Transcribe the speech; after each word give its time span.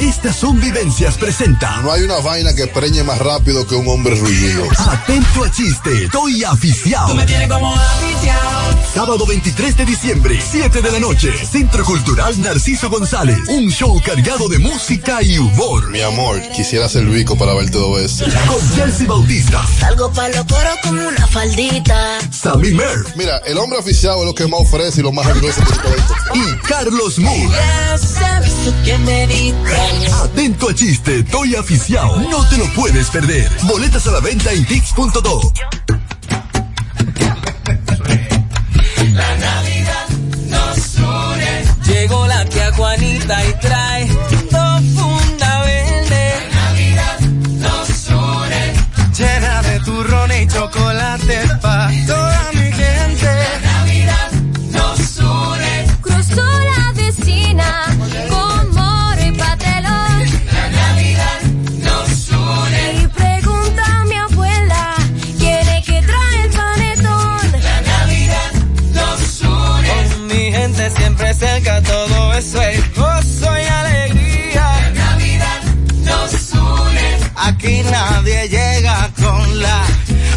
Estas 0.00 0.36
son 0.36 0.60
vivencias 0.60 1.16
presentan. 1.16 1.82
No 1.82 1.90
hay 1.90 2.02
una 2.02 2.16
vaina 2.18 2.54
que 2.54 2.66
preñe 2.66 3.02
más 3.02 3.18
rápido 3.18 3.66
que 3.66 3.74
un 3.74 3.88
hombre 3.88 4.14
ruido. 4.14 4.64
Atento 4.78 5.44
a 5.44 5.50
chiste, 5.50 6.04
estoy 6.04 6.44
aficiado. 6.44 7.08
Tú 7.08 7.14
me 7.14 7.24
tienes 7.24 7.48
como 7.48 7.74
aficiado. 7.74 8.76
Sábado 8.92 9.26
23 9.26 9.76
de 9.76 9.84
diciembre, 9.86 10.38
7 10.42 10.82
de 10.82 10.90
la 10.90 11.00
noche, 11.00 11.32
Centro 11.46 11.84
Cultural 11.84 12.40
Narciso 12.40 12.90
González. 12.90 13.38
Un 13.48 13.70
show 13.70 14.00
cargado 14.04 14.48
de 14.48 14.58
música 14.58 15.22
y 15.22 15.38
humor. 15.38 15.90
Mi 15.90 16.02
amor, 16.02 16.40
quisiera 16.54 16.88
ser 16.88 17.06
Vico 17.06 17.36
para 17.36 17.54
ver 17.54 17.70
todo 17.70 17.98
eso. 17.98 18.24
Con 18.46 18.60
Jesse 18.74 19.06
Bautista. 19.06 19.64
Salgo 19.78 20.12
para 20.12 20.28
los 20.28 20.44
coros 20.46 20.78
como 20.82 21.08
una 21.08 21.26
faldita. 21.26 22.18
Sammy 22.30 22.72
Mer. 22.72 23.04
Mira, 23.16 23.38
el 23.46 23.58
hombre 23.58 23.78
aficiado 23.78 24.20
es 24.20 24.26
lo 24.26 24.34
que 24.34 24.46
más 24.46 24.60
ofrece 24.60 25.00
y 25.00 25.02
lo 25.02 25.12
más 25.12 25.26
orgulloso 25.26 25.60
que 25.62 25.74
se 25.74 26.38
Y 26.38 26.56
Carlos 26.68 27.18
Moore. 27.18 27.48
Ya 27.50 27.98
sabes 27.98 28.52
tú 28.64 28.72
que 28.84 28.98
me 28.98 29.26
diste. 29.26 29.85
Atento 30.22 30.68
a 30.68 30.74
chiste, 30.74 31.20
estoy 31.20 31.54
aficiado. 31.54 32.18
No 32.30 32.48
te 32.48 32.56
lo 32.58 32.66
puedes 32.74 33.08
perder. 33.08 33.50
Boletas 33.62 34.06
a 34.06 34.12
la 34.12 34.20
venta 34.20 34.52
en 34.52 34.64
Tix.do. 34.66 35.52
La 39.12 39.36
Navidad 39.36 40.08
nos 40.48 40.94
une. 40.96 41.64
Llegó 41.86 42.26
la 42.26 42.44
tía 42.44 42.72
Juanita 42.72 43.46
y 43.46 43.52
trae 43.60 44.06
dos 44.50 44.82
funda 44.94 45.62
verde. 45.62 46.34
La 46.52 46.60
Navidad 46.60 47.20
nos 47.20 48.08
une. 48.08 48.72
Llena 49.16 49.62
de 49.62 49.80
turrones 49.80 50.42
y 50.42 50.46
chocolate 50.48 51.46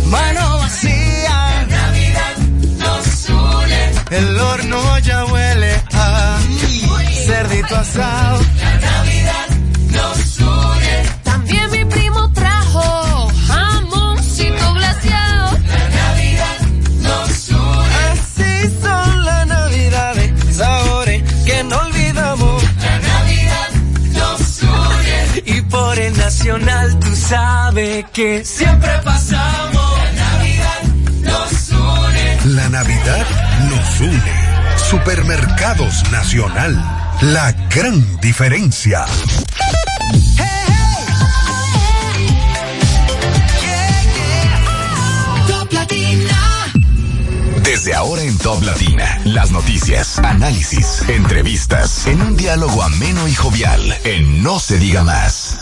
mano 0.10 0.58
vacía. 0.58 1.30
La 1.30 1.66
Navidad 1.66 2.38
nos 2.78 3.30
une. 3.30 4.18
El 4.18 4.40
horno 4.40 5.00
ya 5.00 5.26
huele 5.26 5.74
a 5.94 6.40
cerdito 7.26 7.76
asado. 7.76 8.42
La 8.60 8.78
Navidad 8.80 9.39
sabes 27.30 28.06
que 28.12 28.44
siempre 28.44 28.90
pasamos. 29.04 30.00
La 30.16 30.30
Navidad 30.34 30.82
nos 31.22 31.70
une. 31.70 32.56
La 32.56 32.70
Navidad 32.70 33.26
nos 33.70 34.02
une. 34.02 34.34
Supermercados 34.90 36.10
Nacional. 36.12 36.74
La 37.22 37.52
gran 37.70 38.20
diferencia. 38.20 39.06
Desde 47.64 47.94
ahora 47.94 48.24
en 48.24 48.36
Top 48.40 48.64
Latina, 48.64 49.22
las 49.26 49.52
noticias, 49.52 50.18
análisis, 50.18 51.04
entrevistas, 51.08 52.08
en 52.08 52.22
un 52.22 52.36
diálogo 52.36 52.82
ameno 52.82 53.28
y 53.28 53.36
jovial, 53.36 53.96
en 54.04 54.42
No 54.42 54.60
se 54.60 54.80
diga 54.80 55.04
más. 55.04 55.60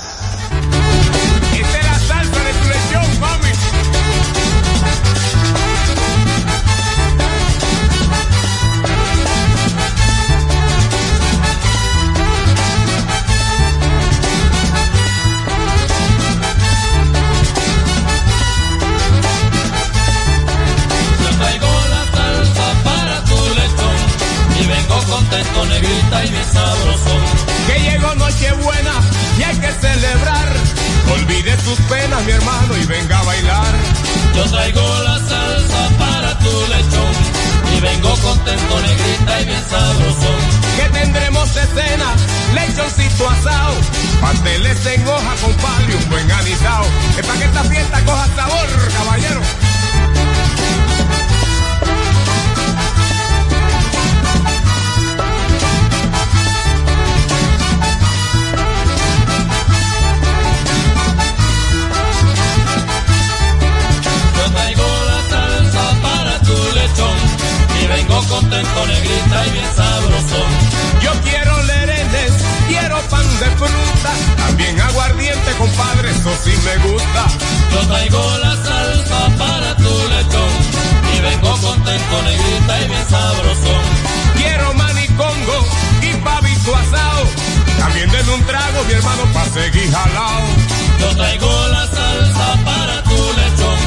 Olvide 31.27 31.57
sus 31.59 31.77
penas, 31.87 32.23
mi 32.23 32.31
hermano, 32.31 32.77
y 32.77 32.85
venga 32.85 33.19
a 33.19 33.23
bailar. 33.23 33.75
Yo 34.33 34.45
traigo 34.45 34.81
la 35.03 35.19
salsa 35.19 35.89
para 35.99 36.39
tu 36.39 36.51
lechón 36.67 37.75
y 37.75 37.81
vengo 37.81 38.15
contento, 38.19 38.79
negrita 38.79 39.41
y 39.41 39.45
bien 39.45 39.63
sabroso. 39.69 40.31
Que 40.77 40.89
tendremos 40.97 41.53
de 41.53 41.65
cena, 41.65 42.15
lechoncito 42.55 43.29
asado, 43.29 43.75
pasteles 44.21 44.85
en 44.85 45.05
hoja 45.05 45.35
con 45.41 45.53
palo 45.55 45.89
y 45.89 45.93
un 45.95 46.09
buen 46.09 46.31
anisao. 46.31 46.85
Es 47.19 47.25
para 47.25 47.39
que 47.39 47.45
esta 47.45 47.63
fiesta 47.65 48.05
coja 48.05 48.27
sabor, 48.33 48.67
caballero. 48.97 49.41
Contento, 68.27 68.85
negrita 68.85 69.47
y 69.47 69.49
bien 69.51 69.75
sabroso. 69.75 70.39
Yo 71.01 71.11
quiero 71.23 71.63
lerenes, 71.63 72.31
quiero 72.67 72.99
pan 73.09 73.27
de 73.39 73.45
fruta, 73.57 74.11
también 74.37 74.79
aguardiente, 74.81 75.51
compadre, 75.57 76.11
eso 76.11 76.31
sí 76.43 76.53
me 76.65 76.77
gusta. 76.89 77.27
Yo 77.71 77.87
traigo 77.87 78.37
la 78.39 78.55
salsa 78.55 79.37
para 79.37 79.75
tu 79.75 79.89
lechón 80.09 80.53
y 81.15 81.21
vengo 81.21 81.51
contento, 81.61 82.21
negrita 82.23 82.81
y 82.81 82.87
bien 82.87 83.09
sabroso. 83.09 83.73
Quiero 84.35 84.73
manicongo 84.73 85.67
y 86.01 86.13
pavito 86.23 86.75
asado, 86.75 87.23
también 87.79 88.09
denme 88.11 88.33
un 88.33 88.45
trago, 88.45 88.83
mi 88.87 88.93
hermano, 88.93 89.23
pa' 89.33 89.45
seguir 89.45 89.91
jalao. 89.91 90.43
Yo 90.99 91.15
traigo 91.15 91.67
la 91.67 91.85
salsa 91.87 92.63
para 92.65 93.03
tu 93.03 93.15
lechón 93.15 93.77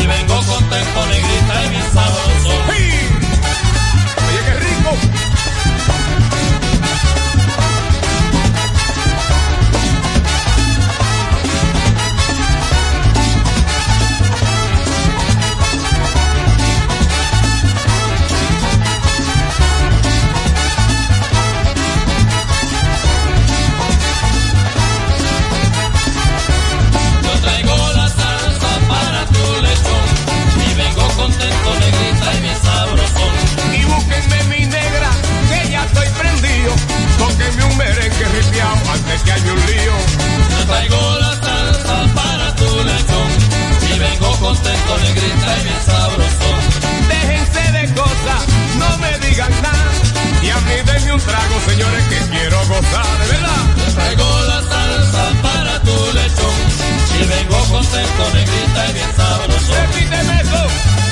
y 0.00 0.06
vengo 0.06 0.36
contento, 0.46 1.06
negrita 1.06 1.64
y 1.64 1.68
bien 1.70 1.92
sabroso. 1.92 2.83
un 37.74 37.78
merengue 37.78 38.24
ripiao 38.36 38.76
antes 38.92 39.22
que 39.22 39.32
haya 39.32 39.52
un 39.52 39.60
lío. 39.66 39.96
Yo 40.50 40.66
traigo 40.66 41.18
la 41.18 41.32
salsa 41.34 42.14
para 42.14 42.54
tu 42.56 42.68
lechón 42.84 43.30
y 43.90 43.98
vengo 43.98 44.30
contento, 44.38 44.98
negrita 45.02 45.50
y 45.58 45.64
bien 45.64 45.82
sabroso. 45.84 46.50
Déjense 47.08 47.72
de 47.72 47.94
cosas, 47.94 48.42
no 48.78 48.98
me 48.98 49.18
digan 49.26 49.52
nada. 49.62 49.92
Y 50.42 50.50
a 50.50 50.58
mí 50.66 50.74
denme 50.84 51.12
un 51.14 51.20
trago, 51.20 51.56
señores, 51.66 52.04
que 52.10 52.18
quiero 52.30 52.58
gozar, 52.66 53.18
de 53.20 53.26
verdad. 53.32 53.62
Yo 53.78 53.94
traigo 53.94 54.28
la 54.50 54.60
salsa 54.70 55.24
para 55.42 55.80
tu 55.82 55.96
lechón 56.18 56.56
y 57.18 57.24
vengo 57.26 57.58
contento, 57.70 58.22
negrita 58.34 58.90
y 58.90 58.92
bien 58.92 59.12
sabroso. 59.16 59.72
Repíteme 59.74 60.40
eso. 60.40 61.03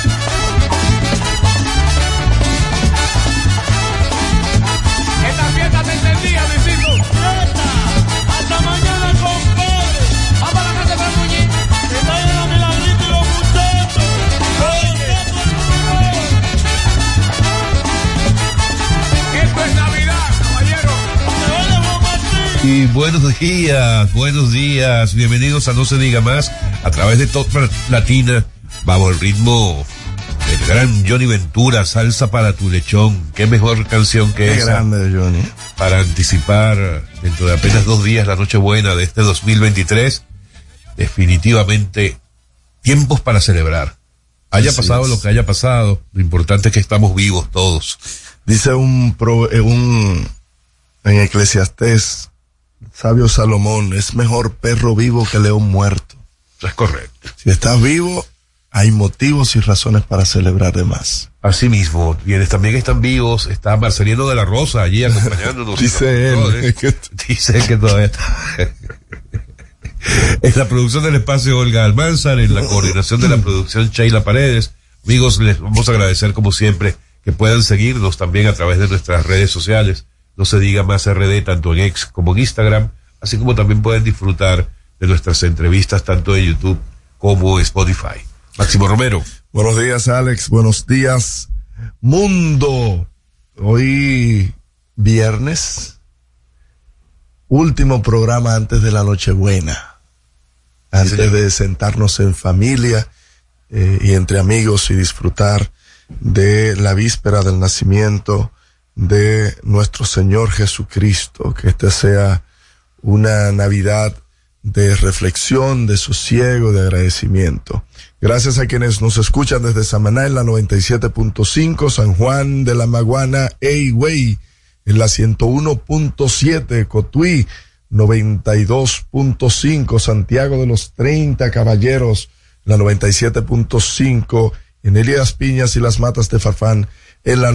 Buenos 22.93 23.39
días, 23.39 24.13
buenos 24.13 24.53
días. 24.53 25.15
Bienvenidos 25.15 25.69
a 25.69 25.73
No 25.75 25.85
se 25.85 25.99
diga 25.99 26.21
más 26.21 26.51
a 26.83 26.91
través 26.91 27.19
de 27.19 27.27
Top 27.27 27.47
Latina. 27.91 28.45
Bajo 28.85 29.11
el 29.11 29.21
ritmo 29.21 29.85
del 30.49 30.67
gran 30.67 31.07
Johnny 31.09 31.27
Ventura, 31.27 31.85
Salsa 31.85 32.31
para 32.31 32.55
tu 32.55 32.71
lechón. 32.71 33.31
Qué 33.35 33.47
mejor 33.47 33.87
canción 33.87 34.31
que 34.33 34.47
Qué 34.47 34.55
esa 34.57 34.67
grande 34.73 34.99
de 35.11 35.19
Johnny. 35.19 35.43
para 35.77 36.01
anticipar 36.01 37.05
dentro 37.23 37.47
de 37.47 37.55
apenas 37.55 37.85
dos 37.85 38.03
días 38.03 38.27
la 38.27 38.37
Nochebuena 38.37 38.95
de 38.95 39.05
este 39.05 39.21
2023. 39.21 40.23
Definitivamente 40.97 42.19
tiempos 42.81 43.21
para 43.21 43.41
celebrar. 43.41 43.97
Haya 44.51 44.71
Así 44.71 44.79
pasado 44.81 45.03
es. 45.05 45.09
lo 45.11 45.21
que 45.21 45.29
haya 45.29 45.47
pasado, 45.47 46.03
lo 46.13 46.21
importante 46.23 46.69
es 46.69 46.75
que 46.75 46.81
estamos 46.81 47.15
vivos 47.15 47.51
todos. 47.51 47.99
Dice 48.47 48.73
un, 48.75 49.15
pro- 49.15 49.51
eh, 49.53 49.61
un 49.61 50.27
en 51.05 51.21
Eclesiastés, 51.21 52.31
sabio 52.93 53.29
Salomón, 53.29 53.93
es 53.95 54.15
mejor 54.15 54.55
perro 54.55 54.95
vivo 54.95 55.27
que 55.31 55.39
león 55.39 55.71
muerto. 55.71 56.17
Es 56.61 56.75
correcto. 56.75 57.31
Si 57.37 57.51
estás 57.51 57.81
vivo, 57.83 58.25
hay 58.71 58.91
motivos 58.91 59.55
y 59.57 59.61
razones 59.61 60.03
para 60.03 60.25
celebrar 60.25 60.73
de 60.73 60.85
más. 60.85 61.31
Así 61.43 61.69
mismo, 61.69 62.17
quienes 62.25 62.49
también 62.49 62.77
están 62.77 63.01
vivos, 63.01 63.47
está 63.47 63.77
Marcelino 63.77 64.29
de 64.29 64.35
la 64.35 64.45
Rosa 64.45 64.83
allí 64.83 65.05
acompañándonos. 65.05 65.79
Dice 65.81 66.33
él. 66.33 66.75
Dice 67.29 67.67
que 67.67 67.77
todavía 67.77 68.07
está. 68.07 68.47
En 70.43 70.53
la 70.57 70.69
producción 70.69 71.05
del 71.05 71.15
espacio 71.15 71.57
Olga 71.57 71.85
Almanzar, 71.85 72.41
en 72.41 72.57
la 72.57 72.63
coordinación 72.63 73.21
de 73.21 73.29
la 73.29 73.37
producción 73.37 73.89
Sheila 73.91 74.25
Paredes. 74.25 74.73
Amigos, 75.05 75.39
les 75.39 75.61
vamos 75.61 75.89
a 75.89 75.93
agradecer 75.93 76.33
como 76.33 76.51
siempre 76.51 76.97
que 77.25 77.31
puedan 77.31 77.63
seguirnos 77.63 78.17
también 78.17 78.49
a 78.49 78.53
través 78.53 78.79
de 78.79 78.89
nuestras 78.89 79.25
redes 79.25 79.53
sociales. 79.53 80.07
No 80.37 80.45
se 80.45 80.59
diga 80.59 80.83
más 80.83 81.07
RD 81.07 81.45
tanto 81.45 81.73
en 81.75 81.81
X 81.81 82.07
como 82.07 82.33
en 82.33 82.41
Instagram, 82.41 82.91
así 83.21 83.39
como 83.39 83.55
también 83.55 83.83
pueden 83.83 84.05
disfrutar 84.05 84.69
de 84.99 85.07
nuestras 85.07 85.43
entrevistas 85.43 86.05
tanto 86.05 86.37
en 86.37 86.45
YouTube 86.45 86.79
como 87.19 87.59
Spotify. 87.61 88.21
Máximo 88.59 88.89
Romero. 88.89 89.23
Buenos 89.53 89.79
días, 89.79 90.09
Alex. 90.09 90.49
Buenos 90.49 90.87
días, 90.87 91.49
mundo. 92.01 93.09
Hoy, 93.57 94.55
viernes, 94.97 96.01
último 97.49 98.03
programa 98.03 98.55
antes 98.55 98.83
de 98.83 98.93
la 98.93 99.05
Nochebuena. 99.05 99.97
Antes 100.91 101.33
de 101.33 101.51
sentarnos 101.51 102.21
en 102.21 102.35
familia 102.35 103.09
eh, 103.71 103.99
y 104.03 104.13
entre 104.13 104.39
amigos 104.39 104.91
y 104.91 104.95
disfrutar 104.95 105.73
de 106.21 106.77
la 106.77 106.93
víspera 106.95 107.43
del 107.43 107.59
nacimiento 107.59 108.53
de 108.95 109.57
nuestro 109.63 110.05
Señor 110.05 110.51
Jesucristo. 110.51 111.55
Que 111.55 111.69
esta 111.69 111.91
sea 111.91 112.45
una 113.03 113.53
Navidad 113.53 114.15
de 114.63 114.95
reflexión, 114.95 115.87
de 115.87 115.97
sosiego, 115.97 116.73
de 116.73 116.83
agradecimiento. 116.83 117.85
Gracias 118.21 118.59
a 118.59 118.67
quienes 118.67 119.01
nos 119.03 119.19
escuchan 119.19 119.63
desde 119.63 119.85
Samaná 119.85 120.27
en 120.27 120.35
la 120.35 120.43
97.5, 120.45 121.91
San 121.91 122.15
Juan 122.15 122.65
de 122.65 122.77
la 122.77 122.87
Maguana, 122.87 123.49
Eyway 123.61 124.39
en 124.85 124.99
la 124.99 125.07
101.7, 125.07 126.87
Cotuí 126.87 127.49
92.5, 127.91 129.99
Santiago 129.99 130.59
de 130.59 130.67
los 130.67 130.93
30 130.95 131.51
Caballeros, 131.51 132.29
la 132.65 132.77
97.5, 132.77 134.53
en 134.85 134.97
Elías 134.97 135.35
Piñas 135.35 135.77
y 135.77 135.81
las 135.81 136.01
Matas 136.01 136.31
de 136.31 136.39
Farfán 136.39 136.89
en 137.25 137.43
la 137.43 137.53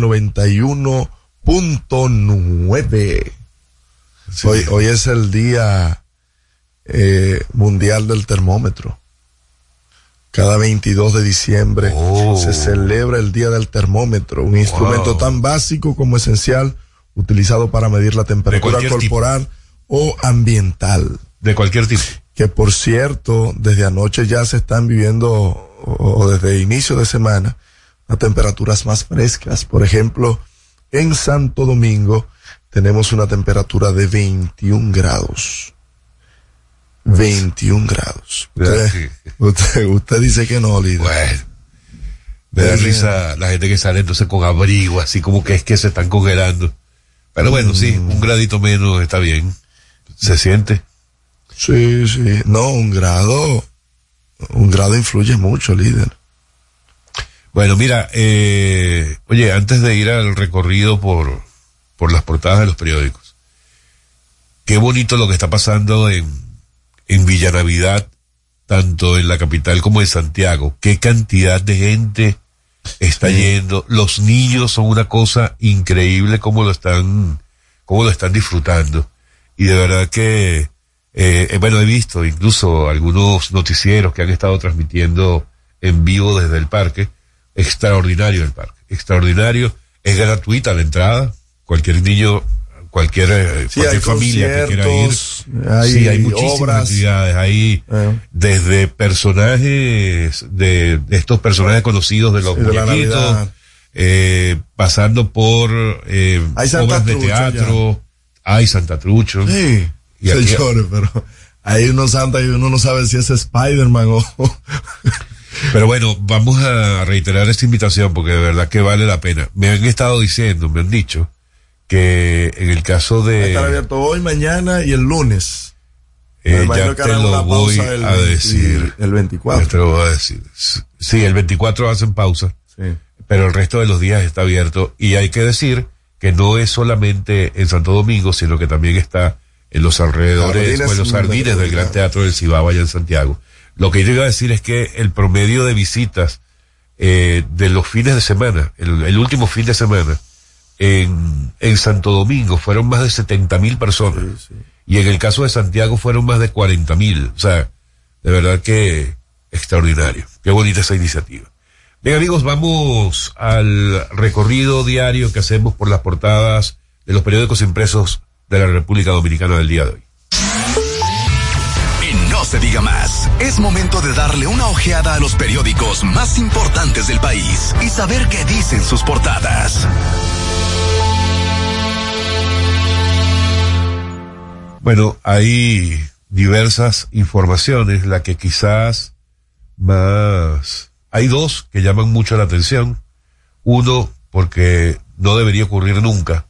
91.9. 1.48 3.32
Hoy, 4.44 4.66
hoy 4.70 4.86
es 4.86 5.08
el 5.08 5.32
día 5.32 6.04
eh, 6.84 7.42
mundial 7.54 8.08
del 8.08 8.26
termómetro. 8.28 9.00
Cada 10.32 10.58
22 10.58 11.14
de 11.14 11.24
diciembre 11.24 11.94
Oh. 11.96 12.36
se 12.38 12.54
celebra 12.54 13.18
el 13.18 13.32
día 13.32 13.50
del 13.50 13.70
termómetro, 13.70 14.44
un 14.44 14.58
instrumento 14.58 15.16
tan 15.16 15.42
básico 15.42 15.96
como 15.96 16.18
esencial 16.18 16.76
utilizado 17.16 17.72
para 17.72 17.88
medir 17.88 18.14
la 18.16 18.26
temperatura 18.26 18.80
tipo. 18.80 18.96
corporal 18.98 19.48
o 19.88 20.18
ambiental. 20.22 21.18
De 21.40 21.56
cualquier 21.56 21.88
tipo. 21.88 22.04
Que 22.36 22.50
por 22.50 22.74
cierto, 22.74 23.54
desde 23.56 23.86
anoche 23.86 24.28
ya 24.28 24.44
se 24.44 24.58
están 24.58 24.88
viviendo, 24.88 25.32
o, 25.32 25.96
o 25.98 26.30
desde 26.30 26.60
inicio 26.60 26.98
de 26.98 27.06
semana, 27.06 27.56
a 28.10 28.18
temperaturas 28.18 28.86
más 28.86 29.06
frescas. 29.06 29.64
Por 29.64 29.82
ejemplo, 29.82 30.40
en 30.92 31.14
Santo 31.16 31.66
Domingo 31.66 32.28
tenemos 32.70 33.12
una 33.14 33.28
temperatura 33.28 33.92
de 33.92 34.08
21 34.08 34.92
grados. 34.92 35.74
21 37.06 37.88
grados. 37.88 38.50
Usted, 38.56 38.92
Sí. 38.92 39.32
usted, 39.40 39.86
usted 39.86 40.20
dice 40.20 40.48
que 40.48 40.60
no, 40.60 40.82
líder. 40.82 41.00
Bueno. 41.00 41.44
Me 42.52 42.64
da 42.64 42.76
risa 42.76 43.36
la 43.38 43.50
gente 43.50 43.68
que 43.70 43.78
sale 43.78 44.00
entonces 44.00 44.28
con 44.28 44.44
abrigo, 44.44 45.00
así 45.00 45.22
como 45.22 45.44
que 45.44 45.54
es 45.56 45.64
que 45.64 45.78
se 45.78 45.90
están 45.90 46.10
congelando. 46.10 46.74
Pero 47.34 47.52
bueno, 47.52 47.74
sí, 47.76 47.94
Mm. 47.94 48.12
un 48.12 48.20
gradito 48.20 48.60
menos 48.60 49.02
está 49.02 49.20
bien. 49.20 49.54
Se 50.16 50.38
siente. 50.38 50.82
Sí, 51.56 52.08
sí. 52.08 52.42
No, 52.46 52.70
un 52.70 52.90
grado, 52.90 53.64
un 54.50 54.72
grado 54.72 54.96
influye 54.96 55.38
mucho, 55.38 55.76
líder. 55.76 56.17
Bueno, 57.58 57.76
mira, 57.76 58.08
eh, 58.14 59.18
oye, 59.30 59.52
antes 59.52 59.82
de 59.82 59.96
ir 59.96 60.12
al 60.12 60.36
recorrido 60.36 61.02
por, 61.02 61.42
por 61.96 62.12
las 62.12 62.22
portadas 62.22 62.60
de 62.60 62.68
los 62.68 62.76
periódicos, 62.76 63.34
qué 64.64 64.78
bonito 64.78 65.18
lo 65.18 65.28
que 65.28 65.34
está 65.34 65.50
pasando 65.50 66.08
en, 66.08 66.32
en 67.08 67.26
Villa 67.26 67.52
Navidad, 67.52 68.08
tanto 68.68 69.18
en 69.18 69.28
la 69.28 69.40
capital 69.40 69.82
como 69.82 70.02
en 70.02 70.06
Santiago. 70.06 70.78
Qué 70.80 71.00
cantidad 71.00 71.60
de 71.60 71.76
gente 71.78 72.38
está 73.00 73.32
yendo. 73.32 73.86
Los 73.88 74.20
niños 74.20 74.74
son 74.74 74.86
una 74.86 75.10
cosa 75.10 75.56
increíble 75.58 76.38
como 76.38 76.64
lo 76.64 76.70
están, 76.70 77.42
cómo 77.86 78.04
lo 78.04 78.12
están 78.12 78.34
disfrutando. 78.34 79.10
Y 79.58 79.64
de 79.64 79.74
verdad 79.74 80.10
que, 80.10 80.60
eh, 80.60 80.70
eh, 81.50 81.58
bueno, 81.60 81.82
he 81.82 81.86
visto 81.86 82.24
incluso 82.24 82.88
algunos 82.88 83.52
noticieros 83.52 84.14
que 84.14 84.22
han 84.22 84.30
estado 84.30 84.60
transmitiendo 84.60 85.48
en 85.82 86.06
vivo 86.06 86.40
desde 86.40 86.60
el 86.60 86.68
parque. 86.68 87.10
Extraordinario 87.58 88.44
el 88.44 88.52
parque. 88.52 88.80
Extraordinario. 88.90 89.76
Es 90.04 90.16
gratuita 90.18 90.74
la 90.74 90.82
entrada. 90.82 91.34
Cualquier 91.66 92.02
niño, 92.02 92.42
cualquier, 92.92 93.30
eh, 93.32 93.68
Sí, 93.70 93.82
cualquier 93.82 94.02
familia 94.02 94.48
que 94.62 94.66
quiera 94.68 94.88
ir. 94.90 95.12
hay 95.70 95.92
sí, 95.92 96.08
hay 96.08 96.20
muchísimas 96.20 96.62
obras. 96.62 96.82
actividades. 96.84 97.36
Hay 97.36 97.84
Eh. 97.92 98.20
desde 98.32 98.88
personajes, 98.88 100.46
de, 100.52 101.00
de 101.06 101.18
estos 101.18 101.40
personajes 101.42 101.82
conocidos 101.82 102.34
de 102.34 102.42
los 102.42 102.56
Sí, 102.56 102.62
muñequitos, 102.62 103.50
eh, 103.94 104.58
pasando 104.78 105.32
por 105.34 105.70
eh, 106.08 106.42
Hay 106.56 106.70
Santa 106.70 106.86
obras 106.86 107.06
de 107.06 107.16
teatro, 107.16 108.02
hay 108.44 108.68
Santa 108.68 108.98
Trucho. 109.00 109.46
Sí, 109.48 109.86
Y 110.22 110.30
aquí- 110.30 110.46
señores, 110.48 110.86
pero 110.90 111.26
hay 111.64 111.90
unos 111.90 112.12
santa 112.12 112.40
y 112.40 112.46
uno 112.46 112.70
no 112.70 112.80
sabe 112.80 113.06
si 113.08 113.18
es 113.18 113.30
Spider-Man 113.30 114.08
o... 114.08 114.24
Pero 115.74 115.86
bueno, 115.88 116.16
vamos 116.22 116.58
a 116.62 117.06
reiterar 117.06 117.50
esta 117.50 117.66
invitación 117.66 118.14
porque 118.14 118.32
de 118.32 118.42
verdad 118.42 118.70
que 118.70 118.82
vale 118.82 119.06
la 119.06 119.22
pena. 119.22 119.50
Me 119.54 119.70
han 119.70 119.84
estado 119.86 120.20
diciendo, 120.20 120.70
me 120.70 120.82
han 120.82 120.90
dicho, 120.90 121.30
que 121.88 122.52
en 122.58 122.70
el 122.70 122.84
caso 122.84 123.20
Va 123.24 123.28
a 123.28 123.32
de... 123.32 123.48
estar 123.50 123.66
abierto 123.66 123.98
hoy, 124.00 124.20
mañana 124.20 124.84
y 124.84 124.92
el 124.92 125.02
lunes. 125.02 125.76
eh, 126.44 126.68
ya 126.76 126.94
te 126.96 127.08
lo 127.08 127.44
voy 127.46 127.78
el 127.80 128.04
a 128.06 128.12
20 128.12 128.26
decir. 128.30 128.94
el 129.00 129.12
24. 129.12 129.64
Ya 129.64 129.70
te 129.70 129.78
lo 129.78 129.92
voy 129.92 130.02
a 130.08 130.12
decir. 130.12 130.42
Sí, 131.00 131.24
el 131.24 131.34
24 131.34 131.90
hacen 131.90 132.14
pausa. 132.14 132.54
Sí. 132.76 132.84
pero 133.28 133.48
el 133.48 133.54
resto 133.54 133.80
de 133.80 133.88
los 133.88 134.00
días 134.00 134.24
está 134.24 134.42
abierto 134.42 134.94
y 135.00 135.16
hay 135.16 135.30
que 135.30 135.40
decir 135.42 135.88
que 136.20 136.32
no 136.32 136.58
es 136.60 136.70
solamente 136.70 137.52
en 137.56 137.68
Santo 137.68 137.92
Domingo, 137.92 138.34
sino 138.34 138.58
que 138.60 138.68
también 138.68 138.96
está 138.98 139.40
en 139.72 139.82
los 139.84 140.00
alrededores 140.00 140.80
o 140.82 140.92
en 140.92 140.98
los 140.98 141.12
jardines 141.12 141.58
del 141.58 141.72
Gran 141.72 141.92
Teatro 141.92 142.22
del 142.24 142.34
Cibao 142.34 142.70
allá 142.70 142.80
en 142.82 142.88
Santiago. 142.88 143.40
Lo 143.78 143.92
que 143.92 144.04
yo 144.04 144.14
iba 144.14 144.24
a 144.24 144.28
decir 144.28 144.52
es 144.52 144.62
que 144.62 144.94
el 144.96 145.12
promedio 145.12 145.66
de 145.66 145.74
visitas 145.74 146.42
eh, 146.98 147.44
de 147.52 147.70
los 147.70 147.88
fines 147.88 148.16
de 148.16 148.22
semana, 148.22 148.74
el, 148.78 149.04
el 149.04 149.18
último 149.18 149.48
fin 149.48 149.66
de 149.66 149.74
semana, 149.74 150.20
en, 150.80 151.54
en 151.60 151.78
Santo 151.78 152.12
Domingo 152.12 152.58
fueron 152.58 152.88
más 152.88 153.02
de 153.04 153.10
70 153.10 153.58
mil 153.60 153.78
personas. 153.78 154.50
Y 154.86 154.98
en 154.98 155.08
el 155.08 155.20
caso 155.20 155.44
de 155.44 155.50
Santiago 155.50 155.98
fueron 155.98 156.26
más 156.26 156.40
de 156.40 156.50
40 156.50 156.96
mil. 156.96 157.32
O 157.36 157.40
sea, 157.40 157.70
de 158.24 158.32
verdad 158.32 158.62
que 158.62 159.16
extraordinario. 159.52 160.26
Qué 160.44 160.52
bonita 160.52 160.82
esa 160.82 160.96
iniciativa. 160.96 161.50
Bien 162.02 162.16
amigos, 162.16 162.44
vamos 162.44 163.34
al 163.38 164.08
recorrido 164.10 164.84
diario 164.84 165.32
que 165.34 165.40
hacemos 165.40 165.74
por 165.74 165.90
las 165.90 166.02
portadas 166.02 166.78
de 167.06 167.14
los 167.14 167.24
periódicos 167.24 167.62
impresos 167.62 168.22
de 168.50 168.60
la 168.60 168.68
República 168.68 169.12
Dominicana 169.12 169.58
del 169.58 169.68
día 169.68 169.86
de 169.86 169.92
hoy. 169.92 170.87
Se 172.48 172.60
diga 172.60 172.80
más. 172.80 173.30
Es 173.42 173.60
momento 173.60 174.00
de 174.00 174.14
darle 174.14 174.48
una 174.48 174.68
ojeada 174.68 175.16
a 175.16 175.20
los 175.20 175.36
periódicos 175.36 176.06
más 176.06 176.38
importantes 176.38 177.10
del 177.10 177.20
país 177.20 177.76
y 177.82 177.90
saber 177.90 178.26
qué 178.30 178.46
dicen 178.46 178.82
sus 178.82 179.04
portadas. 179.04 179.86
Bueno, 184.80 185.18
hay 185.24 186.02
diversas 186.30 187.10
informaciones, 187.12 188.06
la 188.06 188.24
que 188.24 188.36
quizás 188.36 189.14
más... 189.76 190.94
Hay 191.12 191.28
dos 191.28 191.68
que 191.70 191.82
llaman 191.82 192.14
mucho 192.14 192.38
la 192.38 192.44
atención. 192.44 193.04
Uno, 193.66 194.10
porque 194.30 194.98
no 195.18 195.36
debería 195.36 195.66
ocurrir 195.66 196.02
nunca, 196.02 196.46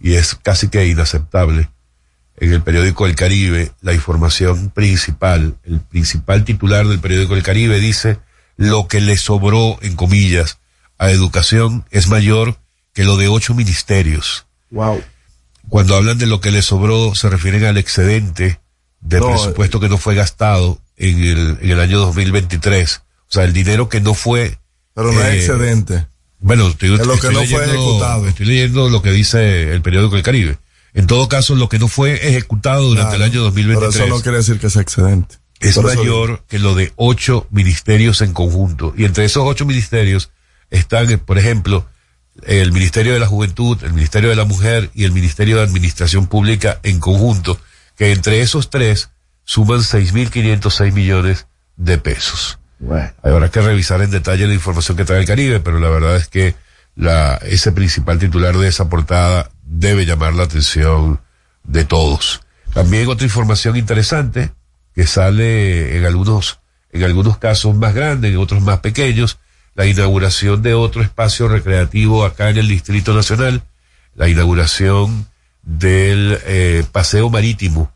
y 0.00 0.14
es 0.14 0.34
casi 0.34 0.68
que 0.68 0.86
inaceptable. 0.86 1.68
En 2.38 2.52
el 2.52 2.62
periódico 2.62 3.06
El 3.06 3.14
Caribe, 3.14 3.72
la 3.80 3.94
información 3.94 4.70
principal, 4.70 5.56
el 5.64 5.80
principal 5.80 6.44
titular 6.44 6.86
del 6.86 6.98
periódico 7.00 7.34
El 7.34 7.42
Caribe 7.42 7.80
dice, 7.80 8.18
lo 8.56 8.88
que 8.88 9.00
le 9.00 9.16
sobró, 9.16 9.78
en 9.80 9.96
comillas, 9.96 10.58
a 10.98 11.10
educación 11.10 11.84
es 11.90 12.08
mayor 12.08 12.58
que 12.92 13.04
lo 13.04 13.16
de 13.16 13.28
ocho 13.28 13.54
ministerios. 13.54 14.46
Wow. 14.70 15.02
Cuando 15.68 15.96
hablan 15.96 16.18
de 16.18 16.26
lo 16.26 16.40
que 16.40 16.50
le 16.50 16.62
sobró, 16.62 17.14
se 17.14 17.28
refieren 17.28 17.64
al 17.64 17.76
excedente 17.78 18.60
de 19.00 19.20
No, 19.20 19.28
presupuesto 19.28 19.80
que 19.80 19.88
no 19.88 19.98
fue 19.98 20.14
gastado 20.14 20.78
en 20.96 21.18
el, 21.22 21.58
en 21.60 21.70
el 21.70 21.80
año 21.80 21.98
2023. 21.98 23.02
O 23.28 23.32
sea, 23.32 23.44
el 23.44 23.52
dinero 23.52 23.88
que 23.88 24.00
no 24.00 24.14
fue... 24.14 24.58
Pero 24.94 25.12
no 25.12 25.20
eh, 25.22 25.38
es 25.38 25.44
excedente. 25.48 26.06
Bueno, 26.38 26.68
estoy, 26.68 26.94
Es 26.94 27.00
lo 27.06 27.14
que 27.18 27.26
estoy 27.28 27.34
no 27.34 27.40
fue 27.40 27.46
leyendo- 27.46 27.64
ejecutado. 27.74 28.28
Estoy 28.28 28.46
leyendo 28.46 28.88
lo 28.88 29.02
que 29.02 29.10
dice 29.10 29.72
el 29.72 29.82
periódico 29.82 30.14
del 30.14 30.22
Caribe. 30.24 30.58
En 30.96 31.06
todo 31.06 31.28
caso, 31.28 31.54
lo 31.54 31.68
que 31.68 31.78
no 31.78 31.88
fue 31.88 32.14
ejecutado 32.26 32.82
durante 32.88 33.16
Claro, 33.16 33.24
el 33.24 33.30
año 33.30 33.32
Pero 33.32 33.44
2023 33.44 33.94
eso 33.94 34.06
no 34.06 34.22
quiere 34.22 34.38
decir 34.38 34.58
que 34.58 34.70
sea 34.70 34.80
excedente. 34.80 35.36
es 35.60 35.70
eso 35.70 35.82
mayor 35.82 36.42
que 36.48 36.58
lo 36.58 36.74
de 36.74 36.94
ocho 36.96 37.46
ministerios 37.50 38.22
en 38.22 38.32
conjunto. 38.32 38.94
Y 38.96 39.04
entre 39.04 39.26
esos 39.26 39.42
ocho 39.46 39.66
ministerios 39.66 40.30
están, 40.70 41.10
eh, 41.10 41.18
por 41.18 41.36
ejemplo, 41.36 41.86
el 42.44 42.72
Ministerio 42.72 43.12
de 43.12 43.20
la 43.20 43.26
Juventud, 43.26 43.76
el 43.84 43.92
Ministerio 43.92 44.30
de 44.30 44.36
la 44.36 44.46
Mujer 44.46 44.90
y 44.94 45.04
el 45.04 45.12
Ministerio 45.12 45.56
de 45.56 45.64
Administración 45.64 46.28
Pública 46.28 46.80
en 46.82 46.98
conjunto, 46.98 47.60
que 47.98 48.12
entre 48.12 48.40
esos 48.40 48.70
tres 48.70 49.10
suman 49.44 49.80
6.506 49.80 50.92
millones 50.94 51.46
de 51.76 51.98
pesos. 51.98 52.58
Bueno. 52.78 53.12
Habrá 53.22 53.50
que 53.50 53.60
revisar 53.60 54.00
en 54.00 54.10
detalle 54.10 54.46
la 54.46 54.54
información 54.54 54.96
que 54.96 55.04
trae 55.04 55.20
el 55.20 55.26
Caribe, 55.26 55.60
pero 55.60 55.78
la 55.78 55.90
verdad 55.90 56.16
es 56.16 56.28
que 56.28 56.54
la, 56.94 57.36
ese 57.42 57.72
principal 57.72 58.18
titular 58.18 58.56
de 58.56 58.68
esa 58.68 58.88
portada 58.88 59.50
debe 59.66 60.06
llamar 60.06 60.34
la 60.34 60.44
atención 60.44 61.20
de 61.64 61.84
todos. 61.84 62.40
También 62.72 63.08
otra 63.08 63.26
información 63.26 63.76
interesante 63.76 64.52
que 64.94 65.06
sale 65.06 65.96
en 65.98 66.04
algunos, 66.04 66.60
en 66.90 67.04
algunos 67.04 67.38
casos 67.38 67.74
más 67.74 67.94
grandes, 67.94 68.32
en 68.32 68.38
otros 68.38 68.62
más 68.62 68.80
pequeños, 68.80 69.38
la 69.74 69.86
inauguración 69.86 70.62
de 70.62 70.74
otro 70.74 71.02
espacio 71.02 71.48
recreativo 71.48 72.24
acá 72.24 72.48
en 72.48 72.56
el 72.58 72.68
Distrito 72.68 73.14
Nacional, 73.14 73.62
la 74.14 74.28
inauguración 74.28 75.26
del 75.62 76.38
eh, 76.46 76.84
paseo 76.92 77.28
marítimo 77.28 77.92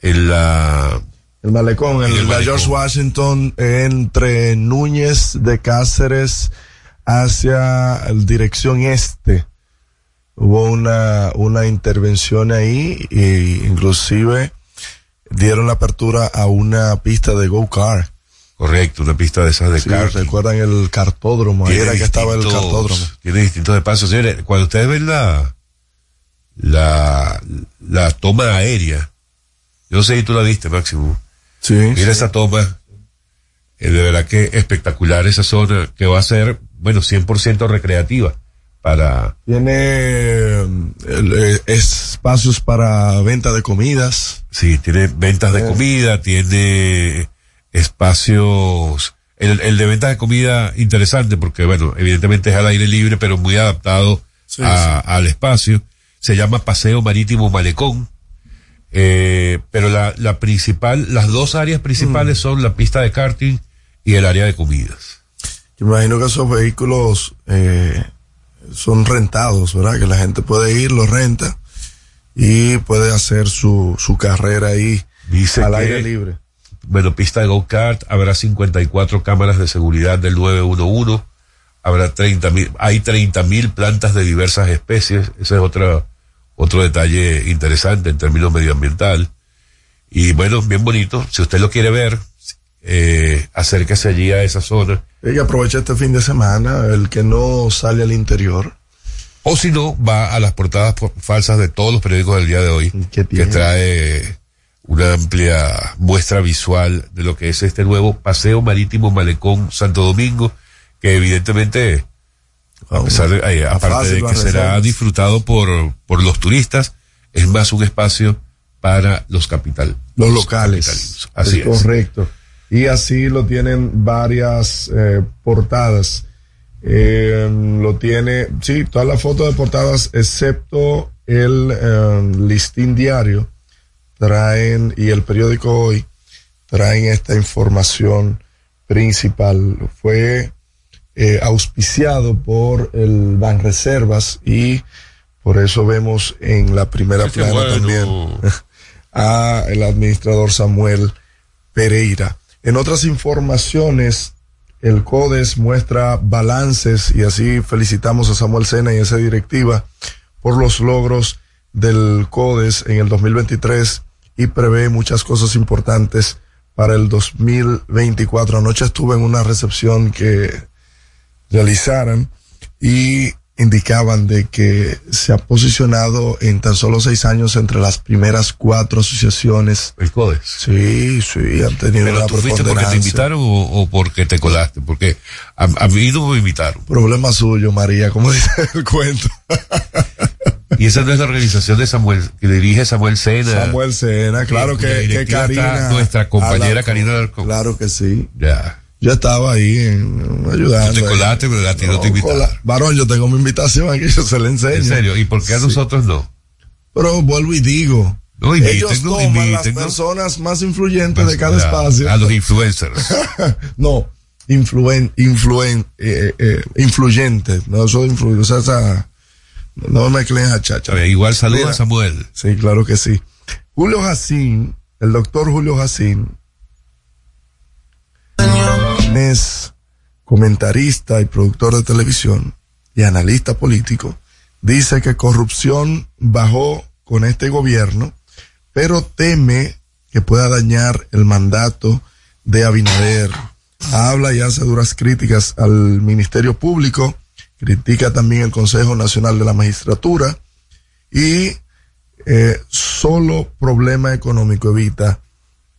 en 0.00 0.28
la 0.28 1.02
El 1.42 1.52
malecón, 1.52 2.04
En 2.04 2.12
el, 2.12 2.18
el 2.20 2.28
la. 2.28 2.42
George 2.42 2.68
Washington 2.68 3.52
entre 3.58 4.56
Núñez 4.56 5.36
de 5.42 5.58
Cáceres 5.58 6.50
hacia 7.04 8.00
dirección 8.14 8.82
este. 8.82 9.44
Hubo 10.40 10.64
una, 10.64 11.32
una 11.34 11.66
intervención 11.66 12.52
ahí 12.52 13.06
e 13.10 13.60
inclusive 13.66 14.52
dieron 15.30 15.66
la 15.66 15.72
apertura 15.74 16.26
a 16.26 16.46
una 16.46 17.02
pista 17.02 17.34
de 17.34 17.48
go-kart. 17.48 18.08
correcto, 18.56 19.02
una 19.02 19.16
pista 19.16 19.44
de 19.44 19.50
esas 19.50 19.72
de 19.72 19.80
Sí, 19.80 19.88
karting. 19.90 20.18
recuerdan 20.20 20.56
el 20.56 20.88
cartódromo, 20.90 21.66
ahí 21.66 21.76
era 21.78 21.92
que 21.92 22.04
estaba 22.04 22.34
el 22.34 22.42
cartódromo. 22.44 23.04
Tiene 23.20 23.40
distintos 23.42 23.76
espacios. 23.76 24.10
Señores, 24.10 24.42
cuando 24.44 24.64
ustedes 24.64 24.86
ven 24.88 25.06
la, 25.06 25.54
la, 26.56 27.42
la 27.80 28.10
toma 28.12 28.44
aérea, 28.56 29.10
yo 29.90 30.02
sé 30.02 30.16
si 30.16 30.22
tú 30.22 30.34
la 30.34 30.42
viste, 30.42 30.68
Máximo. 30.68 31.20
Sí, 31.60 31.74
Mira 31.74 32.12
esa 32.12 32.30
toma. 32.30 32.78
eh, 33.78 33.90
de 33.90 34.02
verdad 34.02 34.24
que 34.26 34.50
espectacular 34.52 35.26
esa 35.26 35.42
zona 35.42 35.90
que 35.96 36.06
va 36.06 36.18
a 36.18 36.22
ser, 36.22 36.60
bueno, 36.78 37.00
100% 37.00 37.66
recreativa 37.68 38.34
para, 38.88 39.36
Tiene 39.44 39.70
eh, 39.74 40.66
el, 41.08 41.60
espacios 41.66 42.60
para 42.60 43.20
venta 43.20 43.52
de 43.52 43.60
comidas. 43.60 44.44
sí, 44.50 44.78
tiene 44.78 45.08
ventas 45.08 45.52
de 45.52 45.60
Eh. 45.60 45.64
comida, 45.68 46.22
tiene 46.22 47.28
espacios, 47.70 49.14
el, 49.36 49.60
el 49.60 49.76
de 49.76 49.84
ventas 49.86 50.08
de 50.10 50.16
comida 50.16 50.72
interesante 50.76 51.36
porque, 51.36 51.66
bueno, 51.66 51.92
evidentemente 51.98 52.48
es 52.48 52.56
al 52.56 52.66
aire 52.66 52.88
libre, 52.88 53.18
pero 53.18 53.36
muy 53.36 53.56
adaptado 53.56 54.22
Sí, 54.46 54.62
a- 54.64 55.00
al 55.00 55.26
espacio. 55.26 55.82
Se 56.18 56.34
llama 56.34 56.64
Paseo 56.64 57.02
Marítimo 57.02 57.50
Malecón. 57.50 58.08
Eh, 58.90 59.58
pero 59.70 59.90
la, 59.90 60.14
la 60.16 60.38
principal, 60.40 61.12
las 61.12 61.28
dos 61.28 61.54
áreas 61.54 61.82
principales 61.82 62.38
son 62.38 62.62
la 62.62 62.74
pista 62.74 63.02
de 63.02 63.12
karting 63.12 63.58
y 64.02 64.14
el 64.14 64.24
área 64.24 64.46
de 64.46 64.54
comidas. 64.54 65.18
Yo 65.78 65.86
imagino 65.86 66.18
que 66.18 66.24
esos 66.24 66.48
vehículos 66.48 67.34
eh, 67.46 68.02
son 68.72 69.04
rentados, 69.06 69.74
¿verdad? 69.74 69.98
Que 69.98 70.06
la 70.06 70.16
gente 70.18 70.42
puede 70.42 70.72
ir, 70.80 70.92
los 70.92 71.08
renta 71.10 71.58
y 72.34 72.78
puede 72.78 73.12
hacer 73.12 73.48
su, 73.48 73.96
su 73.98 74.16
carrera 74.16 74.68
ahí 74.68 75.02
Dice 75.28 75.62
al 75.62 75.72
que- 75.72 75.78
aire 75.78 76.02
libre. 76.02 76.36
Bueno, 76.86 77.14
pista 77.14 77.40
de 77.40 77.46
go-kart, 77.48 78.02
habrá 78.08 78.34
54 78.34 79.22
cámaras 79.22 79.58
de 79.58 79.68
seguridad 79.68 80.18
del 80.18 80.36
911, 80.36 81.22
habrá 81.82 82.14
30 82.14 82.48
mil, 82.50 82.70
hay 82.78 83.00
30 83.00 83.42
mil 83.42 83.68
plantas 83.70 84.14
de 84.14 84.24
diversas 84.24 84.68
especies, 84.70 85.30
ese 85.38 85.56
es 85.56 85.60
otro, 85.60 86.06
otro 86.56 86.82
detalle 86.82 87.50
interesante 87.50 88.08
en 88.08 88.16
términos 88.16 88.50
medioambiental. 88.52 89.28
Y 90.10 90.32
bueno, 90.32 90.62
bien 90.62 90.82
bonito, 90.82 91.26
si 91.30 91.42
usted 91.42 91.58
lo 91.58 91.68
quiere 91.70 91.90
ver, 91.90 92.18
eh, 92.80 93.46
acérquese 93.52 94.08
allí 94.08 94.32
a 94.32 94.42
esa 94.42 94.62
zona. 94.62 95.04
Y 95.22 95.38
aprovecha 95.38 95.78
este 95.78 95.94
fin 95.96 96.12
de 96.12 96.22
semana, 96.22 96.86
el 96.86 97.08
que 97.08 97.22
no 97.22 97.70
sale 97.70 98.02
al 98.04 98.12
interior. 98.12 98.76
O 99.42 99.56
si 99.56 99.70
no, 99.72 99.96
va 100.02 100.34
a 100.34 100.40
las 100.40 100.52
portadas 100.52 100.94
po- 100.94 101.12
falsas 101.18 101.58
de 101.58 101.68
todos 101.68 101.92
los 101.92 102.02
periódicos 102.02 102.36
del 102.36 102.46
día 102.46 102.60
de 102.60 102.68
hoy, 102.68 102.90
¿Qué 103.10 103.26
que 103.26 103.46
trae 103.46 104.38
una 104.82 105.14
amplia 105.14 105.94
muestra 105.98 106.40
visual 106.40 107.08
de 107.12 107.22
lo 107.24 107.36
que 107.36 107.48
es 107.48 107.62
este 107.62 107.84
nuevo 107.84 108.18
paseo 108.20 108.62
marítimo 108.62 109.10
Malecón 109.10 109.70
Santo 109.72 110.02
Domingo, 110.04 110.52
que 111.00 111.16
evidentemente, 111.16 112.04
a 112.90 113.02
pesar 113.02 113.28
de, 113.28 113.38
eh, 113.38 113.66
aparte 113.66 114.08
de 114.14 114.22
que 114.22 114.34
será 114.34 114.80
disfrutado 114.80 115.44
por, 115.44 115.94
por 116.06 116.22
los 116.22 116.38
turistas, 116.38 116.94
es 117.32 117.46
más 117.48 117.72
un 117.72 117.82
espacio 117.82 118.40
para 118.80 119.24
los 119.28 119.46
capital. 119.48 119.96
Los 120.16 120.30
locales. 120.32 120.86
capitalinos. 120.86 121.30
Así 121.34 121.60
es. 121.60 121.66
Correcto. 121.66 122.28
Y 122.70 122.86
así 122.86 123.28
lo 123.28 123.46
tienen 123.46 124.04
varias 124.04 124.90
eh, 124.94 125.22
portadas. 125.42 126.26
Eh, 126.82 127.48
lo 127.50 127.96
tiene, 127.96 128.48
sí, 128.60 128.84
todas 128.84 129.08
las 129.08 129.20
fotos 129.20 129.48
de 129.48 129.54
portadas, 129.54 130.10
excepto 130.12 131.10
el 131.26 131.70
eh, 131.72 132.32
listín 132.38 132.94
diario, 132.94 133.48
traen, 134.18 134.94
y 134.96 135.10
el 135.10 135.22
periódico 135.22 135.72
hoy, 135.72 136.04
traen 136.66 137.06
esta 137.06 137.34
información 137.34 138.42
principal. 138.86 139.76
Fue 140.00 140.52
eh, 141.14 141.40
auspiciado 141.42 142.36
por 142.36 142.90
el 142.92 143.36
Banreservas 143.38 144.38
y 144.44 144.82
por 145.42 145.58
eso 145.58 145.84
vemos 145.84 146.36
en 146.40 146.76
la 146.76 146.90
primera 146.90 147.24
Qué 147.24 147.30
plana 147.30 147.52
bueno. 147.52 147.74
también 147.74 148.52
a 149.12 149.64
el 149.68 149.82
administrador 149.82 150.52
Samuel 150.52 151.12
Pereira. 151.72 152.36
En 152.62 152.76
otras 152.76 153.04
informaciones, 153.04 154.34
el 154.80 155.04
CODES 155.04 155.58
muestra 155.58 156.18
balances 156.20 157.12
y 157.14 157.22
así 157.22 157.60
felicitamos 157.62 158.30
a 158.30 158.34
Samuel 158.34 158.66
Sena 158.66 158.92
y 158.92 158.98
a 158.98 159.02
esa 159.02 159.16
directiva 159.16 159.84
por 160.40 160.56
los 160.56 160.80
logros 160.80 161.40
del 161.72 162.26
CODES 162.30 162.84
en 162.86 162.98
el 162.98 163.08
2023 163.08 164.02
y 164.36 164.46
prevé 164.48 164.88
muchas 164.88 165.24
cosas 165.24 165.56
importantes 165.56 166.38
para 166.74 166.94
el 166.94 167.08
2024. 167.08 168.58
Anoche 168.58 168.84
estuve 168.84 169.16
en 169.16 169.22
una 169.22 169.42
recepción 169.42 170.12
que 170.12 170.48
realizaran 171.50 172.30
y 172.80 173.32
indicaban 173.58 174.26
de 174.26 174.44
que 174.44 174.98
se 175.10 175.32
ha 175.32 175.36
posicionado 175.36 176.38
en 176.40 176.60
tan 176.60 176.74
solo 176.76 177.00
seis 177.00 177.24
años 177.24 177.56
entre 177.56 177.80
las 177.80 177.98
primeras 177.98 178.52
cuatro 178.52 179.00
asociaciones. 179.00 179.94
El 179.98 180.12
CODES. 180.12 180.40
Sí, 180.44 181.20
sí, 181.22 181.62
han 181.62 181.76
tenido 181.76 182.04
Pero 182.06 182.16
una 182.18 182.26
tú 182.26 182.36
fuiste 182.36 182.62
porque 182.64 182.86
te 182.86 182.96
invitaron 182.96 183.38
o, 183.40 183.62
o 183.82 183.86
porque 183.88 184.26
te 184.26 184.38
colaste, 184.38 184.80
porque 184.80 185.16
a, 185.56 185.64
a 185.64 185.88
mí 185.88 186.12
no 186.12 186.28
me 186.28 186.38
invitaron. 186.38 186.84
Problema 186.84 187.32
suyo, 187.32 187.72
María, 187.72 188.10
como 188.10 188.30
dice 188.32 188.48
el 188.74 188.84
cuento. 188.84 189.28
Y 190.78 190.86
esa 190.86 191.00
no 191.02 191.12
es 191.12 191.18
la 191.18 191.24
organización 191.24 191.78
de 191.78 191.86
Samuel, 191.86 192.22
que 192.40 192.46
dirige 192.46 192.84
Samuel 192.84 193.16
Sena. 193.16 193.64
Samuel 193.66 193.92
Sena, 193.92 194.44
claro 194.46 194.74
la 194.74 194.78
que, 194.78 195.08
que 195.08 195.20
está 195.22 195.40
Karina. 195.40 195.88
nuestra 195.90 196.28
compañera 196.28 196.66
Alarcón. 196.66 196.84
Karina 196.94 197.12
Alarcón. 197.12 197.44
Claro 197.46 197.76
que 197.76 197.88
sí. 197.88 198.28
Ya. 198.38 198.77
Yo 199.00 199.12
estaba 199.12 199.52
ahí 199.52 199.78
en, 199.78 200.44
ayudando. 200.52 200.92
Tú 200.92 201.00
te 201.00 201.06
colaste, 201.06 201.48
pero 201.48 201.68
a 201.68 201.74
ti 201.74 201.86
no 201.86 202.00
te 202.00 202.08
invitaron. 202.08 202.48
Varón, 202.64 202.96
yo 202.96 203.06
tengo 203.06 203.28
mi 203.28 203.36
invitación 203.38 203.88
aquí, 203.90 204.08
yo 204.14 204.22
se 204.22 204.38
la 204.40 204.48
enseño. 204.48 204.74
En 204.74 204.84
serio, 204.84 205.16
¿y 205.16 205.24
por 205.24 205.44
qué 205.44 205.54
a 205.54 205.58
nosotros 205.60 206.04
no? 206.04 206.28
Pero 206.94 207.22
vuelvo 207.22 207.54
y 207.54 207.60
digo, 207.60 208.18
No, 208.38 208.54
Ellos 208.54 208.90
inviten, 208.98 209.04
no, 209.04 209.16
toman 209.18 209.52
las 209.52 209.66
¿no? 209.66 209.74
personas 209.74 210.38
más 210.40 210.62
influyentes 210.62 211.26
de 211.26 211.36
cada 211.36 211.56
A- 211.56 211.58
espacio. 211.58 212.10
A 212.10 212.16
los 212.16 212.30
influencers. 212.32 213.14
no, 213.76 214.08
influen, 214.48 215.12
influen, 215.16 215.86
eh, 215.98 216.34
eh, 216.38 216.62
influyentes. 216.76 217.68
No, 217.68 217.84
eso 217.84 218.02
de 218.02 218.08
influ- 218.10 218.40
o 218.40 218.44
sea, 218.44 218.58
esa- 218.58 219.08
no 219.76 220.10
me 220.10 220.18
mezclen 220.18 220.46
a 220.46 220.60
chacha. 220.60 220.92
Ver, 220.94 221.06
igual 221.06 221.36
saluda 221.36 221.70
a 221.70 221.72
Samuel. 221.72 222.26
Sí, 222.32 222.56
claro 222.56 222.84
que 222.84 222.96
sí. 222.96 223.20
Julio 223.74 224.02
Jacín, 224.02 224.74
el 224.98 225.12
doctor 225.12 225.48
Julio 225.52 225.76
Jacín, 225.76 226.36
es 229.18 229.74
comentarista 230.24 231.20
y 231.20 231.26
productor 231.26 231.74
de 231.76 231.82
televisión 231.82 232.54
y 232.94 233.02
analista 233.02 233.54
político, 233.54 234.18
dice 234.60 235.00
que 235.02 235.16
corrupción 235.16 236.08
bajó 236.18 236.84
con 237.04 237.24
este 237.24 237.48
gobierno, 237.48 238.12
pero 238.72 239.02
teme 239.02 239.76
que 240.10 240.20
pueda 240.20 240.48
dañar 240.48 241.06
el 241.12 241.24
mandato 241.24 242.02
de 242.44 242.64
Abinader. 242.64 243.30
Habla 243.92 244.32
y 244.32 244.40
hace 244.40 244.64
duras 244.64 244.94
críticas 244.94 245.54
al 245.56 245.70
Ministerio 245.70 246.58
Público, 246.58 247.16
critica 247.58 248.12
también 248.12 248.42
el 248.42 248.50
Consejo 248.50 248.96
Nacional 248.96 249.38
de 249.38 249.44
la 249.44 249.52
Magistratura 249.52 250.36
y 251.10 251.52
eh, 252.26 252.60
solo 252.68 253.50
problema 253.58 254.12
económico 254.12 254.70
evita 254.70 255.20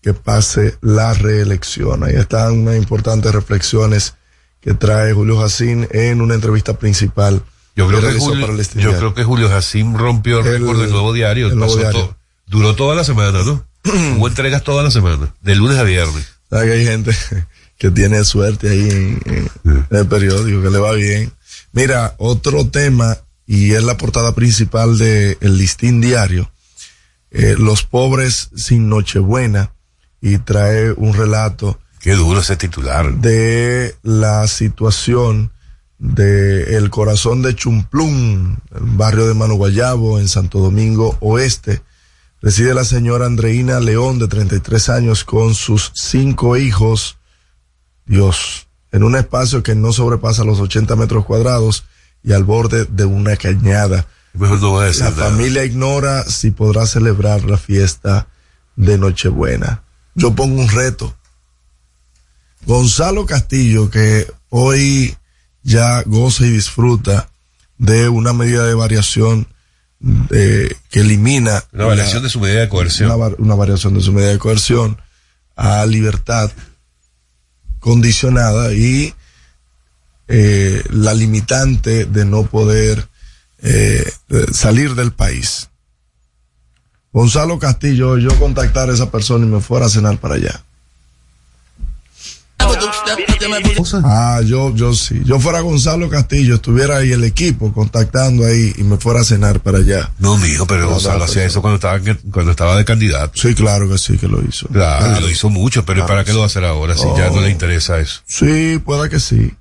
que 0.02 0.14
pase 0.14 0.78
la 0.82 1.14
reelección. 1.14 2.04
Ahí 2.04 2.16
están 2.16 2.54
unas 2.60 2.78
importantes 2.78 3.32
reflexiones 3.34 4.16
que 4.62 4.74
trae 4.74 5.14
Julio 5.14 5.40
Jacín 5.40 5.88
en 5.92 6.22
una 6.22 6.36
entrevista 6.36 6.78
principal. 6.78 7.44
Yo 7.76 7.88
creo, 7.88 8.02
que 8.02 8.20
Julio, 8.20 8.48
para 8.48 8.60
el 8.60 8.68
yo 8.76 8.98
creo 8.98 9.14
que 9.14 9.24
Julio 9.24 9.48
Jacín 9.50 9.98
rompió 9.98 10.40
el, 10.40 10.46
récord 10.60 10.82
del 10.82 10.92
nuevo 10.92 11.14
diario. 11.14 11.48
el 11.48 11.56
Nuevo 11.56 11.74
Pasó 11.74 11.80
Diario. 11.80 12.06
to- 12.08 12.18
duró 12.48 12.76
toda 12.76 12.96
la 12.96 13.04
semana, 13.04 13.44
¿no? 13.44 13.66
Hubo 14.18 14.28
entregas 14.28 14.64
toda 14.64 14.84
la 14.84 14.92
semana, 14.92 15.34
de 15.42 15.56
lunes 15.56 15.78
a 15.78 15.84
viernes. 15.84 16.28
¿Sabe 16.50 16.66
que 16.66 16.72
hay 16.74 16.86
gente 16.86 17.12
que 17.78 17.92
tiene 17.92 18.24
suerte 18.26 18.70
ahí 18.70 18.90
en, 18.90 19.22
en- 19.26 19.50
en 19.90 19.98
el 19.98 20.08
periódico, 20.08 20.62
que 20.62 20.70
le 20.70 20.80
va 20.80 20.92
bien. 20.94 21.32
Mira, 21.72 22.16
otro 22.18 22.68
tema, 22.68 23.18
y 23.48 23.72
es 23.74 23.84
la 23.84 23.96
portada 23.96 24.34
principal 24.36 24.98
de 24.98 25.38
El 25.40 25.58
Listín 25.58 26.02
Diario, 26.02 26.52
eh, 27.32 27.56
Los 27.58 27.84
pobres 27.84 28.50
sin 28.56 28.90
Nochebuena, 28.90 29.72
y 30.22 30.38
trae 30.40 30.92
un 30.92 31.14
relato 31.14 31.80
Qué 32.00 32.14
duro 32.14 32.40
ese 32.40 32.56
titular. 32.56 33.14
de 33.16 33.96
la 34.04 34.48
situación 34.48 35.52
de 35.98 36.78
el 36.78 36.90
corazón 36.90 37.42
de 37.42 37.56
Chumplum, 37.56 38.58
el 38.74 38.84
barrio 38.96 39.28
de 39.28 39.34
Mano 39.34 39.56
Guayabo, 39.56 40.20
en 40.20 40.30
Santo 40.30 40.60
Domingo 40.60 41.18
Oeste. 41.20 41.82
Reside 42.42 42.74
la 42.74 42.86
señora 42.86 43.26
Andreina 43.26 43.82
León, 43.82 44.18
de 44.18 44.30
33 44.30 44.90
años, 44.90 45.26
con 45.26 45.54
sus 45.54 45.92
cinco 45.94 46.56
hijos. 46.56 47.18
Dios, 48.06 48.68
en 48.94 49.04
un 49.04 49.18
espacio 49.18 49.62
que 49.62 49.76
no 49.76 49.92
sobrepasa 49.92 50.46
los 50.46 50.60
80 50.62 50.96
metros 50.96 51.26
cuadrados 51.26 51.84
y 52.24 52.32
al 52.32 52.46
borde 52.46 52.86
de 52.86 53.04
una 53.04 53.36
cañada. 53.36 54.08
La 54.34 55.12
familia 55.12 55.66
ignora 55.66 56.24
si 56.24 56.52
podrá 56.52 56.86
celebrar 56.86 57.44
la 57.44 57.58
fiesta 57.58 58.28
de 58.78 58.98
Nochebuena. 58.98 59.84
Yo 60.16 60.34
pongo 60.36 60.62
un 60.62 60.70
reto. 60.70 61.16
Gonzalo 62.66 63.26
Castillo, 63.26 63.90
que 63.90 64.28
hoy 64.50 65.16
ya 65.64 66.02
goza 66.04 66.46
y 66.46 66.50
disfruta 66.52 67.30
de 67.78 68.10
una 68.10 68.34
medida 68.34 68.66
de 68.66 68.74
variación 68.74 69.48
de- 70.00 70.76
que 70.90 71.02
elimina 71.02 71.64
Una 71.74 71.86
variación 71.86 72.24
de 72.24 72.30
su 72.30 72.40
medida 72.40 72.62
de 72.62 72.70
coerción. 72.70 73.08
una, 73.10 73.16
var- 73.18 73.36
una 73.40 73.56
variación 73.56 73.94
de 73.94 74.02
su 74.02 74.12
medida 74.12 74.32
de 74.32 74.40
coerción 74.40 74.98
a 75.56 75.86
libertad 75.86 76.52
condicionada 77.80 78.74
y 78.74 79.14
eh, 80.28 80.84
la 80.92 81.14
limitante 81.14 82.06
de 82.06 82.26
no 82.26 82.44
poder 82.46 83.08
eh, 83.62 84.10
salir 84.54 84.96
del 84.96 85.12
país. 85.12 85.69
Gonzalo 87.12 87.58
Castillo, 87.60 88.18
yo 88.18 88.38
contactar 88.40 88.90
a 88.90 88.94
esa 88.94 89.10
persona 89.10 89.46
y 89.46 89.50
me 89.50 89.62
fuera 89.62 89.88
a 89.88 89.90
cenar 89.90 90.18
para 90.20 90.36
allá. 90.36 90.64
Ah, 94.04 94.42
yo, 94.46 94.76
yo 94.76 94.94
sí. 94.94 95.22
Yo 95.26 95.40
fuera 95.40 95.62
Gonzalo 95.62 96.10
Castillo, 96.10 96.56
estuviera 96.56 96.98
ahí 96.98 97.12
el 97.12 97.24
equipo 97.24 97.74
contactando 97.74 98.46
ahí 98.46 98.74
y 98.78 98.84
me 98.84 98.98
fuera 98.98 99.22
a 99.22 99.24
cenar 99.24 99.60
para 99.62 99.80
allá. 99.80 100.12
No, 100.20 100.38
mijo, 100.38 100.68
pero 100.68 100.82
No, 100.84 100.90
Gonzalo 100.92 101.24
hacía 101.24 101.46
eso 101.46 101.62
cuando 101.62 101.76
estaba, 101.76 102.00
cuando 102.32 102.52
estaba 102.52 102.76
de 102.78 102.86
candidato. 102.86 103.32
Sí, 103.36 103.56
claro 103.56 103.90
que 103.90 103.98
sí 103.98 104.18
que 104.18 104.28
lo 104.28 104.42
hizo. 104.44 104.68
Claro, 104.68 105.20
lo 105.22 105.30
hizo 105.30 105.50
mucho, 105.50 105.86
pero 105.86 106.06
¿para 106.06 106.24
qué 106.24 106.34
lo 106.34 106.40
va 106.40 106.46
a 106.46 106.48
hacer 106.48 106.66
ahora 106.66 106.96
si 106.96 107.06
ya 107.18 107.30
no 107.30 107.42
le 107.42 107.50
interesa 107.50 108.00
eso? 108.00 108.22
Sí, 108.28 108.80
pueda 108.84 109.10
que 109.10 109.20
sí. 109.20 109.52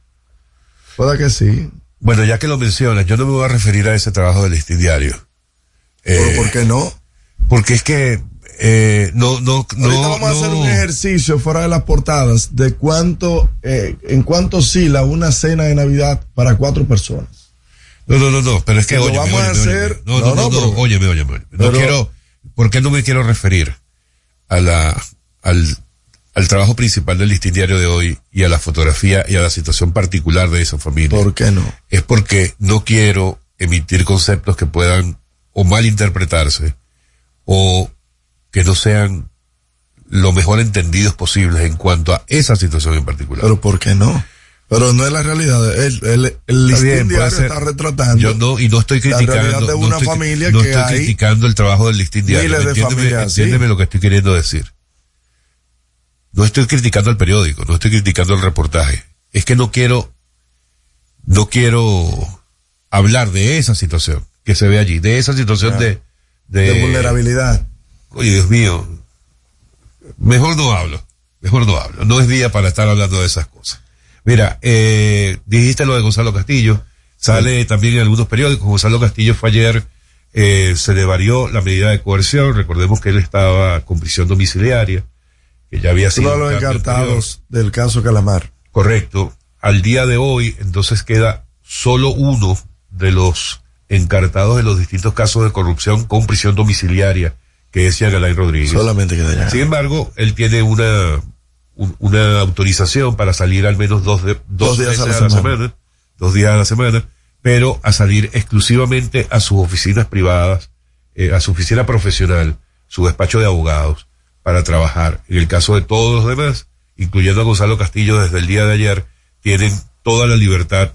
Pueda 0.96 1.16
que 1.16 1.30
sí. 1.30 1.70
Bueno, 2.00 2.24
ya 2.24 2.38
que 2.38 2.48
lo 2.48 2.58
mencionas, 2.58 3.06
yo 3.06 3.16
no 3.16 3.24
me 3.26 3.32
voy 3.32 3.44
a 3.44 3.48
referir 3.48 3.88
a 3.88 3.94
ese 3.94 4.12
trabajo 4.12 4.42
del 4.42 4.52
listín 4.52 4.78
diario. 4.78 5.16
Pero 6.02 6.24
Eh, 6.24 6.34
¿por 6.36 6.50
qué 6.50 6.64
no? 6.64 6.92
Porque 7.48 7.74
es 7.74 7.82
que 7.82 8.20
eh, 8.60 9.10
no, 9.14 9.40
no, 9.40 9.66
no. 9.76 9.84
Ahorita 9.86 10.08
vamos 10.08 10.28
a 10.28 10.32
hacer 10.32 10.48
un 10.50 10.66
ejercicio 10.66 11.38
fuera 11.38 11.60
de 11.60 11.68
las 11.68 11.82
portadas 11.82 12.56
de 12.56 12.74
cuánto, 12.74 13.50
eh, 13.62 13.96
en 14.08 14.22
cuánto 14.22 14.58
oscila 14.58 15.04
una 15.04 15.30
cena 15.32 15.64
de 15.64 15.74
Navidad 15.74 16.24
para 16.34 16.56
cuatro 16.56 16.84
personas. 16.86 17.28
No, 18.06 18.18
no, 18.18 18.30
no, 18.30 18.40
no, 18.42 18.62
pero 18.64 18.80
es 18.80 18.86
que 18.86 18.98
óyeme, 18.98 19.18
vamos 19.18 19.42
a 19.42 19.50
hacer- 19.50 19.92
óyeme. 19.92 20.00
No, 20.06 20.20
no, 20.20 20.34
no, 20.34 20.50
no, 20.50 20.60
no, 20.60 20.68
óyeme, 20.78 21.06
óyeme. 21.08 21.38
No 21.50 21.58
pero- 21.58 21.72
quiero, 21.72 22.10
¿por 22.54 22.70
qué 22.70 22.80
no 22.80 22.90
me 22.90 23.02
quiero 23.02 23.22
referir 23.22 23.74
a 24.48 24.60
la, 24.60 25.02
al, 25.42 25.76
al 26.34 26.48
trabajo 26.48 26.74
principal 26.74 27.18
del 27.18 27.28
listín 27.28 27.52
diario 27.52 27.78
de 27.78 27.86
hoy 27.86 28.18
y 28.32 28.44
a 28.44 28.48
la 28.48 28.58
fotografía 28.58 29.24
y 29.28 29.36
a 29.36 29.40
la 29.42 29.50
situación 29.50 29.92
particular 29.92 30.48
de 30.50 30.62
esa 30.62 30.78
familia? 30.78 31.18
¿Por 31.18 31.34
qué 31.34 31.50
no? 31.52 31.62
es 31.90 32.02
porque 32.02 32.54
no 32.58 32.82
quiero 32.84 33.38
emitir 33.58 34.04
conceptos 34.04 34.56
que 34.56 34.66
puedan 34.66 35.18
o 35.52 35.64
malinterpretarse 35.64 36.74
o 37.50 37.90
que 38.50 38.62
no 38.62 38.74
sean 38.74 39.30
lo 40.10 40.32
mejor 40.32 40.60
entendidos 40.60 41.14
posibles 41.14 41.62
en 41.62 41.76
cuanto 41.76 42.12
a 42.14 42.22
esa 42.26 42.56
situación 42.56 42.94
en 42.94 43.06
particular. 43.06 43.40
Pero 43.42 43.58
¿por 43.60 43.78
qué 43.78 43.94
no? 43.94 44.22
Pero 44.68 44.92
no 44.92 45.06
es 45.06 45.12
la 45.12 45.22
realidad. 45.22 45.74
El, 45.82 46.04
el, 46.04 46.36
el 46.46 46.70
Está 46.70 46.82
bien, 46.82 47.06
puede 47.06 47.18
diario 47.20 47.30
ser. 47.36 47.46
está 47.46 47.60
retratando. 47.60 48.16
Yo 48.20 48.34
no, 48.34 48.58
y 48.58 48.68
no 48.68 48.80
estoy 48.80 48.98
la 49.00 49.16
criticando. 49.16 49.32
realidad 49.42 49.60
de 49.60 49.66
no 49.68 49.76
una 49.78 49.96
estoy- 49.96 50.06
familia 50.06 50.50
no 50.50 50.60
que 50.60 50.68
estoy 50.68 50.82
hay 50.82 50.96
criticando 50.98 51.46
el 51.46 51.54
trabajo 51.54 51.86
del 51.86 51.96
listín 51.96 52.26
diario. 52.26 52.50
de 52.50 52.68
Entiéndeme, 52.68 53.22
entiéndeme 53.22 53.66
lo 53.68 53.78
que 53.78 53.84
estoy 53.84 54.00
queriendo 54.00 54.34
decir. 54.34 54.70
No 56.32 56.44
estoy 56.44 56.66
criticando 56.66 57.08
el 57.10 57.16
periódico, 57.16 57.64
no 57.64 57.74
estoy 57.74 57.90
criticando 57.92 58.34
el 58.34 58.42
reportaje. 58.42 59.02
Es 59.32 59.46
que 59.46 59.56
no 59.56 59.72
quiero, 59.72 60.12
no 61.24 61.48
quiero 61.48 62.10
hablar 62.90 63.30
de 63.30 63.56
esa 63.58 63.74
situación 63.74 64.26
que 64.44 64.54
se 64.54 64.68
ve 64.68 64.78
allí, 64.78 64.98
de 64.98 65.16
esa 65.18 65.32
situación 65.32 65.78
de, 65.78 66.00
de, 66.48 66.62
de 66.62 66.82
vulnerabilidad. 66.82 67.66
Oye, 68.10 68.32
Dios 68.32 68.50
mío, 68.50 68.86
mejor 70.16 70.56
no 70.56 70.72
hablo, 70.72 71.02
mejor 71.40 71.66
no 71.66 71.76
hablo. 71.76 72.04
No 72.04 72.20
es 72.20 72.28
día 72.28 72.50
para 72.50 72.68
estar 72.68 72.88
hablando 72.88 73.20
de 73.20 73.26
esas 73.26 73.46
cosas. 73.46 73.80
Mira, 74.24 74.58
eh, 74.60 75.38
dijiste 75.46 75.86
lo 75.86 75.94
de 75.94 76.02
Gonzalo 76.02 76.34
Castillo, 76.34 76.82
sale 77.16 77.64
también 77.64 77.94
en 77.94 78.00
algunos 78.00 78.26
periódicos. 78.26 78.66
Gonzalo 78.66 79.00
Castillo 79.00 79.34
fue 79.34 79.50
ayer, 79.50 79.86
eh, 80.34 80.74
se 80.76 80.94
le 80.94 81.04
varió 81.04 81.48
la 81.48 81.62
medida 81.62 81.90
de 81.90 82.02
coerción. 82.02 82.54
Recordemos 82.54 83.00
que 83.00 83.10
él 83.10 83.18
estaba 83.18 83.80
con 83.80 84.00
prisión 84.00 84.28
domiciliaria, 84.28 85.04
que 85.70 85.80
ya 85.80 85.90
había 85.90 86.10
sido. 86.10 86.34
Uno 86.34 86.46
de 86.46 86.52
los 86.52 86.62
encartados 86.62 87.40
del 87.48 87.70
caso 87.70 88.02
Calamar. 88.02 88.52
Correcto. 88.70 89.32
Al 89.60 89.82
día 89.82 90.06
de 90.06 90.18
hoy, 90.18 90.56
entonces 90.60 91.02
queda 91.02 91.46
solo 91.62 92.10
uno 92.10 92.58
de 92.90 93.12
los 93.12 93.62
encartados 93.88 94.56
de 94.56 94.62
los 94.62 94.78
distintos 94.78 95.14
casos 95.14 95.44
de 95.44 95.52
corrupción 95.52 96.04
con 96.04 96.26
prisión 96.26 96.54
domiciliaria, 96.54 97.34
que 97.70 97.86
es 97.86 97.98
Yagalay 97.98 98.32
Rodríguez. 98.34 98.70
Solamente 98.72 99.16
queda 99.16 99.30
allá. 99.30 99.50
Sin 99.50 99.60
embargo, 99.60 100.12
él 100.16 100.34
tiene 100.34 100.62
una, 100.62 101.20
un- 101.74 101.96
una 101.98 102.40
autorización 102.40 103.16
para 103.16 103.32
salir 103.32 103.66
al 103.66 103.76
menos 103.76 104.04
dos, 104.04 104.22
de, 104.24 104.34
dos, 104.48 104.76
Dos 104.76 104.78
días 104.78 105.00
a 105.00 105.06
la 105.06 105.30
semana. 105.30 105.74
dos 106.18 106.34
días 106.34 106.50
a 106.52 106.56
la 106.56 106.64
semana, 106.64 107.04
pero 107.42 107.78
a 107.82 107.92
salir 107.92 108.30
exclusivamente 108.34 109.26
a 109.30 109.40
sus 109.40 109.58
oficinas 109.64 110.06
privadas, 110.06 110.70
eh, 111.14 111.32
a 111.32 111.40
su 111.40 111.52
oficina 111.52 111.86
profesional, 111.86 112.56
su 112.88 113.04
despacho 113.06 113.38
de 113.40 113.46
abogados, 113.46 114.06
para 114.42 114.64
trabajar. 114.64 115.22
En 115.28 115.38
el 115.38 115.46
caso 115.48 115.74
de 115.74 115.82
todos 115.82 116.24
los 116.24 116.36
demás, 116.36 116.66
incluyendo 116.96 117.40
a 117.40 117.44
Gonzalo 117.44 117.78
Castillo 117.78 118.18
desde 118.18 118.38
el 118.38 118.46
día 118.46 118.64
de 118.66 118.72
ayer, 118.74 119.06
tienen 119.40 119.72
toda 120.02 120.26
la 120.26 120.36
libertad 120.36 120.92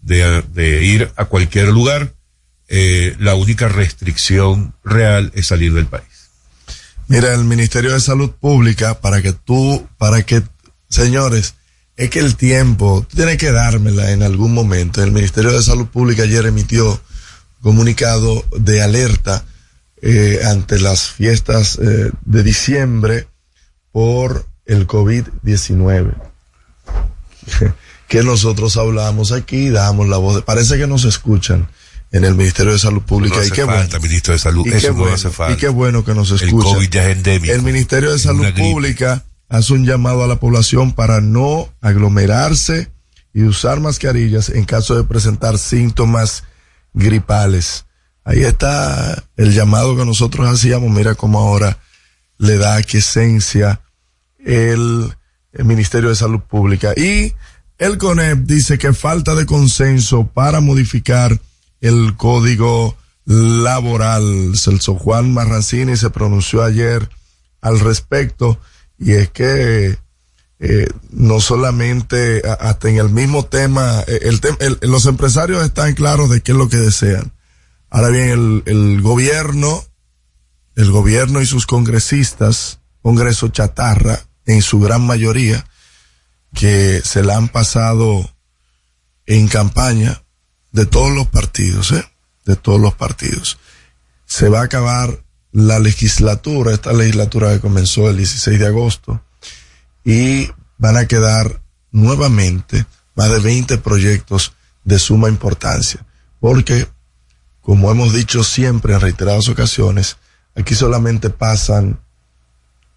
de, 0.00 0.42
de 0.42 0.84
ir 0.84 1.10
a 1.16 1.24
cualquier 1.26 1.68
lugar. 1.68 2.12
Eh, 2.68 3.16
la 3.20 3.34
única 3.34 3.68
restricción 3.68 4.74
real 4.84 5.30
es 5.34 5.46
salir 5.46 5.72
del 5.72 5.86
país. 5.86 6.30
Mira, 7.08 7.32
el 7.32 7.44
Ministerio 7.44 7.92
de 7.92 8.00
Salud 8.00 8.30
Pública, 8.32 9.00
para 9.00 9.22
que 9.22 9.32
tú, 9.32 9.86
para 9.98 10.24
que, 10.24 10.42
señores, 10.88 11.54
es 11.96 12.10
que 12.10 12.18
el 12.18 12.36
tiempo, 12.36 13.06
tú 13.08 13.16
tienes 13.16 13.36
que 13.36 13.52
dármela 13.52 14.10
en 14.10 14.22
algún 14.22 14.52
momento. 14.52 15.02
El 15.02 15.12
Ministerio 15.12 15.52
de 15.52 15.62
Salud 15.62 15.86
Pública 15.86 16.24
ayer 16.24 16.44
emitió 16.46 17.00
comunicado 17.62 18.44
de 18.58 18.82
alerta 18.82 19.44
eh, 20.02 20.40
ante 20.44 20.80
las 20.80 21.10
fiestas 21.10 21.78
eh, 21.78 22.10
de 22.24 22.42
diciembre 22.42 23.28
por 23.92 24.46
el 24.66 24.86
COVID-19. 24.86 26.14
que 28.08 28.22
nosotros 28.22 28.76
hablamos 28.76 29.32
aquí, 29.32 29.70
damos 29.70 30.08
la 30.08 30.16
voz, 30.16 30.42
parece 30.42 30.76
que 30.76 30.86
nos 30.86 31.04
escuchan 31.04 31.68
en 32.12 32.24
el 32.24 32.34
Ministerio 32.34 32.72
de 32.72 32.78
Salud 32.78 33.02
Pública. 33.02 33.36
No 33.36 33.44
y 33.44 33.50
qué 33.50 33.64
falta, 33.64 33.98
bueno. 33.98 34.08
ministro 34.08 34.32
de 34.32 34.38
Salud, 34.38 34.66
Y 34.66 34.70
eso 34.70 34.80
qué 34.80 34.88
no 34.88 34.98
bueno, 35.00 35.14
hace 35.14 35.30
falta. 35.30 35.54
Y 35.54 35.56
qué 35.56 35.68
bueno 35.68 36.04
que 36.04 36.14
nos 36.14 36.30
El 36.30 36.48
escuchan. 36.48 36.74
COVID 36.74 36.90
ya 36.90 37.10
es 37.10 37.16
endémico. 37.16 37.54
El 37.54 37.62
Ministerio 37.62 38.12
de 38.12 38.18
Salud. 38.18 38.46
Pública 38.54 39.24
hace 39.48 39.72
un 39.72 39.84
llamado 39.84 40.24
a 40.24 40.26
la 40.26 40.36
población 40.36 40.92
para 40.92 41.20
no 41.20 41.68
aglomerarse 41.80 42.90
y 43.32 43.42
usar 43.42 43.80
mascarillas 43.80 44.48
en 44.48 44.64
caso 44.64 44.96
de 44.96 45.04
presentar 45.04 45.58
síntomas 45.58 46.44
gripales. 46.94 47.84
Ahí 48.24 48.42
está 48.42 49.24
el 49.36 49.52
llamado 49.52 49.96
que 49.96 50.04
nosotros 50.04 50.48
hacíamos. 50.48 50.90
Mira 50.90 51.14
cómo 51.14 51.38
ahora 51.38 51.78
le 52.38 52.56
da 52.56 52.78
esencia 52.80 53.80
el, 54.38 55.12
el 55.52 55.64
Ministerio 55.64 56.08
de 56.08 56.16
Salud 56.16 56.40
Pública. 56.40 56.92
Y 56.96 57.34
el 57.78 57.98
CONEP 57.98 58.38
dice 58.38 58.78
que 58.78 58.92
falta 58.92 59.34
de 59.34 59.46
consenso 59.46 60.26
para 60.26 60.60
modificar 60.60 61.38
el 61.80 62.16
código 62.16 62.96
laboral. 63.24 64.52
Celso 64.56 64.94
Juan 64.96 65.32
Marrancini 65.32 65.96
se 65.96 66.10
pronunció 66.10 66.62
ayer 66.62 67.08
al 67.60 67.80
respecto 67.80 68.58
y 68.98 69.12
es 69.12 69.30
que 69.30 69.98
eh, 70.58 70.88
no 71.10 71.40
solamente 71.40 72.42
hasta 72.60 72.88
en 72.88 72.96
el 72.96 73.10
mismo 73.10 73.44
tema, 73.44 74.02
eh, 74.06 74.30
el- 74.60 74.78
los 74.82 75.04
empresarios 75.06 75.62
están 75.64 75.94
claros 75.94 76.30
de 76.30 76.40
qué 76.40 76.52
es 76.52 76.58
lo 76.58 76.68
que 76.68 76.78
desean. 76.78 77.32
Ahora 77.90 78.08
bien, 78.08 78.30
el, 78.30 78.62
el 78.66 79.02
gobierno, 79.02 79.84
el 80.76 80.90
gobierno 80.90 81.40
y 81.42 81.46
sus 81.46 81.66
congresistas, 81.66 82.80
Congreso 83.02 83.48
Chatarra, 83.48 84.18
en 84.46 84.62
su 84.62 84.80
gran 84.80 85.06
mayoría, 85.06 85.66
que 86.54 87.00
se 87.04 87.22
la 87.22 87.36
han 87.36 87.48
pasado 87.48 88.28
en 89.26 89.48
campaña 89.48 90.22
de 90.76 90.84
todos 90.84 91.10
los 91.10 91.26
partidos, 91.28 91.90
¿eh? 91.92 92.04
De 92.44 92.54
todos 92.54 92.78
los 92.78 92.94
partidos. 92.94 93.58
Se 94.26 94.50
va 94.50 94.60
a 94.60 94.64
acabar 94.64 95.24
la 95.50 95.78
legislatura, 95.78 96.74
esta 96.74 96.92
legislatura 96.92 97.50
que 97.54 97.60
comenzó 97.60 98.10
el 98.10 98.18
16 98.18 98.58
de 98.58 98.66
agosto, 98.66 99.22
y 100.04 100.50
van 100.76 100.98
a 100.98 101.06
quedar 101.06 101.62
nuevamente 101.92 102.84
más 103.14 103.30
de 103.30 103.38
20 103.38 103.78
proyectos 103.78 104.52
de 104.84 104.98
suma 104.98 105.30
importancia, 105.30 106.04
porque, 106.40 106.86
como 107.62 107.90
hemos 107.90 108.12
dicho 108.12 108.44
siempre 108.44 108.92
en 108.92 109.00
reiteradas 109.00 109.48
ocasiones, 109.48 110.18
aquí 110.54 110.74
solamente 110.74 111.30
pasan 111.30 111.98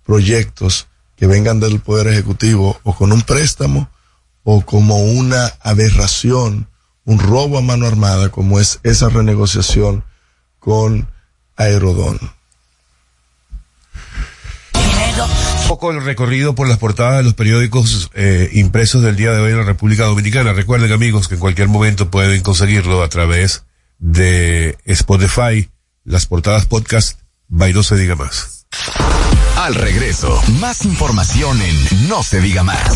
proyectos 0.06 0.88
que 1.15 1.28
vengan 1.28 1.62
del 1.62 1.80
Poder 1.80 2.08
Ejecutivo 2.08 2.78
o 2.84 2.94
con 2.94 3.13
un 3.13 3.22
préstamo 3.22 3.89
o 4.44 4.65
como 4.65 5.02
una 5.02 5.54
aberración, 5.62 6.68
un 7.10 7.17
robo 7.17 7.58
a 7.58 7.62
mano 7.62 7.88
armada, 7.88 8.30
como 8.30 8.60
es 8.60 8.80
esa 8.84 9.10
renegociación 9.10 10.04
con 10.60 11.10
Aerodón. 11.56 12.19
Un 14.76 15.67
poco 15.67 15.89
el 15.89 16.04
recorrido 16.04 16.54
por 16.54 16.67
las 16.67 16.78
portadas 16.78 17.17
de 17.17 17.24
los 17.24 17.34
periódicos 17.34 18.12
eh, 18.13 18.52
impresos 18.54 19.02
del 19.02 19.15
día 19.15 19.32
de 19.32 19.39
hoy 19.39 19.52
en 19.52 19.58
la 19.58 19.63
República 19.63 20.06
Dominicana. 20.06 20.54
Recuerden 20.54 20.91
amigos 20.91 21.28
que 21.28 21.34
en 21.34 21.39
cualquier 21.39 21.67
momento 21.67 22.12
pueden 22.12 22.43
conseguirlo 22.43 23.02
a 23.02 23.10
través 23.10 23.63
de 23.98 24.78
Spotify, 24.86 25.67
las 26.04 26.28
portadas 26.28 26.67
podcast, 26.67 27.22
by 27.48 27.74
no 27.74 27.82
se 27.82 27.95
diga 27.98 28.15
más. 28.15 28.67
Al 29.58 29.74
regreso, 29.74 30.39
más 30.60 30.86
información 30.86 31.60
en 31.60 32.08
No 32.08 32.22
se 32.22 32.39
diga 32.39 32.62
más. 32.62 32.95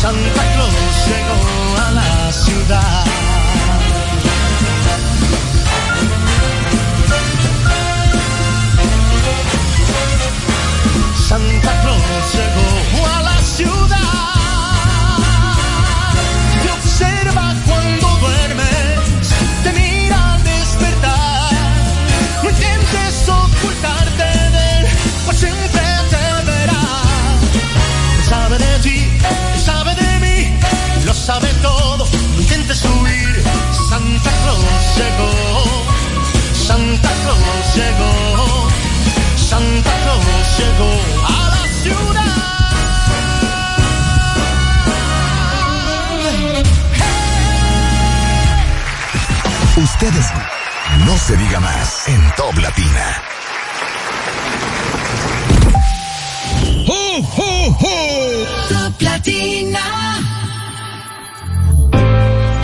Santa 0.00 0.42
Claus 0.54 0.94
llegó 1.08 1.40
a 1.86 1.90
la 1.98 2.32
ciudad. 2.32 3.04
Santa 11.28 11.72
Claus 11.82 12.24
llegó 12.34 13.06
a 13.06 13.22
la 13.22 13.42
ciudad. 13.42 14.31
Sabe 31.32 31.48
todo. 31.62 32.04
No 32.34 32.40
intentes 32.40 32.84
huir. 32.84 33.42
Santa 33.88 34.30
Claus 34.42 34.96
llegó, 34.98 35.30
Santa 36.68 37.10
Claus 37.22 37.66
llegó, 37.76 38.12
Santa 39.36 39.92
Claus 40.02 40.26
llegó 40.58 40.92
a 41.26 41.30
la 41.52 41.62
ciudad. 41.82 42.32
Ustedes 49.76 50.26
no 51.06 51.16
se 51.18 51.36
diga 51.36 51.60
más 51.60 52.08
en 52.08 52.20
Top 52.36 52.56
Latina. 52.58 53.22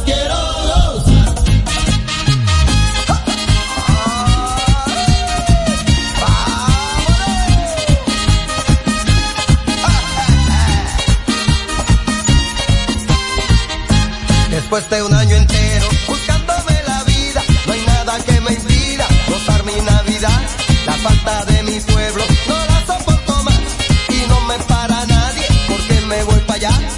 Después 14.72 14.90
de 14.90 15.04
un 15.04 15.14
año 15.14 15.36
entero 15.36 15.86
buscándome 16.08 16.82
la 16.88 17.04
vida, 17.04 17.44
no 17.68 17.74
hay 17.74 17.82
nada 17.86 18.18
que 18.24 18.40
me 18.40 18.54
impida 18.54 19.06
gozar 19.28 19.66
mi 19.66 19.74
Navidad. 19.74 20.42
La 20.86 20.94
falta 20.94 21.44
de 21.44 21.64
mi 21.64 21.78
pueblo 21.82 22.24
no 22.48 22.56
la 22.56 22.86
soporto 22.86 23.44
más 23.44 23.60
y 24.08 24.30
no 24.30 24.40
me 24.48 24.58
para 24.60 25.06
nadie 25.08 25.46
porque 25.68 26.00
me 26.08 26.24
voy 26.24 26.40
para 26.48 26.70
allá. 26.70 26.91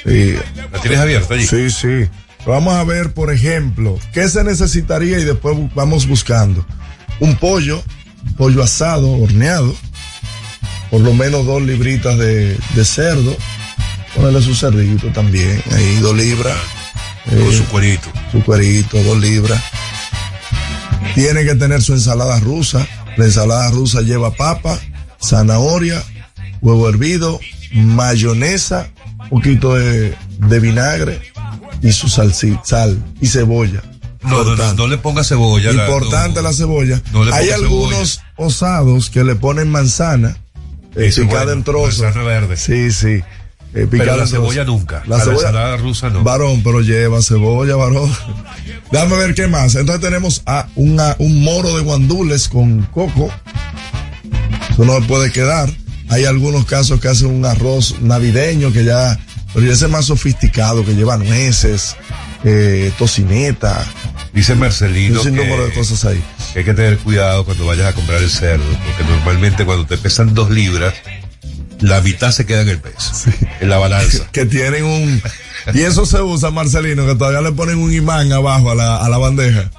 Sí. 0.03 0.35
¿La 0.71 0.81
tienes 0.81 0.99
abierta 0.99 1.33
allí? 1.33 1.45
Sí, 1.45 1.69
sí. 1.69 2.09
Vamos 2.45 2.75
a 2.75 2.83
ver, 2.83 3.13
por 3.13 3.31
ejemplo, 3.31 3.97
qué 4.13 4.29
se 4.29 4.43
necesitaría 4.43 5.19
y 5.19 5.23
después 5.23 5.57
vamos 5.73 6.07
buscando. 6.07 6.65
Un 7.19 7.35
pollo, 7.37 7.81
pollo 8.37 8.61
asado, 8.61 9.11
horneado, 9.11 9.75
por 10.91 11.01
lo 11.01 11.13
menos 11.13 11.45
dos 11.45 11.61
libritas 11.61 12.17
de, 12.17 12.57
de 12.75 12.85
cerdo. 12.85 13.35
Ponele 14.15 14.41
su 14.41 14.55
cerdito 14.55 15.07
también, 15.07 15.61
ahí 15.71 15.97
dos 16.01 16.15
libras. 16.15 16.55
Con 17.29 17.37
Eh, 17.39 17.53
su 17.57 17.65
cuerito. 17.65 18.07
su 18.31 18.43
cuerito, 18.43 19.01
dos 19.03 19.17
libras. 19.19 19.61
Tiene 21.15 21.45
que 21.45 21.55
tener 21.55 21.81
su 21.81 21.93
ensalada 21.93 22.39
rusa. 22.39 22.87
La 23.17 23.25
ensalada 23.25 23.69
rusa 23.71 24.01
lleva 24.01 24.31
papa, 24.31 24.77
zanahoria, 25.23 26.03
huevo 26.61 26.89
hervido, 26.89 27.39
mayonesa, 27.73 28.89
un 29.29 29.29
poquito 29.29 29.75
de, 29.75 30.15
de 30.39 30.59
vinagre 30.59 31.21
y 31.81 31.91
su 31.93 32.09
sal 32.09 32.33
y 33.21 33.27
cebolla. 33.27 33.81
No, 34.23 34.43
no, 34.43 34.73
no, 34.73 34.87
le 34.87 34.97
pongas 34.97 35.27
cebolla. 35.27 35.71
la- 35.71 35.85
Importante 35.85 36.41
no. 36.41 36.49
la 36.49 36.53
cebolla. 36.53 37.01
Hay 37.31 37.51
algunos 37.51 38.21
osados 38.35 39.09
que 39.09 39.23
le 39.23 39.35
ponen 39.35 39.69
manzana 39.71 40.35
eh, 40.95 41.11
picada 41.15 41.45
bueno, 41.45 41.51
en 41.53 41.63
trozos. 41.63 42.13
verde. 42.15 42.57
Sí, 42.57 42.91
sí. 42.91 43.21
Eh, 43.75 43.87
Pero 43.89 44.15
la 44.17 44.25
cebolla 44.25 44.63
nunca. 44.63 45.03
La 45.05 45.19
cebolla. 45.19 45.37
ensalada 45.47 45.77
rusa 45.77 46.09
no. 46.09 46.23
Varón, 46.23 46.61
pero 46.63 46.81
lleva 46.81 47.21
cebolla, 47.21 47.75
varón. 47.75 48.09
Déjame 48.91 49.17
ver 49.17 49.35
qué 49.35 49.47
más. 49.47 49.75
Entonces 49.75 50.01
tenemos 50.01 50.41
a 50.45 50.67
una- 50.75 51.15
un 51.19 51.43
moro 51.43 51.75
de 51.75 51.83
guandules 51.83 52.47
con 52.47 52.81
coco. 52.83 53.29
Eso 54.71 54.85
no 54.85 54.99
puede 55.07 55.31
quedar. 55.31 55.69
Hay 56.09 56.25
algunos 56.25 56.65
casos 56.65 56.99
que 56.99 57.07
hacen 57.07 57.27
un 57.27 57.45
arroz 57.45 57.95
navideño 58.01 58.71
que 58.71 58.83
ya, 58.85 59.17
pero 59.53 59.71
ese 59.71 59.85
es 59.85 59.91
más 59.91 60.05
sofisticado, 60.05 60.85
que 60.85 60.93
lleva 60.95 61.17
nueces, 61.17 61.95
eh, 62.43 62.91
tocineta. 62.97 63.83
Dice 64.33 64.53
Marcelino 64.53 65.21
Un 65.21 65.25
que, 65.25 65.29
sinnúmero 65.31 65.65
de 65.65 65.73
cosas 65.73 66.03
ahí. 66.05 66.21
que 66.53 66.59
hay 66.59 66.65
que 66.65 66.73
tener 66.73 66.97
cuidado 66.99 67.43
cuando 67.45 67.65
vayas 67.65 67.87
a 67.87 67.93
comprar 67.93 68.21
el 68.21 68.29
cerdo, 68.29 68.65
porque 68.85 69.09
normalmente 69.11 69.65
cuando 69.65 69.85
te 69.87 69.97
pesan 69.97 70.33
dos 70.33 70.49
libras, 70.51 70.93
la 71.85 72.01
mitad 72.01 72.31
se 72.31 72.45
queda 72.45 72.61
en 72.61 72.69
el 72.69 72.79
peso, 72.79 73.29
en 73.59 73.69
la 73.69 73.77
balanza. 73.77 74.27
que 74.31 74.45
tienen 74.45 74.83
un... 74.83 75.21
Y 75.73 75.81
eso 75.81 76.05
se 76.05 76.21
usa, 76.21 76.51
Marcelino, 76.51 77.05
que 77.05 77.15
todavía 77.15 77.41
le 77.41 77.51
ponen 77.51 77.77
un 77.77 77.93
imán 77.93 78.31
abajo 78.31 78.71
a 78.71 78.75
la, 78.75 78.97
a 78.97 79.09
la 79.09 79.17
bandeja. 79.17 79.69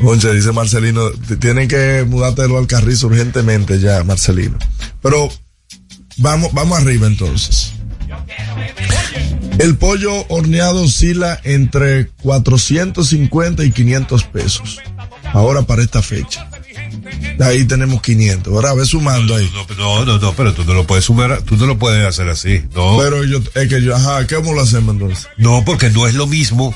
Conche, 0.00 0.32
dice 0.32 0.52
Marcelino, 0.52 1.10
tienen 1.40 1.68
que 1.68 2.04
mudártelo 2.06 2.58
al 2.58 2.66
carrizo 2.66 3.06
urgentemente 3.06 3.80
ya, 3.80 4.04
Marcelino. 4.04 4.58
Pero 5.02 5.28
vamos, 6.18 6.52
vamos 6.52 6.78
arriba 6.78 7.06
entonces. 7.06 7.72
El 9.58 9.76
pollo 9.76 10.26
horneado 10.28 10.82
oscila 10.82 11.40
entre 11.44 12.08
450 12.22 13.64
y 13.64 13.70
500 13.70 14.24
pesos. 14.24 14.78
Ahora 15.32 15.62
para 15.62 15.82
esta 15.82 16.02
fecha. 16.02 16.48
Ahí 17.40 17.64
tenemos 17.64 18.00
500. 18.02 18.52
Ahora 18.52 18.74
ve 18.74 18.84
sumando 18.86 19.34
ahí. 19.36 19.50
No, 19.78 20.04
no, 20.04 20.18
no, 20.18 20.32
pero 20.34 20.54
tú 20.54 20.64
no 20.64 20.74
lo 20.74 20.86
puedes 20.86 21.04
sumar, 21.04 21.42
tú 21.42 21.56
no 21.56 21.66
lo 21.66 21.78
puedes 21.78 22.04
hacer 22.06 22.28
así, 22.28 22.62
no. 22.74 22.96
Pero 22.98 23.24
yo, 23.24 23.40
es 23.54 23.68
que 23.68 23.82
yo, 23.82 23.94
ajá, 23.94 24.26
¿cómo 24.26 24.52
lo 24.52 24.62
hacemos 24.62 24.94
entonces? 24.94 25.28
No, 25.36 25.64
porque 25.64 25.90
no 25.90 26.06
es 26.06 26.14
lo 26.14 26.26
mismo 26.26 26.74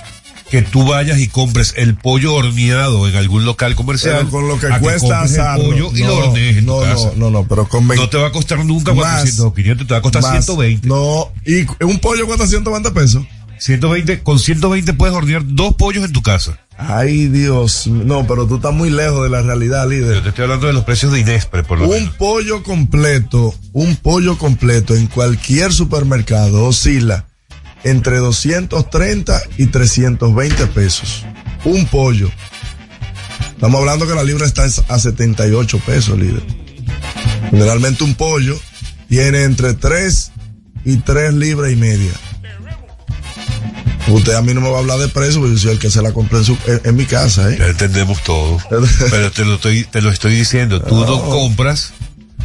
que 0.50 0.62
tú 0.62 0.84
vayas 0.84 1.18
y 1.20 1.28
compres 1.28 1.74
el 1.76 1.94
pollo 1.94 2.34
horneado 2.34 3.08
en 3.08 3.14
algún 3.16 3.44
local 3.44 3.74
comercial. 3.76 4.16
Pero 4.18 4.30
con 4.30 4.48
lo 4.48 4.58
que 4.58 4.66
a 4.66 4.80
cuesta 4.80 5.08
compres 5.20 5.34
el 5.34 5.40
asarlo. 5.40 5.64
pollo 5.64 5.90
y 5.94 6.00
No, 6.02 6.08
lo 6.08 6.16
hornees 6.28 6.56
en 6.58 6.66
no, 6.66 6.76
tu 6.78 6.82
casa. 6.82 7.10
no, 7.16 7.30
no, 7.30 7.30
no, 7.30 7.48
pero 7.48 7.68
con 7.68 7.86
No 7.86 8.08
te 8.08 8.16
va 8.18 8.28
a 8.28 8.32
costar 8.32 8.64
nunca 8.64 8.92
400 8.92 9.40
o 9.46 9.54
500, 9.54 9.86
te 9.86 9.94
va 9.94 9.98
a 9.98 10.02
costar 10.02 10.22
más. 10.22 10.32
120. 10.44 10.88
No, 10.88 11.32
y 11.46 11.60
un 11.84 11.98
pollo 12.00 12.26
cuesta 12.26 12.46
120 12.46 12.90
pesos. 12.90 13.22
120, 13.58 14.22
con 14.22 14.38
120 14.38 14.92
puedes 14.94 15.14
hornear 15.14 15.42
dos 15.46 15.74
pollos 15.74 16.04
en 16.04 16.12
tu 16.12 16.22
casa. 16.22 16.58
Ay, 16.88 17.26
Dios. 17.26 17.86
No, 17.86 18.26
pero 18.26 18.46
tú 18.46 18.56
estás 18.56 18.72
muy 18.72 18.90
lejos 18.90 19.22
de 19.24 19.30
la 19.30 19.42
realidad, 19.42 19.88
líder. 19.88 20.16
Yo 20.16 20.22
te 20.22 20.28
estoy 20.30 20.44
hablando 20.44 20.66
de 20.66 20.72
los 20.72 20.84
precios 20.84 21.12
de 21.12 21.20
Inespre, 21.20 21.62
por 21.62 21.78
lo 21.78 21.84
Un 21.84 21.90
menos. 21.90 22.14
pollo 22.14 22.62
completo, 22.62 23.54
un 23.72 23.96
pollo 23.96 24.38
completo 24.38 24.94
en 24.94 25.06
cualquier 25.06 25.72
supermercado 25.72 26.64
oscila 26.64 27.26
entre 27.84 28.18
230 28.18 29.40
y 29.58 29.66
320 29.66 30.66
pesos. 30.68 31.24
Un 31.64 31.86
pollo. 31.86 32.30
Estamos 33.52 33.78
hablando 33.80 34.06
que 34.06 34.14
la 34.14 34.24
libra 34.24 34.46
está 34.46 34.64
a 34.64 34.98
78 34.98 35.78
pesos, 35.84 36.18
líder. 36.18 36.42
Generalmente 37.50 38.04
un 38.04 38.14
pollo 38.14 38.58
tiene 39.08 39.42
entre 39.44 39.74
3 39.74 40.32
y 40.86 40.96
3 40.96 41.34
libras 41.34 41.70
y 41.72 41.76
media. 41.76 42.12
Usted 44.08 44.34
a 44.34 44.42
mí 44.42 44.54
no 44.54 44.60
me 44.60 44.70
va 44.70 44.76
a 44.76 44.80
hablar 44.80 44.98
de 44.98 45.08
precio, 45.08 45.40
porque 45.40 45.54
yo 45.54 45.60
soy 45.60 45.72
el 45.72 45.78
que 45.78 45.90
se 45.90 46.02
la 46.02 46.12
compré 46.12 46.38
en, 46.38 46.44
su- 46.44 46.58
en- 46.66 46.80
en 46.84 46.96
mi 46.96 47.04
casa, 47.04 47.50
¿eh? 47.52 47.56
Ya 47.58 47.66
entendemos 47.68 48.22
todo. 48.22 48.58
pero 49.10 49.30
te 49.30 49.44
lo 49.44 49.54
estoy, 49.56 49.84
te 49.84 50.00
lo 50.00 50.10
estoy 50.10 50.34
diciendo. 50.34 50.80
Tú 50.82 51.04
no 51.04 51.22
compras, 51.22 51.92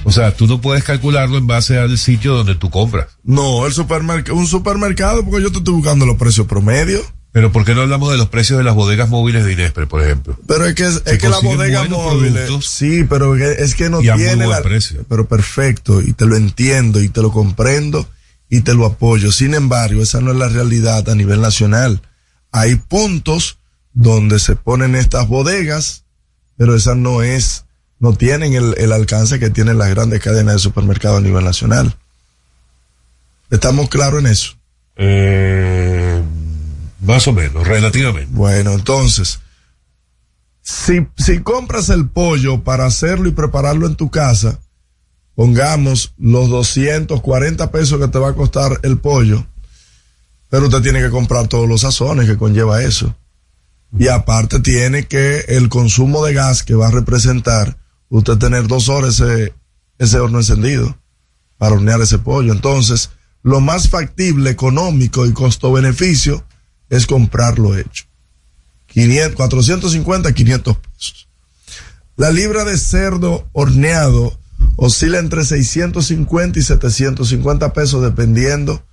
o 0.03 0.12
sea, 0.12 0.32
tú 0.36 0.45
no 0.47 0.62
puedes 0.62 0.84
calcularlo 0.84 1.38
en 1.38 1.47
base 1.47 1.78
al 1.80 1.97
sitio 1.97 2.34
donde 2.36 2.56
tú 2.56 2.70
compras. 2.70 3.08
No, 3.24 3.66
el 3.66 3.74
supermercado, 3.74 4.38
un 4.38 4.47
supermercado, 4.47 5.24
porque 5.26 5.41
yo 5.43 5.51
te 5.51 5.58
estoy 5.60 5.74
buscando 5.74 6.06
los 6.06 6.18
precios 6.18 6.45
promedio. 6.47 7.01
Pero 7.32 7.51
¿por 7.51 7.66
qué 7.66 7.76
no 7.76 7.82
hablamos 7.82 8.10
de 8.12 8.18
los 8.18 8.30
precios 8.30 8.58
de 8.58 8.64
las 8.64 8.76
bodegas 8.76 9.10
móviles 9.10 9.43
de 9.43 9.51
Inespre, 9.51 9.88
por 9.88 10.01
ejemplo? 10.01 10.39
Pero 10.47 10.66
es 10.68 10.74
que, 10.74 10.86
es, 10.86 10.99
que 11.01 11.28
la 11.28 11.36
consiguen 11.36 11.58
bodega 11.58 11.80
buenos 11.82 11.97
móvil, 11.97 12.32
productos 12.32 12.70
sí, 12.70 13.03
pero 13.10 13.36
es 13.36 13.76
que- 13.76 13.89
no 13.89 14.01
y 14.01 14.08
a 14.08 14.14
muy 14.16 14.24
tiene 14.24 14.45
buen 14.45 14.49
la, 14.58 14.62
precio. 14.64 15.03
pero 15.10 15.28
perfecto, 15.28 16.01
y 16.01 16.14
te 16.14 16.26
lo 16.26 16.38
entiendo, 16.38 17.01
y 17.01 17.10
te 17.10 17.22
lo 17.22 17.34
comprendo, 17.34 18.08
y 18.49 18.61
te 18.61 18.73
lo 18.73 18.85
apoyo. 18.85 19.31
Sin 19.31 19.53
embargo, 19.53 20.01
esa 20.01 20.21
no 20.21 20.31
es 20.31 20.37
la 20.37 20.49
realidad 20.49 21.07
a 21.09 21.15
nivel 21.15 21.41
nacional. 21.41 22.01
Hay 22.51 22.75
puntos 22.75 23.57
donde 23.93 24.39
se 24.39 24.55
ponen 24.55 24.95
estas 24.95 25.27
bodegas, 25.27 26.03
pero 26.57 26.75
esas 26.75 26.97
no 26.97 27.23
es, 27.23 27.65
no 27.99 28.13
tienen 28.13 28.53
el, 28.53 28.75
el 28.77 28.91
alcance 28.91 29.39
que 29.39 29.49
tienen 29.49 29.77
las 29.77 29.89
grandes 29.89 30.21
cadenas 30.21 30.55
de 30.55 30.59
supermercados 30.59 31.19
a 31.19 31.21
nivel 31.21 31.43
nacional. 31.43 31.97
¿Estamos 33.49 33.89
claros 33.89 34.19
en 34.19 34.27
eso? 34.27 34.55
Eh, 34.95 36.21
más 37.01 37.27
o 37.27 37.33
menos, 37.33 37.67
relativamente. 37.67 38.29
Bueno, 38.31 38.73
entonces, 38.73 39.39
si, 40.61 41.07
si 41.17 41.39
compras 41.39 41.89
el 41.89 42.09
pollo 42.09 42.63
para 42.63 42.85
hacerlo 42.85 43.29
y 43.29 43.33
prepararlo 43.33 43.87
en 43.87 43.95
tu 43.95 44.09
casa, 44.09 44.59
pongamos 45.36 46.13
los 46.17 46.49
240 46.49 47.71
pesos 47.71 47.99
que 47.99 48.07
te 48.07 48.19
va 48.19 48.29
a 48.29 48.36
costar 48.36 48.79
el 48.83 48.97
pollo, 48.97 49.45
pero 50.49 50.65
usted 50.65 50.81
tiene 50.81 51.01
que 51.01 51.09
comprar 51.09 51.47
todos 51.47 51.67
los 51.67 51.81
sazones 51.81 52.27
que 52.27 52.38
conlleva 52.38 52.81
eso. 52.81 53.15
Y 53.97 54.07
aparte 54.07 54.59
tiene 54.59 55.05
que 55.05 55.45
el 55.47 55.69
consumo 55.69 56.25
de 56.25 56.33
gas 56.33 56.63
que 56.63 56.75
va 56.75 56.88
a 56.88 56.91
representar 56.91 57.77
usted 58.09 58.38
tener 58.38 58.67
dos 58.67 58.89
horas 58.89 59.21
ese, 59.97 60.19
horno 60.19 60.39
encendido 60.39 60.97
para 61.57 61.75
hornear 61.75 62.01
ese 62.01 62.19
pollo. 62.19 62.53
Entonces, 62.53 63.11
lo 63.41 63.61
más 63.61 63.89
factible, 63.89 64.49
económico 64.49 65.25
y 65.25 65.33
costo-beneficio 65.33 66.43
es 66.89 67.05
comprarlo 67.05 67.77
hecho. 67.77 68.05
500, 68.88 69.36
450, 69.36 70.33
500 70.33 70.77
pesos. 70.77 71.27
La 72.17 72.31
libra 72.31 72.63
de 72.63 72.77
cerdo 72.77 73.47
horneado 73.51 74.38
oscila 74.76 75.20
entre 75.20 75.43
650 75.45 76.59
y 76.59 76.61
750 76.63 77.74
pesos 77.74 78.01
dependiendo 78.01 78.84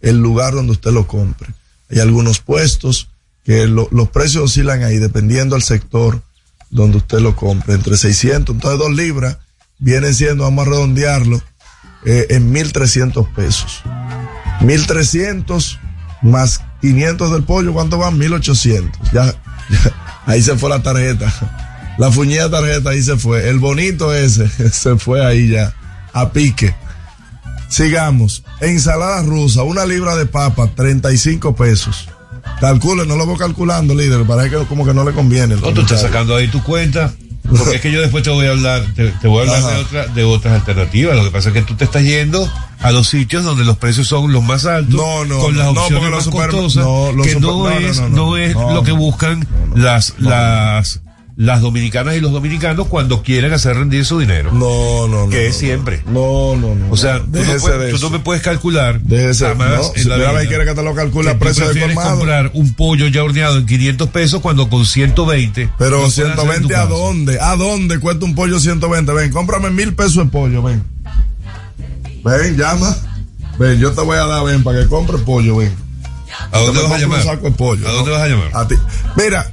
el 0.00 0.18
lugar 0.18 0.54
donde 0.54 0.72
usted 0.72 0.90
lo 0.92 1.06
compre. 1.06 1.54
Hay 1.90 2.00
algunos 2.00 2.40
puestos 2.40 3.08
que 3.44 3.66
lo- 3.66 3.88
los 3.92 4.08
precios 4.10 4.44
oscilan 4.44 4.82
ahí 4.82 4.98
dependiendo 4.98 5.54
del 5.56 5.62
sector 5.62 6.22
donde 6.70 6.98
usted 6.98 7.18
lo 7.20 7.36
compre. 7.36 7.74
Entre 7.74 7.96
600, 7.96 8.54
entonces 8.54 8.78
dos 8.78 8.92
libras 8.94 9.38
vienen 9.78 10.14
siendo, 10.14 10.44
vamos 10.44 10.66
a 10.66 10.70
redondearlo, 10.70 11.42
eh, 12.04 12.26
en 12.30 12.50
1300 12.50 13.28
pesos. 13.28 13.82
1300 14.60 15.78
más 16.22 16.60
500 16.80 17.32
del 17.32 17.42
pollo, 17.44 17.72
¿cuánto 17.72 17.98
van? 17.98 18.16
1800. 18.18 19.10
Ya, 19.12 19.26
ya, 19.26 20.22
ahí 20.26 20.42
se 20.42 20.56
fue 20.56 20.70
la 20.70 20.82
tarjeta. 20.82 21.32
La 21.98 22.10
fuñida 22.10 22.50
tarjeta 22.50 22.90
ahí 22.90 23.02
se 23.02 23.16
fue. 23.16 23.48
El 23.48 23.58
bonito 23.58 24.14
ese 24.14 24.48
se 24.72 24.96
fue 24.96 25.24
ahí 25.24 25.48
ya. 25.48 25.74
A 26.12 26.30
pique. 26.32 26.74
Sigamos. 27.68 28.44
Ensalada 28.60 29.22
rusa, 29.22 29.62
una 29.62 29.86
libra 29.86 30.14
de 30.16 30.26
papa, 30.26 30.68
35 30.74 31.54
pesos. 31.56 32.08
Calcule, 32.60 33.06
no 33.06 33.16
lo 33.16 33.24
voy 33.26 33.38
calculando, 33.38 33.94
líder. 33.94 34.24
Parece 34.24 34.50
que 34.50 34.64
como 34.66 34.84
que 34.84 34.92
no 34.94 35.04
le 35.04 35.12
conviene. 35.12 35.56
No, 35.56 35.72
tú 35.72 35.80
estás 35.82 36.02
sacando 36.02 36.36
ahí 36.36 36.48
tu 36.48 36.62
cuenta. 36.62 37.12
Porque 37.48 37.76
es 37.76 37.80
que 37.80 37.90
yo 37.90 38.00
después 38.00 38.22
te 38.22 38.30
voy 38.30 38.46
a 38.46 38.50
hablar, 38.50 38.84
te, 38.94 39.08
te 39.10 39.26
voy 39.28 39.40
a 39.40 39.42
hablar 39.42 39.58
Ajá. 39.58 39.70
de, 39.74 39.80
otra- 39.82 40.06
de 40.06 40.24
otras 40.24 40.54
alternativas. 40.54 41.16
Lo 41.16 41.24
que 41.24 41.30
pasa 41.32 41.48
es 41.48 41.54
que 41.54 41.62
tú 41.62 41.74
te 41.74 41.84
estás 41.84 42.02
yendo 42.02 42.48
a 42.80 42.92
los 42.92 43.08
sitios 43.08 43.42
donde 43.42 43.64
los 43.64 43.76
precios 43.78 44.06
son 44.06 44.32
los 44.32 44.44
más 44.44 44.64
altos. 44.64 44.94
No, 44.94 45.24
no, 45.24 45.38
con 45.40 45.56
las 45.58 45.66
no, 45.74 45.82
opciones 45.82 45.98
porque 45.98 46.10
los 46.10 46.26
más 46.26 46.34
costosas. 46.46 46.84
no, 46.84 47.12
los 47.12 47.26
que 47.26 47.32
super- 47.34 47.48
no, 47.48 47.56
no, 47.64 47.68
no, 47.68 47.78
es, 47.78 47.98
no, 48.00 48.08
no, 48.08 48.16
no, 48.16 48.36
es 48.36 48.54
no, 48.54 48.74
lo 48.74 48.82
que 48.84 48.92
buscan 48.92 49.46
las, 49.74 50.14
las, 50.18 51.00
las 51.36 51.60
dominicanas 51.62 52.14
y 52.16 52.20
los 52.20 52.32
dominicanos 52.32 52.88
cuando 52.88 53.22
quieren 53.22 53.52
hacer 53.52 53.76
rendir 53.76 54.04
su 54.04 54.18
dinero. 54.18 54.52
No, 54.52 55.08
no, 55.08 55.24
no. 55.24 55.28
Que 55.30 55.44
no, 55.44 55.48
es 55.48 55.56
siempre. 55.56 56.02
No, 56.06 56.56
no, 56.56 56.74
no. 56.74 56.90
O 56.90 56.96
sea, 56.96 57.20
tú 57.20 57.26
no, 57.32 57.56
puedes- 57.58 57.80
de 57.80 57.90
tú 57.92 57.98
no 58.00 58.10
me 58.10 58.18
puedes 58.18 58.42
calcular 58.42 59.00
Déjese, 59.00 59.54
no, 59.54 59.64
en 59.64 60.02
si 60.02 60.08
la 60.08 60.16
primera 60.16 60.32
vez 60.32 60.48
que 60.48 60.74
te 60.74 60.82
lo 60.82 60.94
calcule 60.94 61.30
a 61.30 61.32
que 61.32 61.38
tú 61.38 61.44
precio 61.44 61.72
de 61.72 61.94
comprar 61.94 62.50
un 62.54 62.74
pollo 62.74 63.06
ya 63.08 63.24
horneado 63.24 63.58
en 63.58 63.66
500 63.66 64.08
pesos 64.10 64.40
cuando 64.40 64.68
con 64.68 64.84
120 64.84 65.70
Pero 65.78 65.90
lo 65.90 65.96
puedes 65.98 66.12
hacer 66.18 66.26
en 66.26 66.34
tu 66.34 66.40
120 66.42 66.76
a 66.76 66.86
dónde? 66.86 67.40
¿A 67.40 67.56
dónde 67.56 67.98
cuesta 67.98 68.24
un 68.24 68.34
pollo 68.34 68.60
120? 68.60 69.12
Ven, 69.12 69.30
cómprame 69.30 69.70
mil 69.70 69.94
pesos 69.94 70.16
de 70.16 70.26
pollo, 70.26 70.62
ven. 70.62 70.82
Ven, 72.24 72.56
llama. 72.56 72.94
Ven, 73.58 73.78
yo 73.78 73.92
te 73.92 74.00
voy 74.02 74.16
a 74.16 74.26
dar, 74.26 74.44
ven, 74.44 74.62
para 74.62 74.80
que 74.82 74.88
compre 74.88 75.18
pollo, 75.18 75.56
ven. 75.56 75.72
¿A 76.50 76.58
dónde 76.58 76.82
vas 76.82 76.92
a 76.92 76.98
llamar? 76.98 77.18
Un 77.20 77.24
saco 77.24 77.44
de 77.46 77.50
pollo. 77.52 77.88
¿A 77.88 77.92
dónde 77.92 78.10
vas 78.10 78.22
a 78.22 78.28
llamar? 78.28 78.50
A 78.54 78.68
ti. 78.68 78.74
Mira, 79.16 79.50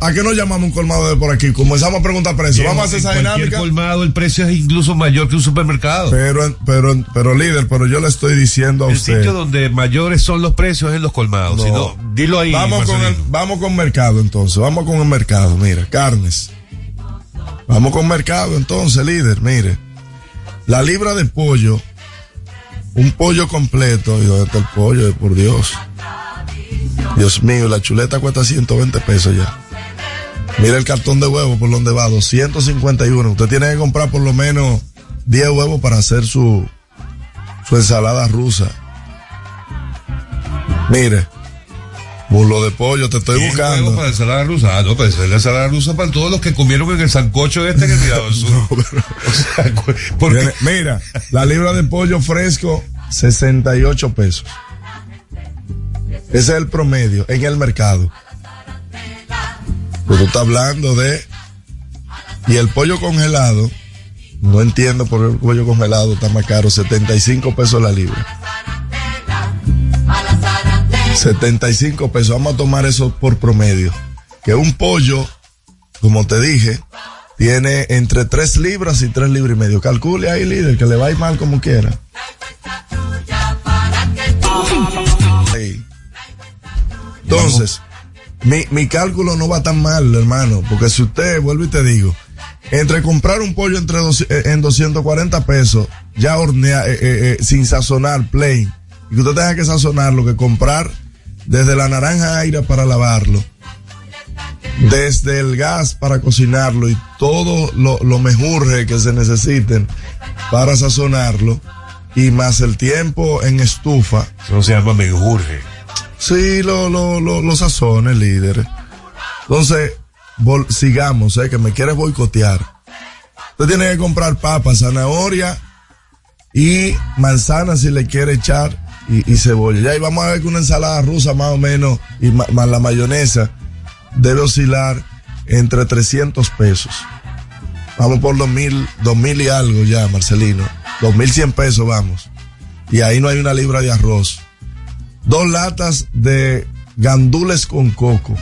¿a 0.00 0.12
qué 0.12 0.22
nos 0.22 0.34
llamamos 0.36 0.64
un 0.64 0.70
colmado 0.72 1.08
de 1.08 1.16
por 1.16 1.32
aquí? 1.32 1.52
Comenzamos 1.52 2.00
a 2.00 2.02
preguntar 2.02 2.36
precios. 2.36 2.66
Vamos 2.66 2.82
a 2.82 2.86
hacer 2.86 2.98
esa 2.98 3.14
dinámica. 3.14 3.58
colmado 3.58 4.02
el 4.02 4.12
precio 4.12 4.46
es 4.46 4.56
incluso 4.56 4.94
mayor 4.94 5.28
que 5.28 5.36
un 5.36 5.42
supermercado. 5.42 6.10
Pero, 6.10 6.56
pero, 6.66 6.94
pero 7.14 7.34
líder, 7.34 7.68
pero 7.68 7.86
yo 7.86 8.00
le 8.00 8.08
estoy 8.08 8.36
diciendo 8.36 8.86
a 8.86 8.90
el 8.90 8.96
usted. 8.96 9.18
sitio 9.18 9.32
donde 9.32 9.68
mayores 9.68 10.22
son 10.22 10.42
los 10.42 10.54
precios 10.54 10.90
es 10.90 10.96
en 10.96 11.02
los 11.02 11.12
colmados. 11.12 11.56
No. 11.58 11.64
Si 11.64 11.70
no, 11.70 11.96
dilo 12.14 12.40
ahí. 12.40 12.52
Vamos 12.52 12.84
con, 12.84 13.00
el, 13.02 13.14
vamos 13.28 13.58
con 13.58 13.76
mercado 13.76 14.20
entonces, 14.20 14.58
vamos 14.58 14.84
con 14.84 14.96
el 14.96 15.06
mercado, 15.06 15.56
mira, 15.56 15.86
carnes. 15.88 16.50
Vamos 17.66 17.92
con 17.92 18.08
mercado 18.08 18.56
entonces, 18.56 19.04
líder, 19.04 19.40
mire. 19.42 19.78
La 20.66 20.82
libra 20.82 21.14
de 21.14 21.24
pollo, 21.26 21.80
un 22.94 23.12
pollo 23.12 23.46
completo, 23.48 24.22
y 24.22 24.26
dónde 24.26 24.44
está 24.44 24.58
el 24.58 24.66
pollo, 24.74 25.14
por 25.14 25.34
Dios. 25.34 25.74
Dios 27.16 27.42
mío, 27.42 27.68
la 27.68 27.80
chuleta 27.80 28.20
cuesta 28.20 28.44
120 28.44 29.00
pesos 29.00 29.36
ya. 29.36 29.58
Mira 30.60 30.76
el 30.76 30.84
cartón 30.84 31.20
de 31.20 31.26
huevo 31.28 31.56
por 31.58 31.70
donde 31.70 31.92
va, 31.92 32.08
251. 32.08 33.30
Usted 33.30 33.46
tiene 33.46 33.70
que 33.72 33.76
comprar 33.76 34.10
por 34.10 34.20
lo 34.22 34.32
menos 34.32 34.80
10 35.26 35.50
huevos 35.50 35.80
para 35.80 35.98
hacer 35.98 36.26
su, 36.26 36.68
su 37.68 37.76
ensalada 37.76 38.26
rusa. 38.28 38.68
Mire, 40.90 41.26
Burlo 42.30 42.62
de 42.62 42.70
pollo, 42.72 43.08
te 43.08 43.16
estoy 43.18 43.40
¿Qué 43.40 43.46
buscando. 43.46 43.94
para 43.96 44.08
ensalada 44.08 44.44
rusa? 44.44 44.76
Ah, 44.78 44.82
no, 44.82 44.94
pues 44.96 45.16
es 45.18 45.28
la 45.30 45.36
ensalada 45.36 45.68
rusa 45.68 45.96
para 45.96 46.10
todos 46.10 46.30
los 46.30 46.42
que 46.42 46.52
comieron 46.52 46.90
en 46.90 47.00
el 47.00 47.08
sancocho 47.08 47.66
este 47.66 47.86
en 47.86 47.92
el 47.92 47.98
Mirado 48.00 48.24
del 48.24 48.34
Sur. 48.34 48.52
O 49.26 49.32
sea, 49.32 49.74
cu- 49.74 49.94
porque 50.18 50.50
mira, 50.60 51.00
la 51.30 51.46
libra 51.46 51.72
de 51.72 51.84
pollo 51.84 52.20
fresco, 52.20 52.84
68 53.10 54.12
pesos. 54.12 54.44
Ese 56.28 56.38
es 56.38 56.48
el 56.50 56.66
promedio 56.68 57.24
en 57.28 57.44
el 57.46 57.56
mercado. 57.56 58.12
Pero 60.08 60.18
tú 60.20 60.24
estás 60.24 60.42
hablando 60.42 60.94
de. 60.94 61.24
Y 62.46 62.56
el 62.56 62.68
pollo 62.68 62.98
congelado, 62.98 63.70
no 64.40 64.62
entiendo 64.62 65.04
por 65.06 65.20
qué 65.20 65.32
el 65.34 65.38
pollo 65.38 65.66
congelado 65.66 66.14
está 66.14 66.30
más 66.30 66.46
caro, 66.46 66.70
75 66.70 67.54
pesos 67.54 67.82
la 67.82 67.92
libra. 67.92 68.26
75 71.14 72.10
pesos, 72.10 72.30
vamos 72.30 72.54
a 72.54 72.56
tomar 72.56 72.86
eso 72.86 73.14
por 73.18 73.36
promedio. 73.36 73.92
Que 74.44 74.54
un 74.54 74.72
pollo, 74.72 75.28
como 76.00 76.26
te 76.26 76.40
dije, 76.40 76.80
tiene 77.36 77.86
entre 77.90 78.24
3 78.24 78.56
libras 78.58 79.02
y 79.02 79.08
3 79.08 79.28
libras 79.28 79.56
y 79.56 79.60
medio. 79.60 79.80
Calcule 79.80 80.30
ahí, 80.30 80.44
líder, 80.44 80.78
que 80.78 80.86
le 80.86 80.96
va 80.96 81.06
a 81.06 81.10
ir 81.10 81.18
mal 81.18 81.36
como 81.36 81.60
quiera. 81.60 81.98
Entonces, 87.24 87.82
mi, 88.44 88.64
mi 88.70 88.86
cálculo 88.88 89.36
no 89.36 89.48
va 89.48 89.62
tan 89.62 89.80
mal, 89.82 90.14
hermano, 90.14 90.62
porque 90.68 90.88
si 90.90 91.02
usted, 91.02 91.40
vuelvo 91.40 91.64
y 91.64 91.68
te 91.68 91.82
digo, 91.82 92.14
entre 92.70 93.02
comprar 93.02 93.40
un 93.40 93.54
pollo 93.54 93.78
entre 93.78 93.98
dos- 93.98 94.26
eh, 94.28 94.42
en 94.46 94.60
240 94.60 95.44
pesos, 95.46 95.88
ya 96.16 96.36
hornear, 96.38 96.88
eh, 96.88 96.98
eh, 97.00 97.36
sin 97.40 97.66
sazonar, 97.66 98.30
plain, 98.30 98.72
y 99.10 99.14
que 99.14 99.20
usted 99.20 99.34
tenga 99.34 99.54
que 99.54 99.64
sazonarlo, 99.64 100.24
que 100.24 100.36
comprar 100.36 100.90
desde 101.46 101.74
la 101.76 101.88
naranja 101.88 102.38
aire 102.38 102.62
para 102.62 102.84
lavarlo, 102.84 103.42
desde 104.90 105.40
el 105.40 105.56
gas 105.56 105.94
para 105.94 106.20
cocinarlo 106.20 106.88
y 106.88 106.96
todo 107.18 107.72
lo, 107.74 107.98
lo 108.02 108.18
mejurje 108.18 108.86
que 108.86 108.98
se 109.00 109.12
necesiten 109.12 109.88
para 110.50 110.76
sazonarlo, 110.76 111.60
y 112.14 112.30
más 112.30 112.60
el 112.60 112.76
tiempo 112.76 113.42
en 113.42 113.60
estufa. 113.60 114.26
Eso 114.44 114.62
se 114.62 114.72
llama 114.72 114.94
menjurje. 114.94 115.60
Sí, 116.18 116.62
lo, 116.62 116.88
lo, 116.88 117.20
lo, 117.20 117.40
los 117.42 117.58
sazones, 117.60 118.16
líder. 118.16 118.66
Entonces, 119.42 119.92
sigamos, 120.68 121.36
eh, 121.36 121.48
que 121.48 121.58
me 121.58 121.72
quieres 121.72 121.96
boicotear. 121.96 122.60
Usted 123.52 123.66
tiene 123.66 123.90
que 123.90 123.98
comprar 123.98 124.36
papas, 124.36 124.80
zanahoria 124.80 125.58
y 126.54 126.94
manzana 127.16 127.76
si 127.76 127.90
le 127.90 128.06
quiere 128.06 128.34
echar 128.34 128.76
y, 129.08 129.36
cebolla. 129.36 129.80
Ya, 129.80 129.96
y 129.96 130.00
vamos 130.00 130.24
a 130.24 130.28
ver 130.28 130.42
que 130.42 130.48
una 130.48 130.58
ensalada 130.58 131.00
rusa 131.02 131.34
más 131.34 131.52
o 131.52 131.58
menos 131.58 131.98
y 132.20 132.30
más 132.30 132.68
la 132.68 132.78
mayonesa 132.78 133.50
debe 134.14 134.42
oscilar 134.42 135.02
entre 135.46 135.86
300 135.86 136.50
pesos. 136.50 136.92
Vamos 137.98 138.20
por 138.20 138.36
dos 138.36 138.48
mil, 138.48 138.86
dos 139.02 139.16
mil 139.16 139.40
y 139.40 139.48
algo 139.48 139.82
ya, 139.82 140.06
Marcelino. 140.08 140.64
Dos 141.00 141.16
mil 141.16 141.30
cien 141.30 141.52
pesos 141.52 141.86
vamos. 141.86 142.30
Y 142.90 143.00
ahí 143.00 143.20
no 143.20 143.28
hay 143.28 143.38
una 143.38 143.54
libra 143.54 143.80
de 143.80 143.90
arroz. 143.90 144.40
Dos 145.28 145.46
latas 145.46 146.08
de 146.14 146.66
gandules 146.96 147.66
con 147.66 147.90
coco. 147.90 148.34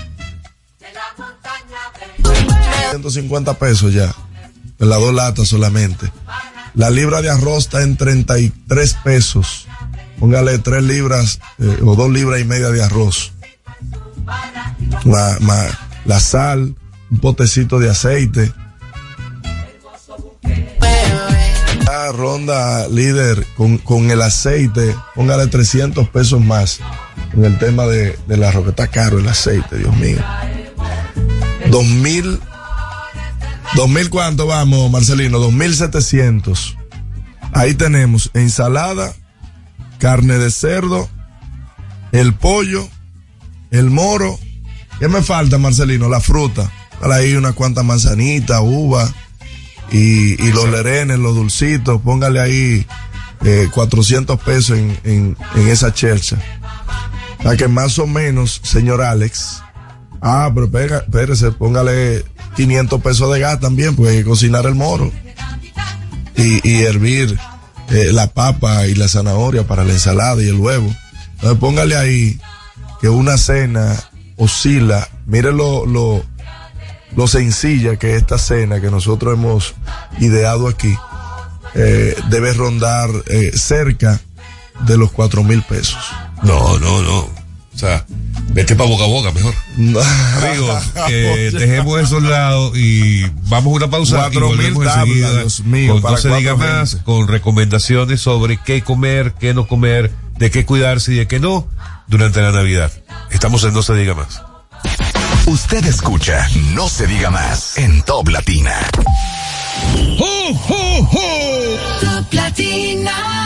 150 2.91 3.55
pesos 3.55 3.93
ya. 3.93 4.15
En 4.79 4.89
las 4.89 5.01
dos 5.01 5.13
latas 5.13 5.49
solamente. 5.49 6.11
La 6.75 6.91
libra 6.91 7.23
de 7.23 7.31
arroz 7.31 7.65
está 7.65 7.83
en 7.83 7.97
33 7.97 8.95
pesos. 9.03 9.67
Póngale 10.21 10.59
tres 10.59 10.85
libras 10.85 11.41
eh, 11.59 11.79
o 11.85 11.97
dos 11.97 12.11
libras 12.11 12.41
y 12.41 12.45
media 12.45 12.71
de 12.71 12.83
arroz. 12.83 13.33
La, 15.05 15.39
la 16.05 16.21
sal, 16.21 16.77
un 17.11 17.19
potecito 17.19 17.81
de 17.81 17.91
aceite. 17.91 18.53
La 21.87 22.11
ronda 22.11 22.89
líder 22.89 23.47
con, 23.57 23.79
con 23.79 24.11
el 24.11 24.21
aceite, 24.21 24.97
póngale 25.15 25.47
300 25.47 26.09
pesos 26.09 26.41
más. 26.41 26.81
En 27.33 27.45
el 27.45 27.59
tema 27.59 27.87
de, 27.87 28.19
del 28.27 28.43
arroz, 28.43 28.65
que 28.65 28.71
está 28.71 28.89
caro 28.89 29.21
el 29.21 29.29
aceite, 29.29 29.79
Dios 29.79 29.97
mío. 29.97 30.19
2000, 31.71 32.41
2000 33.77 34.11
cuánto 34.11 34.47
vamos, 34.49 34.91
Marcelino, 34.91 35.39
2700. 35.39 36.77
Ahí 37.53 37.75
tenemos 37.75 38.31
ensalada, 38.35 39.15
carne 39.99 40.39
de 40.39 40.51
cerdo, 40.51 41.09
el 42.11 42.35
pollo, 42.35 42.89
el 43.71 43.91
moro. 43.91 44.41
¿Qué 44.99 45.07
me 45.07 45.23
falta, 45.23 45.57
Marcelino? 45.57 46.09
La 46.09 46.21
fruta. 46.21 46.73
Para 47.01 47.17
ahí 47.17 47.37
unas 47.37 47.55
cuantas 47.55 47.85
manzanitas, 47.85 48.61
uva 48.61 49.09
y, 49.91 50.43
y 50.43 50.53
los 50.53 50.69
lerenes, 50.71 51.19
los 51.19 51.35
dulcitos. 51.35 52.01
Póngale 52.03 52.41
ahí 52.41 52.87
eh, 53.45 53.69
400 53.73 54.41
pesos 54.41 54.79
en, 54.79 54.99
en, 55.05 55.37
en 55.55 55.69
esa 55.69 55.93
chercha. 55.93 56.37
O 57.39 57.43
sea 57.43 57.57
que 57.57 57.69
más 57.69 57.99
o 57.99 58.07
menos, 58.07 58.61
señor 58.65 59.03
Alex. 59.03 59.63
Ah, 60.21 60.51
pero 60.55 60.71
pega, 60.71 60.99
espérese, 60.99 61.53
póngale 61.53 62.25
500 62.57 63.01
pesos 63.03 63.33
de 63.33 63.41
gas 63.41 63.61
también, 63.61 63.95
porque 63.95 64.13
hay 64.13 64.19
que 64.19 64.25
cocinar 64.25 64.67
el 64.67 64.75
moro. 64.75 65.13
Y, 66.37 66.69
y 66.69 66.83
hervir 66.83 67.39
eh, 67.91 68.11
la 68.13 68.27
papa 68.29 68.87
y 68.87 68.95
la 68.95 69.09
zanahoria 69.09 69.67
para 69.67 69.85
la 69.85 69.93
ensalada 69.93 70.43
y 70.43 70.49
el 70.49 70.57
huevo. 70.57 70.93
Entonces 71.35 71.59
póngale 71.59 71.97
ahí 71.97 72.41
que 73.01 73.09
una 73.09 73.37
cena 73.39 73.95
oscila. 74.37 75.09
Mire 75.27 75.53
lo, 75.53 75.87
lo, 75.87 76.25
lo 77.15 77.27
sencilla 77.27 77.97
que 77.97 78.15
es 78.15 78.23
esta 78.23 78.39
cena 78.39 78.81
que 78.81 78.91
nosotros 78.91 79.35
hemos 79.35 79.75
ideado 80.19 80.69
aquí. 80.69 80.95
eh, 81.75 82.17
debe 82.31 82.53
rondar 82.55 83.11
eh, 83.27 83.53
cerca 83.55 84.21
de 84.87 84.97
los 84.97 85.13
cuatro 85.13 85.43
mil 85.45 85.63
pesos. 85.63 85.99
No, 86.43 86.79
no, 86.79 87.03
no. 87.03 87.19
O 87.19 87.79
sea, 87.79 88.07
vete 88.53 88.75
para 88.75 88.89
boca 88.89 89.05
a 89.05 89.07
boca 89.07 89.31
mejor. 89.33 89.55
Amigos, 89.77 90.83
que 91.07 91.51
dejemos 91.53 92.01
eso 92.01 92.17
al 92.17 92.31
lado 92.31 92.73
y 92.75 93.31
vamos 93.49 93.73
a 93.75 93.77
una 93.77 93.91
pausa. 93.91 94.17
Cuatro 94.17 94.51
mil 94.53 94.75
tablas, 94.83 95.07
Dios 95.07 95.61
mío, 95.61 95.93
con 95.93 96.03
para 96.03 96.15
No 96.15 96.21
se 96.23 96.35
diga 96.35 96.57
más, 96.57 96.97
con 97.05 97.29
recomendaciones 97.29 98.23
sobre 98.23 98.57
qué 98.57 98.83
comer, 98.83 99.35
qué 99.39 99.53
no 99.53 99.67
comer, 99.69 100.11
de 100.39 100.51
qué 100.51 100.65
cuidarse 100.65 101.13
y 101.13 101.17
de 101.17 101.27
qué 101.27 101.39
no 101.39 101.69
durante 102.07 102.41
la 102.41 102.53
Navidad. 102.53 102.91
Estamos 103.31 103.63
en 103.65 103.75
No 103.75 103.83
se 103.83 103.95
diga 103.95 104.15
más. 104.15 104.41
Usted 105.47 105.87
escucha 105.87 106.49
No 106.75 106.89
se 106.89 107.07
diga 107.07 107.31
más 107.31 107.79
en 107.79 108.03
Top 108.03 108.29
Latina. 108.29 108.75
Top 112.01 112.33
Latina. 112.33 113.46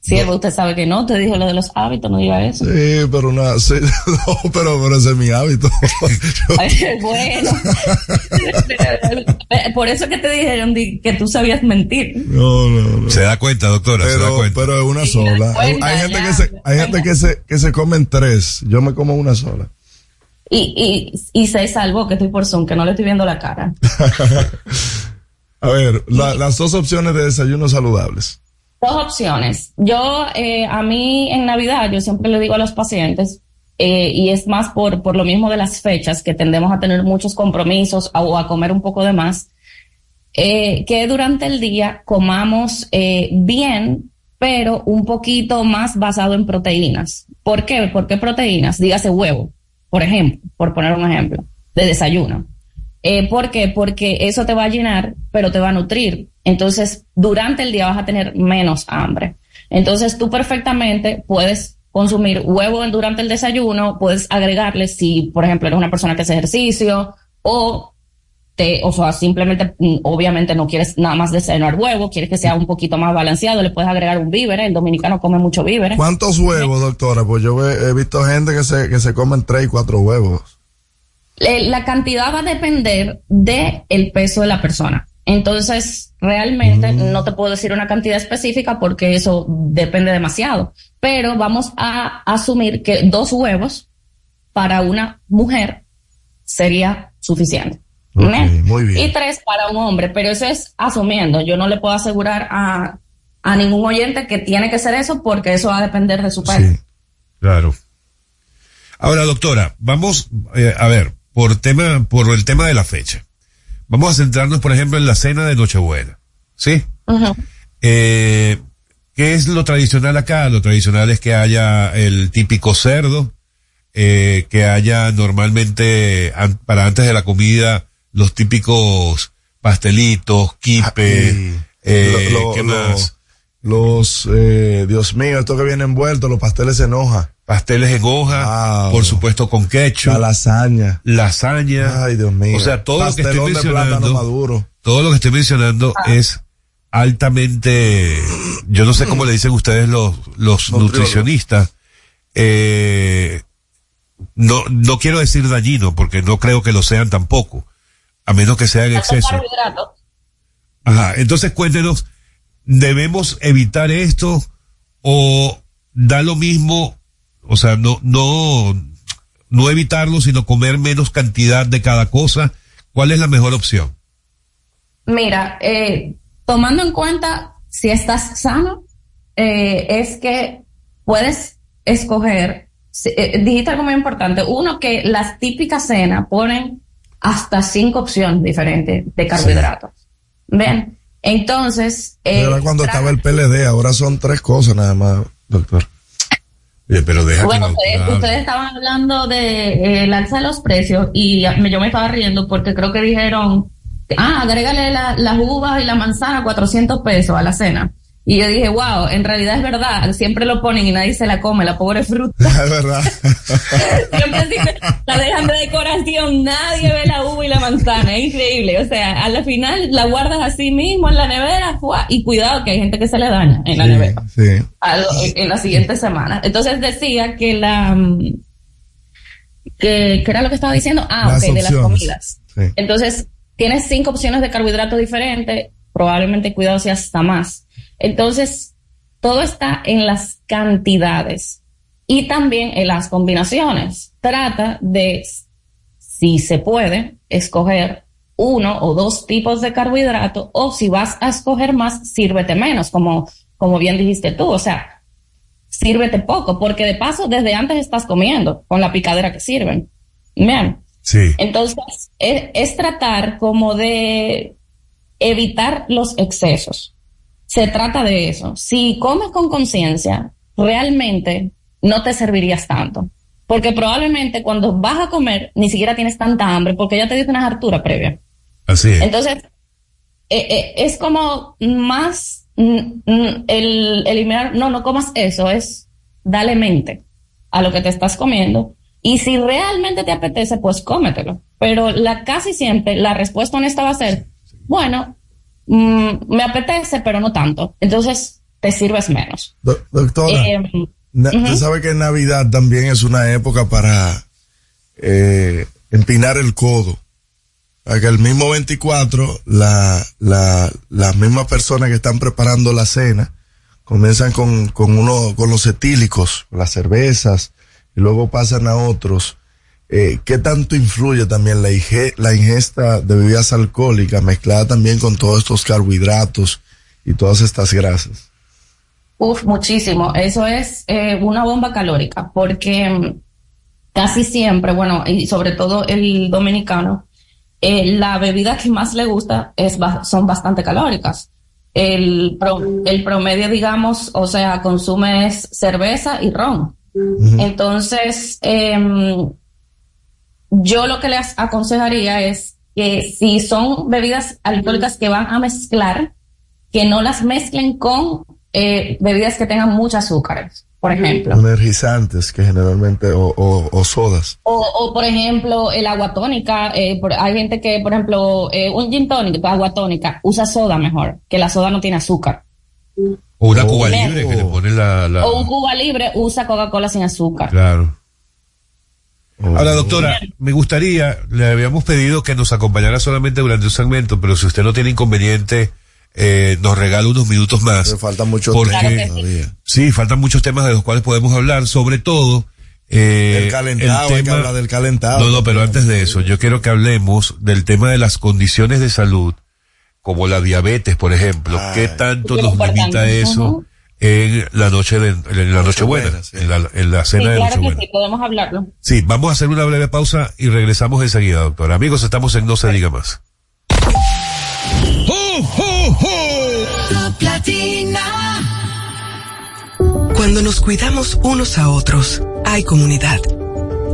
Siervo, 0.00 0.34
usted 0.34 0.52
sabe 0.52 0.74
que 0.74 0.84
no, 0.84 1.06
te 1.06 1.16
dijo 1.16 1.36
lo 1.36 1.46
de 1.46 1.54
los 1.54 1.70
hábitos, 1.76 2.10
no 2.10 2.18
diga 2.18 2.44
eso. 2.44 2.64
sí, 2.64 3.06
pero 3.10 3.28
una, 3.28 3.56
sí, 3.60 3.74
no, 4.06 4.50
pero, 4.52 4.82
pero 4.82 4.96
ese 4.96 5.10
es 5.10 5.16
mi 5.16 5.30
hábito. 5.30 5.70
Bueno. 7.00 7.50
Por 9.74 9.86
eso 9.86 10.08
que 10.08 10.18
te 10.18 10.28
dijeron 10.28 10.74
di- 10.74 10.98
que 11.00 11.12
tú 11.12 11.28
sabías 11.28 11.62
mentir. 11.62 12.16
No, 12.28 12.68
no, 12.68 12.98
no. 13.02 13.10
Se 13.10 13.20
da 13.20 13.38
cuenta, 13.38 13.68
doctora, 13.68 14.04
se 14.06 14.10
da 14.12 14.18
Pero, 14.18 14.36
cuenta. 14.38 14.60
pero 14.60 14.76
es 14.78 14.82
una 14.84 15.06
sola. 15.06 15.54
Hay, 15.56 15.70
cuenta, 15.70 15.86
hay 15.86 15.98
gente, 16.00 16.14
ya, 16.14 16.26
que 16.26 16.32
se, 16.34 16.52
hay 16.64 16.78
gente 16.80 17.02
que 17.02 17.14
se, 17.14 17.42
que 17.46 17.58
se 17.58 17.70
comen 17.72 18.06
tres. 18.06 18.64
Yo 18.66 18.82
me 18.82 18.92
como 18.92 19.14
una 19.14 19.36
sola. 19.36 19.68
Y, 20.50 21.12
y, 21.32 21.40
y 21.42 21.46
se 21.46 21.66
salvó 21.68 22.06
que 22.08 22.14
estoy 22.14 22.28
por 22.28 22.44
Zoom, 22.44 22.66
que 22.66 22.74
no 22.76 22.84
le 22.84 22.90
estoy 22.92 23.04
viendo 23.04 23.24
la 23.24 23.38
cara. 23.38 23.72
A 25.66 25.72
ver, 25.72 26.04
la- 26.08 26.34
las 26.34 26.56
dos 26.58 26.74
opciones 26.74 27.14
de 27.14 27.24
desayunos 27.24 27.72
saludables. 27.72 28.40
Dos 28.80 29.04
opciones. 29.04 29.72
Yo, 29.76 30.26
eh, 30.34 30.64
a 30.66 30.82
mí 30.82 31.30
en 31.32 31.46
Navidad, 31.46 31.90
yo 31.90 32.00
siempre 32.00 32.30
le 32.30 32.38
digo 32.38 32.54
a 32.54 32.58
los 32.58 32.72
pacientes, 32.72 33.40
eh, 33.78 34.10
y 34.14 34.28
es 34.30 34.46
más 34.46 34.68
por, 34.70 35.02
por 35.02 35.16
lo 35.16 35.24
mismo 35.24 35.50
de 35.50 35.56
las 35.56 35.80
fechas, 35.80 36.22
que 36.22 36.34
tendemos 36.34 36.70
a 36.72 36.78
tener 36.78 37.02
muchos 37.02 37.34
compromisos 37.34 38.10
a- 38.14 38.22
o 38.22 38.38
a 38.38 38.46
comer 38.46 38.70
un 38.72 38.80
poco 38.82 39.02
de 39.02 39.12
más, 39.12 39.48
eh, 40.34 40.84
que 40.86 41.06
durante 41.06 41.46
el 41.46 41.60
día 41.60 42.02
comamos 42.04 42.88
eh, 42.92 43.30
bien, 43.32 44.10
pero 44.38 44.82
un 44.84 45.04
poquito 45.04 45.64
más 45.64 45.96
basado 45.96 46.34
en 46.34 46.46
proteínas. 46.46 47.26
¿Por 47.42 47.64
qué? 47.64 47.88
¿Por 47.88 48.06
qué 48.06 48.18
proteínas? 48.18 48.78
Dígase 48.78 49.08
huevo, 49.10 49.52
por 49.88 50.02
ejemplo, 50.02 50.38
por 50.56 50.74
poner 50.74 50.92
un 50.92 51.10
ejemplo, 51.10 51.44
de 51.74 51.86
desayuno. 51.86 52.46
Eh, 53.08 53.28
¿Por 53.28 53.52
qué? 53.52 53.68
Porque 53.68 54.18
eso 54.22 54.44
te 54.46 54.54
va 54.54 54.64
a 54.64 54.68
llenar, 54.68 55.14
pero 55.30 55.52
te 55.52 55.60
va 55.60 55.68
a 55.68 55.72
nutrir. 55.72 56.28
Entonces, 56.42 57.04
durante 57.14 57.62
el 57.62 57.70
día 57.70 57.86
vas 57.86 57.98
a 57.98 58.04
tener 58.04 58.34
menos 58.34 58.84
hambre. 58.88 59.36
Entonces, 59.70 60.18
tú 60.18 60.28
perfectamente 60.28 61.22
puedes 61.24 61.78
consumir 61.92 62.42
huevo 62.44 62.84
durante 62.88 63.22
el 63.22 63.28
desayuno, 63.28 63.96
puedes 64.00 64.26
agregarle 64.28 64.88
si, 64.88 65.30
por 65.32 65.44
ejemplo, 65.44 65.68
eres 65.68 65.78
una 65.78 65.88
persona 65.88 66.16
que 66.16 66.22
hace 66.22 66.32
ejercicio 66.32 67.14
o 67.42 67.94
te, 68.56 68.80
o 68.82 68.90
sea, 68.90 69.12
simplemente, 69.12 69.76
mm, 69.78 69.98
obviamente 70.02 70.56
no 70.56 70.66
quieres 70.66 70.98
nada 70.98 71.14
más 71.14 71.30
desayunar 71.30 71.76
huevo, 71.76 72.10
quieres 72.10 72.28
que 72.28 72.38
sea 72.38 72.56
un 72.56 72.66
poquito 72.66 72.98
más 72.98 73.14
balanceado, 73.14 73.62
le 73.62 73.70
puedes 73.70 73.88
agregar 73.88 74.18
un 74.18 74.30
víver, 74.30 74.58
el 74.58 74.74
dominicano 74.74 75.20
come 75.20 75.38
mucho 75.38 75.62
víver. 75.62 75.94
¿Cuántos 75.96 76.40
huevos, 76.40 76.80
doctora? 76.80 77.24
Pues 77.24 77.40
yo 77.44 77.70
he, 77.70 77.88
he 77.88 77.92
visto 77.92 78.24
gente 78.24 78.52
que 78.52 78.64
se, 78.64 78.88
que 78.88 78.98
se 78.98 79.14
comen 79.14 79.44
tres 79.44 79.66
y 79.66 79.68
cuatro 79.68 80.00
huevos. 80.00 80.55
Eh, 81.38 81.68
la 81.68 81.84
cantidad 81.84 82.32
va 82.32 82.40
a 82.40 82.42
depender 82.42 83.22
de 83.28 83.84
el 83.88 84.12
peso 84.12 84.40
de 84.40 84.46
la 84.46 84.62
persona. 84.62 85.06
Entonces, 85.24 86.14
realmente 86.20 86.92
no 86.92 87.24
te 87.24 87.32
puedo 87.32 87.50
decir 87.50 87.72
una 87.72 87.88
cantidad 87.88 88.16
específica 88.16 88.78
porque 88.78 89.14
eso 89.14 89.46
depende 89.48 90.12
demasiado. 90.12 90.72
Pero 91.00 91.36
vamos 91.36 91.72
a 91.76 92.22
asumir 92.24 92.82
que 92.82 93.02
dos 93.02 93.32
huevos 93.32 93.90
para 94.52 94.80
una 94.82 95.20
mujer 95.28 95.84
sería 96.44 97.12
suficiente. 97.18 97.80
Muy 98.14 98.84
bien. 98.84 99.04
Y 99.04 99.12
tres 99.12 99.42
para 99.44 99.68
un 99.68 99.76
hombre, 99.76 100.08
pero 100.08 100.30
eso 100.30 100.46
es 100.46 100.74
asumiendo. 100.78 101.42
Yo 101.42 101.58
no 101.58 101.68
le 101.68 101.78
puedo 101.78 101.94
asegurar 101.94 102.48
a, 102.50 102.98
a 103.42 103.56
ningún 103.56 103.84
oyente 103.84 104.26
que 104.26 104.38
tiene 104.38 104.70
que 104.70 104.78
ser 104.78 104.94
eso 104.94 105.22
porque 105.22 105.52
eso 105.52 105.68
va 105.68 105.78
a 105.78 105.82
depender 105.82 106.22
de 106.22 106.30
su 106.30 106.42
peso. 106.42 106.82
Claro. 107.40 107.74
Ahora, 108.98 109.24
doctora, 109.24 109.74
vamos 109.78 110.30
eh, 110.54 110.72
a 110.78 110.88
ver, 110.88 111.12
por 111.36 111.54
tema, 111.56 112.02
por 112.08 112.32
el 112.32 112.46
tema 112.46 112.66
de 112.66 112.72
la 112.72 112.82
fecha. 112.82 113.26
Vamos 113.88 114.12
a 114.12 114.14
centrarnos, 114.24 114.60
por 114.60 114.72
ejemplo, 114.72 114.96
en 114.96 115.04
la 115.04 115.14
cena 115.14 115.44
de 115.44 115.54
Nochebuena. 115.54 116.18
¿Sí? 116.54 116.82
Ujú. 117.06 117.36
Eh, 117.82 118.56
¿Qué 119.14 119.34
es 119.34 119.46
lo 119.46 119.62
tradicional 119.62 120.16
acá? 120.16 120.48
Lo 120.48 120.62
tradicional 120.62 121.10
es 121.10 121.20
que 121.20 121.34
haya 121.34 121.94
el 121.94 122.30
típico 122.30 122.74
cerdo, 122.74 123.34
eh, 123.92 124.46
que 124.48 124.64
haya 124.64 125.12
normalmente, 125.12 126.32
an- 126.34 126.58
para 126.64 126.86
antes 126.86 127.04
de 127.04 127.12
la 127.12 127.22
comida, 127.22 127.84
los 128.12 128.32
típicos 128.34 129.32
pastelitos, 129.60 130.56
kipe, 130.56 131.58
eh, 131.82 132.30
Lo- 132.32 132.40
lo- 132.48 132.54
¿qué 132.54 132.62
lo- 132.62 132.64
más? 132.88 133.15
Los, 133.66 134.28
eh, 134.32 134.84
Dios 134.86 135.16
mío, 135.16 135.40
esto 135.40 135.56
que 135.56 135.64
viene 135.64 135.82
envuelto, 135.82 136.28
los 136.28 136.38
pasteles 136.38 136.78
en 136.78 136.94
hoja. 136.94 137.32
Pasteles 137.46 137.90
en 137.90 138.02
hoja, 138.04 138.90
por 138.92 139.04
supuesto 139.04 139.50
con 139.50 139.66
ketchup. 139.66 140.12
La 140.12 140.18
lasaña. 140.20 141.00
Lasaña. 141.02 142.04
Ay, 142.04 142.14
Dios 142.14 142.32
mío. 142.32 142.56
O 142.56 142.60
sea, 142.60 142.84
todo 142.84 143.04
lo 143.04 143.12
que 143.12 143.22
estoy 143.22 143.52
mencionando, 143.52 144.14
maduro. 144.14 144.68
todo 144.82 145.02
lo 145.02 145.10
que 145.10 145.16
estoy 145.16 145.32
mencionando 145.32 145.94
es 146.06 146.42
altamente, 146.92 148.22
yo 148.68 148.84
no 148.84 148.94
sé 148.94 149.06
cómo 149.06 149.24
le 149.24 149.32
dicen 149.32 149.50
ustedes 149.50 149.88
los, 149.88 150.14
los 150.36 150.70
nutricionistas, 150.70 151.74
eh, 152.34 153.42
no, 154.36 154.62
no 154.70 155.00
quiero 155.00 155.18
decir 155.18 155.48
dañino, 155.48 155.96
porque 155.96 156.22
no 156.22 156.38
creo 156.38 156.62
que 156.62 156.72
lo 156.72 156.84
sean 156.84 157.10
tampoco, 157.10 157.66
a 158.26 158.32
menos 158.32 158.56
que 158.56 158.68
sea 158.68 158.86
en 158.86 158.96
exceso. 158.96 159.42
Ajá, 160.84 161.14
entonces 161.16 161.50
cuéntenos, 161.50 162.06
¿debemos 162.66 163.38
evitar 163.40 163.90
esto 163.90 164.42
o 165.00 165.58
da 165.94 166.22
lo 166.22 166.36
mismo, 166.36 166.98
o 167.42 167.56
sea, 167.56 167.76
no, 167.76 167.98
no, 168.02 168.74
no 169.48 169.70
evitarlo, 169.70 170.20
sino 170.20 170.44
comer 170.44 170.78
menos 170.78 171.10
cantidad 171.10 171.64
de 171.64 171.80
cada 171.80 172.10
cosa? 172.10 172.52
¿Cuál 172.92 173.12
es 173.12 173.18
la 173.18 173.28
mejor 173.28 173.54
opción? 173.54 173.96
Mira, 175.06 175.58
eh, 175.60 176.16
tomando 176.44 176.82
en 176.82 176.92
cuenta 176.92 177.54
si 177.68 177.90
estás 177.90 178.40
sano, 178.40 178.84
eh, 179.36 179.86
es 180.00 180.16
que 180.16 180.62
puedes 181.04 181.58
escoger, 181.84 182.68
eh, 183.04 183.38
dijiste 183.44 183.70
algo 183.70 183.84
muy 183.84 183.94
importante, 183.94 184.42
uno 184.42 184.80
que 184.80 185.04
las 185.04 185.38
típicas 185.38 185.86
cenas 185.86 186.26
ponen 186.28 186.82
hasta 187.20 187.62
cinco 187.62 188.00
opciones 188.00 188.42
diferentes 188.42 189.14
de 189.14 189.26
carbohidratos. 189.26 189.90
Ven, 190.48 190.98
entonces... 191.26 192.18
eh, 192.24 192.42
Era 192.42 192.60
cuando 192.60 192.84
estaba 192.84 193.10
el 193.10 193.20
PLD, 193.20 193.66
ahora 193.66 193.92
son 193.92 194.18
tres 194.18 194.40
cosas 194.40 194.74
nada 194.76 194.94
más, 194.94 195.18
doctor. 195.48 195.84
Oye, 196.88 197.02
pero 197.02 197.24
deja 197.24 197.44
Bueno, 197.44 197.66
ustedes, 197.68 198.08
ustedes 198.08 198.38
estaban 198.40 198.76
hablando 198.76 199.26
de 199.26 199.68
eh, 199.72 200.04
el 200.04 200.14
alza 200.14 200.36
de 200.36 200.42
los 200.44 200.60
precios 200.60 201.08
y 201.12 201.44
a- 201.44 201.56
yo 201.58 201.80
me 201.80 201.86
estaba 201.88 202.08
riendo 202.08 202.46
porque 202.46 202.74
creo 202.74 202.92
que 202.92 203.00
dijeron, 203.02 203.70
ah, 204.16 204.42
agrégale 204.42 204.92
la- 204.92 205.16
las 205.18 205.36
uvas 205.38 205.82
y 205.82 205.84
la 205.84 205.96
manzana 205.96 206.44
400 206.44 207.00
pesos 207.02 207.36
a 207.36 207.42
la 207.42 207.52
cena. 207.52 207.92
Y 208.28 208.38
yo 208.38 208.48
dije, 208.48 208.68
wow, 208.68 209.06
en 209.08 209.22
realidad 209.22 209.56
es 209.56 209.62
verdad, 209.62 210.12
siempre 210.12 210.44
lo 210.44 210.60
ponen 210.60 210.84
y 210.84 210.90
nadie 210.90 211.14
se 211.14 211.28
la 211.28 211.40
come, 211.40 211.64
la 211.64 211.78
pobre 211.78 212.02
fruta. 212.02 212.34
Es 212.64 212.70
verdad. 212.70 213.02
La 215.06 215.18
dejan 215.18 215.46
de 215.46 215.54
decoración, 215.54 216.42
nadie 216.42 216.92
ve 216.92 217.06
la 217.06 217.24
uva 217.24 217.46
y 217.46 217.48
la 217.48 217.60
manzana, 217.60 218.16
es 218.16 218.24
increíble. 218.24 218.80
O 218.80 218.88
sea, 218.88 219.24
a 219.24 219.28
la 219.28 219.44
final 219.44 219.92
la 219.92 220.06
guardas 220.06 220.40
así 220.42 220.72
mismo 220.72 221.08
en 221.08 221.14
la 221.14 221.28
nevera 221.28 221.78
¡fua! 221.78 222.06
y 222.08 222.24
cuidado 222.24 222.64
que 222.64 222.72
hay 222.72 222.78
gente 222.78 222.98
que 222.98 223.06
se 223.06 223.16
le 223.16 223.28
daña 223.28 223.62
en 223.64 223.78
la 223.78 223.86
nevera 223.86 224.22
Sí. 224.34 224.42
algo 224.80 225.08
en, 225.36 225.48
la 225.48 225.58
siguiente 225.58 225.96
semana. 225.96 226.40
Entonces 226.42 226.80
decía 226.80 227.36
que 227.36 227.54
la 227.54 227.94
mm, 227.94 228.34
que, 229.78 230.22
que 230.24 230.30
era 230.30 230.42
lo 230.42 230.48
que 230.48 230.56
estaba 230.56 230.72
diciendo, 230.72 231.06
ah, 231.08 231.28
Las 231.28 231.44
ok, 231.44 231.54
de 231.54 231.62
las 231.62 231.74
comidas. 231.74 232.40
Sí. 232.52 232.62
Entonces, 232.74 233.28
tienes 233.54 233.86
cinco 233.86 234.10
opciones 234.10 234.40
de 234.40 234.50
carbohidratos 234.50 234.98
diferentes, 234.98 235.68
probablemente 235.92 236.54
cuidado 236.54 236.78
si 236.80 236.88
hasta 236.88 237.22
más. 237.22 237.65
Entonces, 237.98 238.74
todo 239.20 239.42
está 239.42 239.82
en 239.84 240.06
las 240.06 240.42
cantidades 240.46 241.62
y 242.06 242.28
también 242.28 242.76
en 242.76 242.88
las 242.88 243.08
combinaciones. 243.08 244.14
Trata 244.20 244.78
de, 244.80 245.24
si 245.98 246.38
se 246.38 246.58
puede, 246.58 247.16
escoger 247.28 248.04
uno 248.36 248.78
o 248.82 248.94
dos 248.94 249.26
tipos 249.26 249.60
de 249.60 249.72
carbohidrato 249.72 250.50
o 250.52 250.70
si 250.70 250.88
vas 250.88 251.16
a 251.20 251.28
escoger 251.28 251.72
más, 251.72 252.12
sírvete 252.12 252.54
menos, 252.54 252.90
como, 252.90 253.28
como 253.56 253.78
bien 253.78 253.98
dijiste 253.98 254.32
tú. 254.32 254.46
O 254.46 254.58
sea, 254.58 255.02
sírvete 255.68 256.18
poco, 256.20 256.58
porque 256.58 256.84
de 256.84 256.94
paso 256.94 257.28
desde 257.28 257.54
antes 257.54 257.78
estás 257.78 258.06
comiendo 258.06 258.64
con 258.68 258.80
la 258.80 258.92
picadera 258.92 259.32
que 259.32 259.40
sirven. 259.40 259.90
Bien. 260.34 260.78
Sí. 261.00 261.32
Entonces, 261.38 261.76
es, 262.18 262.50
es 262.52 262.76
tratar 262.76 263.38
como 263.38 263.74
de 263.74 264.56
evitar 265.18 265.86
los 265.88 266.16
excesos. 266.18 266.95
Se 267.46 267.68
trata 267.68 268.02
de 268.02 268.28
eso. 268.28 268.54
Si 268.56 268.98
comes 268.98 269.30
con 269.30 269.48
conciencia, 269.48 270.32
realmente 270.56 271.52
no 271.82 272.02
te 272.02 272.12
servirías 272.12 272.66
tanto. 272.66 273.10
Porque 273.46 273.72
probablemente 273.72 274.42
cuando 274.42 274.72
vas 274.72 275.06
a 275.06 275.10
comer 275.10 275.52
ni 275.54 275.70
siquiera 275.70 275.94
tienes 275.94 276.18
tanta 276.18 276.54
hambre 276.54 276.74
porque 276.74 276.96
ya 276.96 277.08
te 277.08 277.14
diste 277.14 277.30
una 277.30 277.46
hartura 277.46 277.82
previa. 277.82 278.18
Así 278.66 278.90
es. 278.90 279.02
Entonces, 279.02 279.44
eh, 280.28 280.46
eh, 280.50 280.74
es 280.78 280.98
como 280.98 281.56
más 281.60 282.48
el 282.56 284.04
eliminar, 284.06 284.54
no, 284.56 284.70
no 284.70 284.82
comas 284.82 285.12
eso, 285.14 285.50
es 285.50 285.88
dale 286.24 286.56
mente 286.56 287.04
a 287.50 287.62
lo 287.62 287.70
que 287.70 287.80
te 287.80 287.88
estás 287.88 288.16
comiendo. 288.16 288.74
Y 289.02 289.18
si 289.18 289.38
realmente 289.38 290.02
te 290.02 290.10
apetece, 290.10 290.58
pues 290.58 290.82
cómetelo. 290.82 291.42
Pero 291.58 291.90
la 291.90 292.24
casi 292.24 292.52
siempre 292.52 292.96
la 292.96 293.14
respuesta 293.14 293.56
honesta 293.56 293.84
va 293.84 293.90
a 293.90 293.94
ser, 293.94 294.26
bueno, 294.66 295.16
mm, 295.66 296.10
me 296.34 296.42
apetece, 296.42 297.00
pero 297.00 297.20
no 297.20 297.32
tanto. 297.32 297.76
Entonces, 297.80 298.42
te 298.60 298.72
sirves 298.72 299.08
menos. 299.10 299.56
Do- 299.62 299.78
doctora, 299.92 300.32
Eh, 300.48 301.38
usted 301.44 301.56
sabe 301.56 301.80
que 301.80 301.94
Navidad 301.94 302.50
también 302.50 302.86
es 302.86 303.02
una 303.02 303.32
época 303.32 303.68
para 303.68 304.24
eh, 304.96 305.66
empinar 305.90 306.36
el 306.36 306.54
codo. 306.54 306.98
Para 307.84 308.00
que 308.00 308.06
el 308.08 308.18
mismo 308.18 308.50
24, 308.50 309.40
la, 309.44 310.04
la, 310.18 310.70
las 310.88 311.16
mismas 311.16 311.46
personas 311.46 311.88
que 311.88 311.94
están 311.94 312.18
preparando 312.18 312.72
la 312.72 312.84
cena 312.84 313.32
comienzan 313.84 314.32
con, 314.32 314.68
con 314.70 314.98
uno, 314.98 315.34
con 315.36 315.50
los 315.50 315.64
etílicos, 315.66 316.46
las 316.50 316.72
cervezas, 316.72 317.52
y 317.94 318.00
luego 318.00 318.28
pasan 318.28 318.66
a 318.66 318.74
otros. 318.74 319.38
Eh, 319.88 320.18
¿Qué 320.24 320.38
tanto 320.38 320.74
influye 320.74 321.26
también 321.26 321.62
la, 321.62 321.70
ingesta 322.34 323.00
de 323.00 323.14
bebidas 323.14 323.52
alcohólicas 323.52 324.22
mezclada 324.22 324.66
también 324.66 324.98
con 324.98 325.16
todos 325.16 325.38
estos 325.38 325.64
carbohidratos 325.64 326.60
y 327.04 327.14
todas 327.14 327.40
estas 327.40 327.72
grasas? 327.72 328.30
Uf, 329.18 329.44
muchísimo. 329.44 330.12
Eso 330.14 330.44
es 330.46 330.84
eh, 330.88 331.18
una 331.22 331.44
bomba 331.44 331.72
calórica, 331.72 332.30
porque 332.34 332.88
mm, 332.90 333.20
casi 333.92 334.24
siempre, 334.24 334.72
bueno, 334.72 335.04
y 335.06 335.26
sobre 335.26 335.52
todo 335.52 335.86
el 335.86 336.30
dominicano, 336.30 337.06
eh, 337.60 337.86
la 337.96 338.18
bebida 338.18 338.56
que 338.58 338.68
más 338.68 338.92
le 338.94 339.04
gusta 339.06 339.52
es, 339.56 339.78
son 340.02 340.26
bastante 340.26 340.62
calóricas. 340.64 341.30
El, 341.72 342.36
pro- 342.40 342.82
el 342.86 343.04
promedio, 343.04 343.48
digamos, 343.48 344.10
o 344.14 344.26
sea, 344.26 344.60
consume 344.62 345.26
es 345.26 345.48
cerveza 345.52 346.22
y 346.22 346.30
ron. 346.30 346.74
Entonces, 347.38 348.38
em, 348.40 349.30
yo 350.50 350.86
lo 350.86 351.00
que 351.00 351.08
les 351.08 351.34
aconsejaría 351.38 352.20
es 352.22 352.56
que 352.74 353.02
si 353.02 353.40
son 353.40 353.88
bebidas 353.90 354.38
alcohólicas 354.42 354.96
que 354.96 355.08
van 355.08 355.26
a 355.28 355.38
mezclar, 355.38 356.12
que 356.72 356.84
no 356.84 357.00
las 357.02 357.22
mezclen 357.22 357.78
con 357.78 358.24
eh, 358.52 358.96
bebidas 359.00 359.36
que 359.36 359.46
tengan 359.46 359.70
mucho 359.74 359.96
azúcares, 359.98 360.66
por 360.80 360.92
ejemplo. 360.92 361.34
Energizantes 361.38 362.32
que 362.32 362.44
generalmente, 362.44 363.12
o, 363.12 363.28
o, 363.36 363.68
o 363.72 363.84
sodas. 363.84 364.38
O, 364.42 364.60
o, 364.80 364.92
por 364.94 365.04
ejemplo, 365.04 365.72
el 365.72 365.86
agua 365.86 366.12
tónica. 366.14 366.70
eh, 366.74 366.98
por- 367.00 367.12
hay 367.12 367.34
gente 367.34 367.60
que, 367.60 367.80
por 367.80 367.92
ejemplo, 367.92 368.48
eh, 368.52 368.70
un 368.70 368.90
gin 368.90 369.08
tonic, 369.08 369.42
agua 369.44 369.72
tónica, 369.72 370.20
usa 370.22 370.44
soda 370.46 370.76
mejor, 370.78 371.18
que 371.28 371.38
la 371.38 371.48
soda 371.48 371.70
no 371.70 371.80
tiene 371.80 371.96
azúcar. 371.96 372.44
O 373.38 373.48
una 373.48 373.66
Cuba 373.66 373.88
Bien. 373.88 374.08
libre 374.14 374.28
que 374.28 374.36
le 374.36 374.44
pone 374.44 374.70
la... 374.70 375.08
la- 375.08 375.26
O 375.26 375.40
un 375.40 375.46
Cuba 375.46 375.74
libre 375.74 376.10
usa 376.14 376.46
Coca-Cola 376.46 376.88
sin 376.88 377.02
azúcar. 377.02 377.50
Claro. 377.50 377.94
Ahora, 379.42 379.72
doctora, 379.72 380.18
me 380.38 380.52
gustaría, 380.52 381.18
le 381.30 381.46
habíamos 381.46 381.84
pedido 381.84 382.22
que 382.22 382.34
nos 382.34 382.52
acompañara 382.52 383.00
solamente 383.00 383.42
durante 383.42 383.66
un 383.66 383.70
segmento, 383.70 384.20
pero 384.20 384.34
si 384.36 384.46
usted 384.46 384.62
no 384.62 384.72
tiene 384.72 384.90
inconveniente, 384.90 385.70
eh, 386.14 386.56
nos 386.62 386.78
regala 386.78 387.06
unos 387.06 387.28
minutos 387.28 387.60
más. 387.60 387.84
Pero 387.88 387.98
falta 387.98 388.24
mucho 388.24 388.52
Porque, 388.52 388.76
que 388.80 389.04
sí. 389.04 389.08
todavía. 389.08 389.54
sí, 389.62 389.92
faltan 389.92 390.20
muchos 390.20 390.40
temas 390.40 390.64
de 390.64 390.72
los 390.72 390.82
cuales 390.82 391.02
podemos 391.02 391.34
hablar, 391.34 391.66
sobre 391.66 391.98
todo, 391.98 392.46
eh, 392.88 393.42
El 393.44 393.50
calentado, 393.50 394.14
hay 394.14 394.22
que 394.22 394.30
hablar 394.30 394.54
del 394.54 394.68
calentado. 394.68 395.20
No, 395.20 395.30
no, 395.30 395.44
pero 395.44 395.60
antes 395.60 395.86
de 395.86 396.00
eso, 396.00 396.22
yo 396.22 396.38
quiero 396.38 396.62
que 396.62 396.70
hablemos 396.70 397.34
del 397.40 397.64
tema 397.64 397.90
de 397.90 397.98
las 397.98 398.16
condiciones 398.16 398.80
de 398.80 398.88
salud, 398.88 399.34
como 400.00 400.28
la 400.28 400.40
diabetes, 400.40 400.96
por 400.96 401.12
ejemplo. 401.12 401.60
¿Qué 401.74 401.88
tanto 401.88 402.36
nos 402.36 402.56
limita 402.56 403.06
eso. 403.06 403.64
En 404.00 404.46
la 404.52 404.68
noche 404.70 404.98
de, 404.98 405.08
en 405.08 405.54
la 405.54 405.62
Nochebuena, 405.62 406.10
en 406.32 406.48
la, 406.48 406.68
en 406.74 406.90
la 406.90 407.04
Sí, 407.04 407.12
cena 407.12 407.30
de 407.30 407.36
claro 407.36 407.50
que 407.54 407.56
Nochebuena? 407.60 407.80
sí, 407.80 407.88
podemos 407.92 408.20
hablarlo. 408.20 408.66
Sí, 408.80 409.02
vamos 409.06 409.30
a 409.30 409.32
hacer 409.32 409.48
una 409.48 409.64
breve 409.64 409.88
pausa 409.88 410.32
y 410.38 410.48
regresamos 410.48 411.02
enseguida, 411.02 411.40
doctor. 411.40 411.72
Amigos, 411.72 412.02
estamos 412.02 412.34
en 412.34 412.46
No 412.46 412.56
se 412.56 412.70
diga 412.72 412.90
más. 412.90 413.20
Cuando 420.14 420.42
nos 420.42 420.60
cuidamos 420.60 421.18
unos 421.22 421.58
a 421.58 421.68
otros, 421.68 422.22
hay 422.44 422.64
comunidad. 422.64 423.20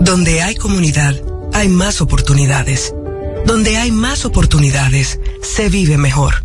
Donde 0.01 0.43
hay 0.43 0.55
comunidad, 0.55 1.15
hay 1.53 1.69
más 1.69 2.01
oportunidades. 2.01 2.95
Donde 3.45 3.77
hay 3.77 3.91
más 3.91 4.25
oportunidades, 4.25 5.21
se 5.43 5.69
vive 5.69 5.99
mejor. 5.99 6.45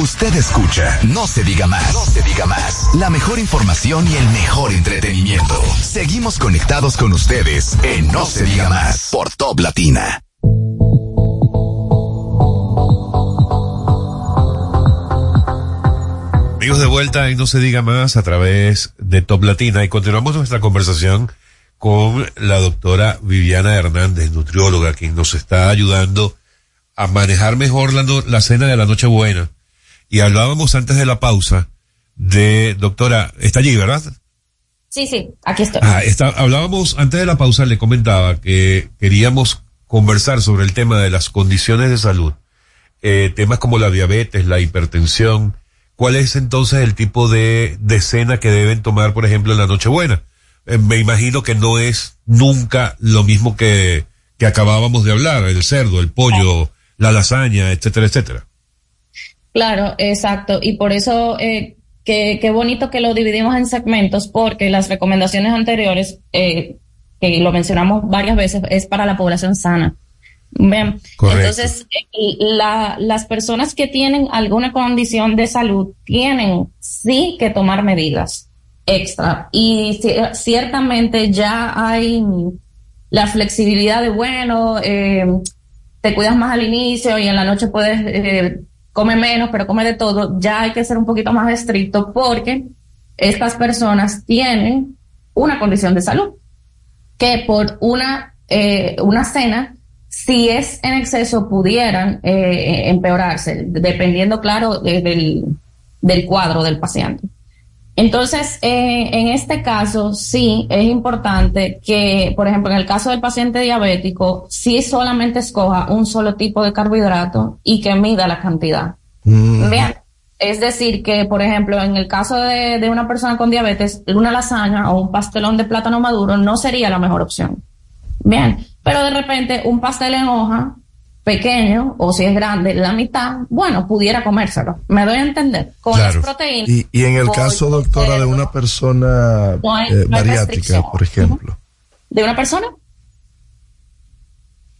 Usted 0.00 0.34
escucha 0.34 0.98
No 1.02 1.26
se 1.26 1.44
diga 1.44 1.66
más. 1.66 1.92
No 1.92 2.06
se 2.06 2.22
diga 2.22 2.46
más. 2.46 2.88
La 2.94 3.10
mejor 3.10 3.38
información 3.38 4.08
y 4.08 4.16
el 4.16 4.26
mejor 4.30 4.72
entretenimiento. 4.72 5.62
Seguimos 5.78 6.38
conectados 6.38 6.96
con 6.96 7.12
ustedes 7.12 7.76
en 7.82 8.10
No 8.10 8.24
se 8.24 8.44
diga 8.44 8.70
más 8.70 9.10
por 9.12 9.28
Top 9.28 9.60
Latina. 9.60 10.22
Amigos 16.54 16.78
de 16.78 16.86
vuelta 16.86 17.30
y 17.30 17.36
no 17.36 17.46
se 17.46 17.58
diga 17.58 17.82
más 17.82 18.16
a 18.16 18.22
través 18.22 18.94
de 18.96 19.20
Top 19.20 19.44
Latina 19.44 19.84
y 19.84 19.90
continuamos 19.90 20.34
nuestra 20.34 20.60
conversación 20.60 21.30
con 21.76 22.26
la 22.36 22.58
doctora 22.58 23.18
Viviana 23.20 23.74
Hernández, 23.74 24.30
nutrióloga, 24.30 24.94
quien 24.94 25.14
nos 25.14 25.34
está 25.34 25.68
ayudando 25.68 26.34
a 26.96 27.06
manejar 27.06 27.56
mejor 27.56 27.92
la, 27.92 28.06
la 28.26 28.40
cena 28.40 28.66
de 28.66 28.78
la 28.78 28.86
Nochebuena. 28.86 29.50
Y 30.10 30.20
hablábamos 30.20 30.74
antes 30.74 30.96
de 30.96 31.06
la 31.06 31.20
pausa 31.20 31.68
de, 32.16 32.74
doctora, 32.74 33.32
está 33.38 33.60
allí, 33.60 33.76
¿verdad? 33.76 34.02
Sí, 34.88 35.06
sí, 35.06 35.30
aquí 35.44 35.62
estoy. 35.62 35.80
Ah, 35.84 36.02
está, 36.02 36.28
hablábamos 36.28 36.96
antes 36.98 37.20
de 37.20 37.26
la 37.26 37.38
pausa, 37.38 37.64
le 37.64 37.78
comentaba 37.78 38.40
que 38.40 38.90
queríamos 38.98 39.62
conversar 39.86 40.42
sobre 40.42 40.64
el 40.64 40.72
tema 40.72 40.98
de 40.98 41.10
las 41.10 41.30
condiciones 41.30 41.90
de 41.90 41.96
salud, 41.96 42.34
eh, 43.02 43.32
temas 43.34 43.60
como 43.60 43.78
la 43.78 43.88
diabetes, 43.88 44.46
la 44.46 44.58
hipertensión. 44.58 45.56
¿Cuál 45.94 46.16
es 46.16 46.34
entonces 46.34 46.80
el 46.80 46.94
tipo 46.94 47.28
de, 47.28 47.78
de 47.80 48.00
cena 48.00 48.40
que 48.40 48.50
deben 48.50 48.82
tomar, 48.82 49.14
por 49.14 49.24
ejemplo, 49.24 49.52
en 49.52 49.58
la 49.58 49.68
Nochebuena? 49.68 50.24
Eh, 50.66 50.78
me 50.78 50.96
imagino 50.96 51.44
que 51.44 51.54
no 51.54 51.78
es 51.78 52.18
nunca 52.26 52.96
lo 52.98 53.22
mismo 53.22 53.56
que, 53.56 54.06
que 54.38 54.46
acabábamos 54.46 55.04
de 55.04 55.12
hablar, 55.12 55.44
el 55.44 55.62
cerdo, 55.62 56.00
el 56.00 56.10
pollo, 56.10 56.70
la 56.96 57.12
lasaña, 57.12 57.70
etcétera, 57.70 58.06
etcétera. 58.06 58.46
Claro, 59.52 59.94
exacto. 59.98 60.60
Y 60.62 60.74
por 60.76 60.92
eso, 60.92 61.38
eh, 61.40 61.76
qué, 62.04 62.38
qué 62.40 62.50
bonito 62.50 62.90
que 62.90 63.00
lo 63.00 63.14
dividimos 63.14 63.56
en 63.56 63.66
segmentos, 63.66 64.28
porque 64.28 64.70
las 64.70 64.88
recomendaciones 64.88 65.52
anteriores, 65.52 66.20
eh, 66.32 66.76
que 67.20 67.38
lo 67.40 67.52
mencionamos 67.52 68.08
varias 68.08 68.36
veces, 68.36 68.62
es 68.70 68.86
para 68.86 69.06
la 69.06 69.16
población 69.16 69.56
sana. 69.56 69.96
Bien. 70.52 71.00
Correcto. 71.16 71.40
Entonces, 71.40 71.86
eh, 71.92 72.36
la, 72.38 72.96
las 72.98 73.24
personas 73.26 73.74
que 73.74 73.86
tienen 73.86 74.28
alguna 74.32 74.72
condición 74.72 75.36
de 75.36 75.46
salud 75.46 75.94
tienen 76.04 76.66
sí 76.80 77.36
que 77.38 77.50
tomar 77.50 77.82
medidas 77.82 78.48
extra. 78.86 79.48
Y 79.52 80.00
ci- 80.02 80.34
ciertamente 80.34 81.30
ya 81.30 81.72
hay 81.76 82.24
la 83.10 83.26
flexibilidad 83.28 84.02
de, 84.02 84.08
bueno, 84.10 84.78
eh, 84.82 85.24
te 86.00 86.14
cuidas 86.14 86.34
más 86.36 86.52
al 86.52 86.64
inicio 86.64 87.18
y 87.18 87.28
en 87.28 87.36
la 87.36 87.44
noche 87.44 87.68
puedes 87.68 88.00
eh, 88.06 88.60
comer 88.92 89.18
menos, 89.18 89.50
pero 89.52 89.66
come 89.66 89.84
de 89.84 89.94
todo. 89.94 90.38
Ya 90.40 90.62
hay 90.62 90.72
que 90.72 90.84
ser 90.84 90.98
un 90.98 91.04
poquito 91.06 91.32
más 91.32 91.50
estricto 91.52 92.12
porque 92.12 92.64
estas 93.16 93.54
personas 93.54 94.24
tienen 94.24 94.96
una 95.34 95.58
condición 95.58 95.94
de 95.94 96.02
salud 96.02 96.30
que 97.18 97.44
por 97.46 97.76
una, 97.80 98.34
eh, 98.48 98.96
una 99.02 99.24
cena, 99.24 99.74
si 100.08 100.48
es 100.48 100.80
en 100.82 100.94
exceso, 100.94 101.48
pudieran 101.48 102.18
eh, 102.22 102.88
empeorarse, 102.88 103.64
dependiendo, 103.68 104.40
claro, 104.40 104.78
de- 104.80 105.02
del, 105.02 105.44
del 106.00 106.26
cuadro 106.26 106.62
del 106.62 106.78
paciente. 106.80 107.28
Entonces, 107.96 108.58
eh, 108.62 109.10
en 109.12 109.28
este 109.28 109.62
caso, 109.62 110.14
sí 110.14 110.66
es 110.70 110.84
importante 110.84 111.80
que, 111.84 112.32
por 112.36 112.48
ejemplo, 112.48 112.70
en 112.70 112.78
el 112.78 112.86
caso 112.86 113.10
del 113.10 113.20
paciente 113.20 113.60
diabético, 113.60 114.46
sí 114.48 114.82
solamente 114.82 115.40
escoja 115.40 115.90
un 115.90 116.06
solo 116.06 116.36
tipo 116.36 116.62
de 116.62 116.72
carbohidrato 116.72 117.58
y 117.62 117.80
que 117.80 117.94
mida 117.94 118.26
la 118.26 118.40
cantidad. 118.40 118.94
Bien. 119.24 119.94
Es 120.38 120.58
decir, 120.58 121.02
que, 121.02 121.26
por 121.26 121.42
ejemplo, 121.42 121.82
en 121.82 121.96
el 121.96 122.08
caso 122.08 122.36
de, 122.36 122.78
de 122.78 122.88
una 122.88 123.06
persona 123.06 123.36
con 123.36 123.50
diabetes, 123.50 124.02
una 124.06 124.30
lasaña 124.30 124.90
o 124.90 125.02
un 125.02 125.12
pastelón 125.12 125.58
de 125.58 125.64
plátano 125.64 126.00
maduro 126.00 126.38
no 126.38 126.56
sería 126.56 126.88
la 126.88 126.98
mejor 126.98 127.20
opción. 127.20 127.62
Bien. 128.24 128.64
Pero 128.82 129.04
de 129.04 129.10
repente, 129.10 129.62
un 129.66 129.80
pastel 129.80 130.14
en 130.14 130.28
hoja 130.28 130.76
pequeño, 131.24 131.94
o 131.98 132.12
si 132.12 132.24
es 132.24 132.34
grande, 132.34 132.74
la 132.74 132.92
mitad, 132.92 133.38
bueno, 133.50 133.86
pudiera 133.86 134.24
comérselo. 134.24 134.80
Me 134.88 135.04
doy 135.04 135.16
a 135.16 135.22
entender. 135.22 135.72
Con 135.80 135.98
las 135.98 136.16
proteínas. 136.16 136.68
Y, 136.68 136.86
y 136.92 137.04
en 137.04 137.16
el 137.16 137.30
caso, 137.30 137.68
doctora, 137.70 138.18
de 138.18 138.24
una 138.24 138.50
persona 138.50 139.56
No 139.62 139.74
hay- 139.76 139.92
eh, 139.92 140.04
no 140.08 140.16
bariátrica, 140.16 140.82
por 140.90 141.02
ejemplo. 141.02 141.58
¿De 142.08 142.24
una 142.24 142.34
persona? 142.34 142.66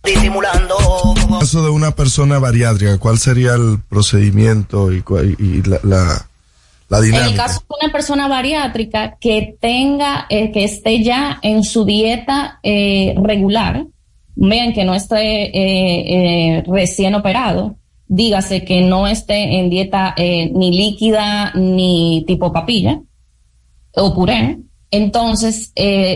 Disimulando. 0.03 0.77
En 1.17 1.23
el 1.35 1.39
caso 1.41 1.63
de 1.63 1.71
una 1.71 1.91
persona 1.91 2.39
bariátrica, 2.39 2.97
¿cuál 2.99 3.19
sería 3.19 3.55
el 3.55 3.79
procedimiento 3.89 4.91
y, 4.93 5.05
y 5.39 5.63
la, 5.63 5.79
la, 5.83 6.27
la 6.89 6.99
En 6.99 7.05
el 7.05 7.11
dinámica? 7.13 7.45
caso 7.45 7.61
de 7.69 7.77
una 7.85 7.93
persona 7.93 8.27
bariátrica 8.27 9.17
que 9.21 9.57
tenga, 9.61 10.25
eh, 10.31 10.53
que 10.53 10.65
esté 10.65 11.05
ya 11.05 11.39
en 11.43 11.63
su 11.65 11.85
dieta 11.85 12.61
eh, 12.63 13.15
regular, 13.23 13.85
vean 14.35 14.73
que 14.73 14.85
no 14.85 14.95
esté 14.95 15.45
eh, 15.47 16.57
eh, 16.57 16.65
recién 16.67 17.15
operado, 17.15 17.77
dígase 18.07 18.65
que 18.65 18.81
no 18.81 19.07
esté 19.07 19.59
en 19.59 19.71
dieta 19.71 20.15
eh, 20.17 20.51
ni 20.53 20.73
líquida 20.77 21.53
ni 21.55 22.25
tipo 22.27 22.53
papilla 22.53 23.01
o 23.95 24.15
puré, 24.15 24.59
Entonces, 24.93 25.73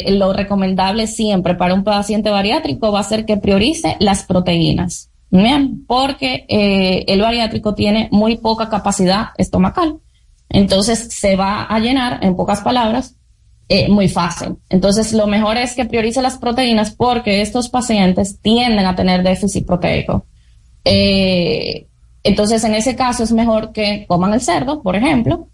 lo 0.08 0.32
recomendable 0.32 1.06
siempre 1.06 1.54
para 1.54 1.74
un 1.74 1.84
paciente 1.84 2.30
bariátrico 2.30 2.92
va 2.92 3.00
a 3.00 3.04
ser 3.04 3.24
que 3.24 3.36
priorice 3.36 3.96
las 4.00 4.24
proteínas. 4.24 5.10
Bien, 5.30 5.84
porque 5.86 6.44
el 6.48 7.20
bariátrico 7.20 7.74
tiene 7.74 8.08
muy 8.12 8.36
poca 8.36 8.68
capacidad 8.68 9.28
estomacal. 9.38 9.98
Entonces, 10.48 11.08
se 11.10 11.34
va 11.34 11.64
a 11.64 11.80
llenar, 11.80 12.20
en 12.22 12.36
pocas 12.36 12.60
palabras, 12.60 13.16
eh, 13.68 13.88
muy 13.88 14.08
fácil. 14.08 14.56
Entonces, 14.68 15.12
lo 15.12 15.26
mejor 15.26 15.56
es 15.56 15.74
que 15.74 15.84
priorice 15.84 16.20
las 16.20 16.38
proteínas 16.38 16.90
porque 16.90 17.40
estos 17.40 17.68
pacientes 17.68 18.38
tienden 18.40 18.86
a 18.86 18.94
tener 18.94 19.22
déficit 19.22 19.66
proteico. 19.66 20.26
Eh, 20.84 21.86
entonces, 22.22 22.62
en 22.64 22.74
ese 22.74 22.94
caso 22.96 23.22
es 23.22 23.32
mejor 23.32 23.72
que 23.72 24.04
coman 24.06 24.34
el 24.34 24.40
cerdo, 24.40 24.82
por 24.82 24.96
ejemplo, 24.96 25.48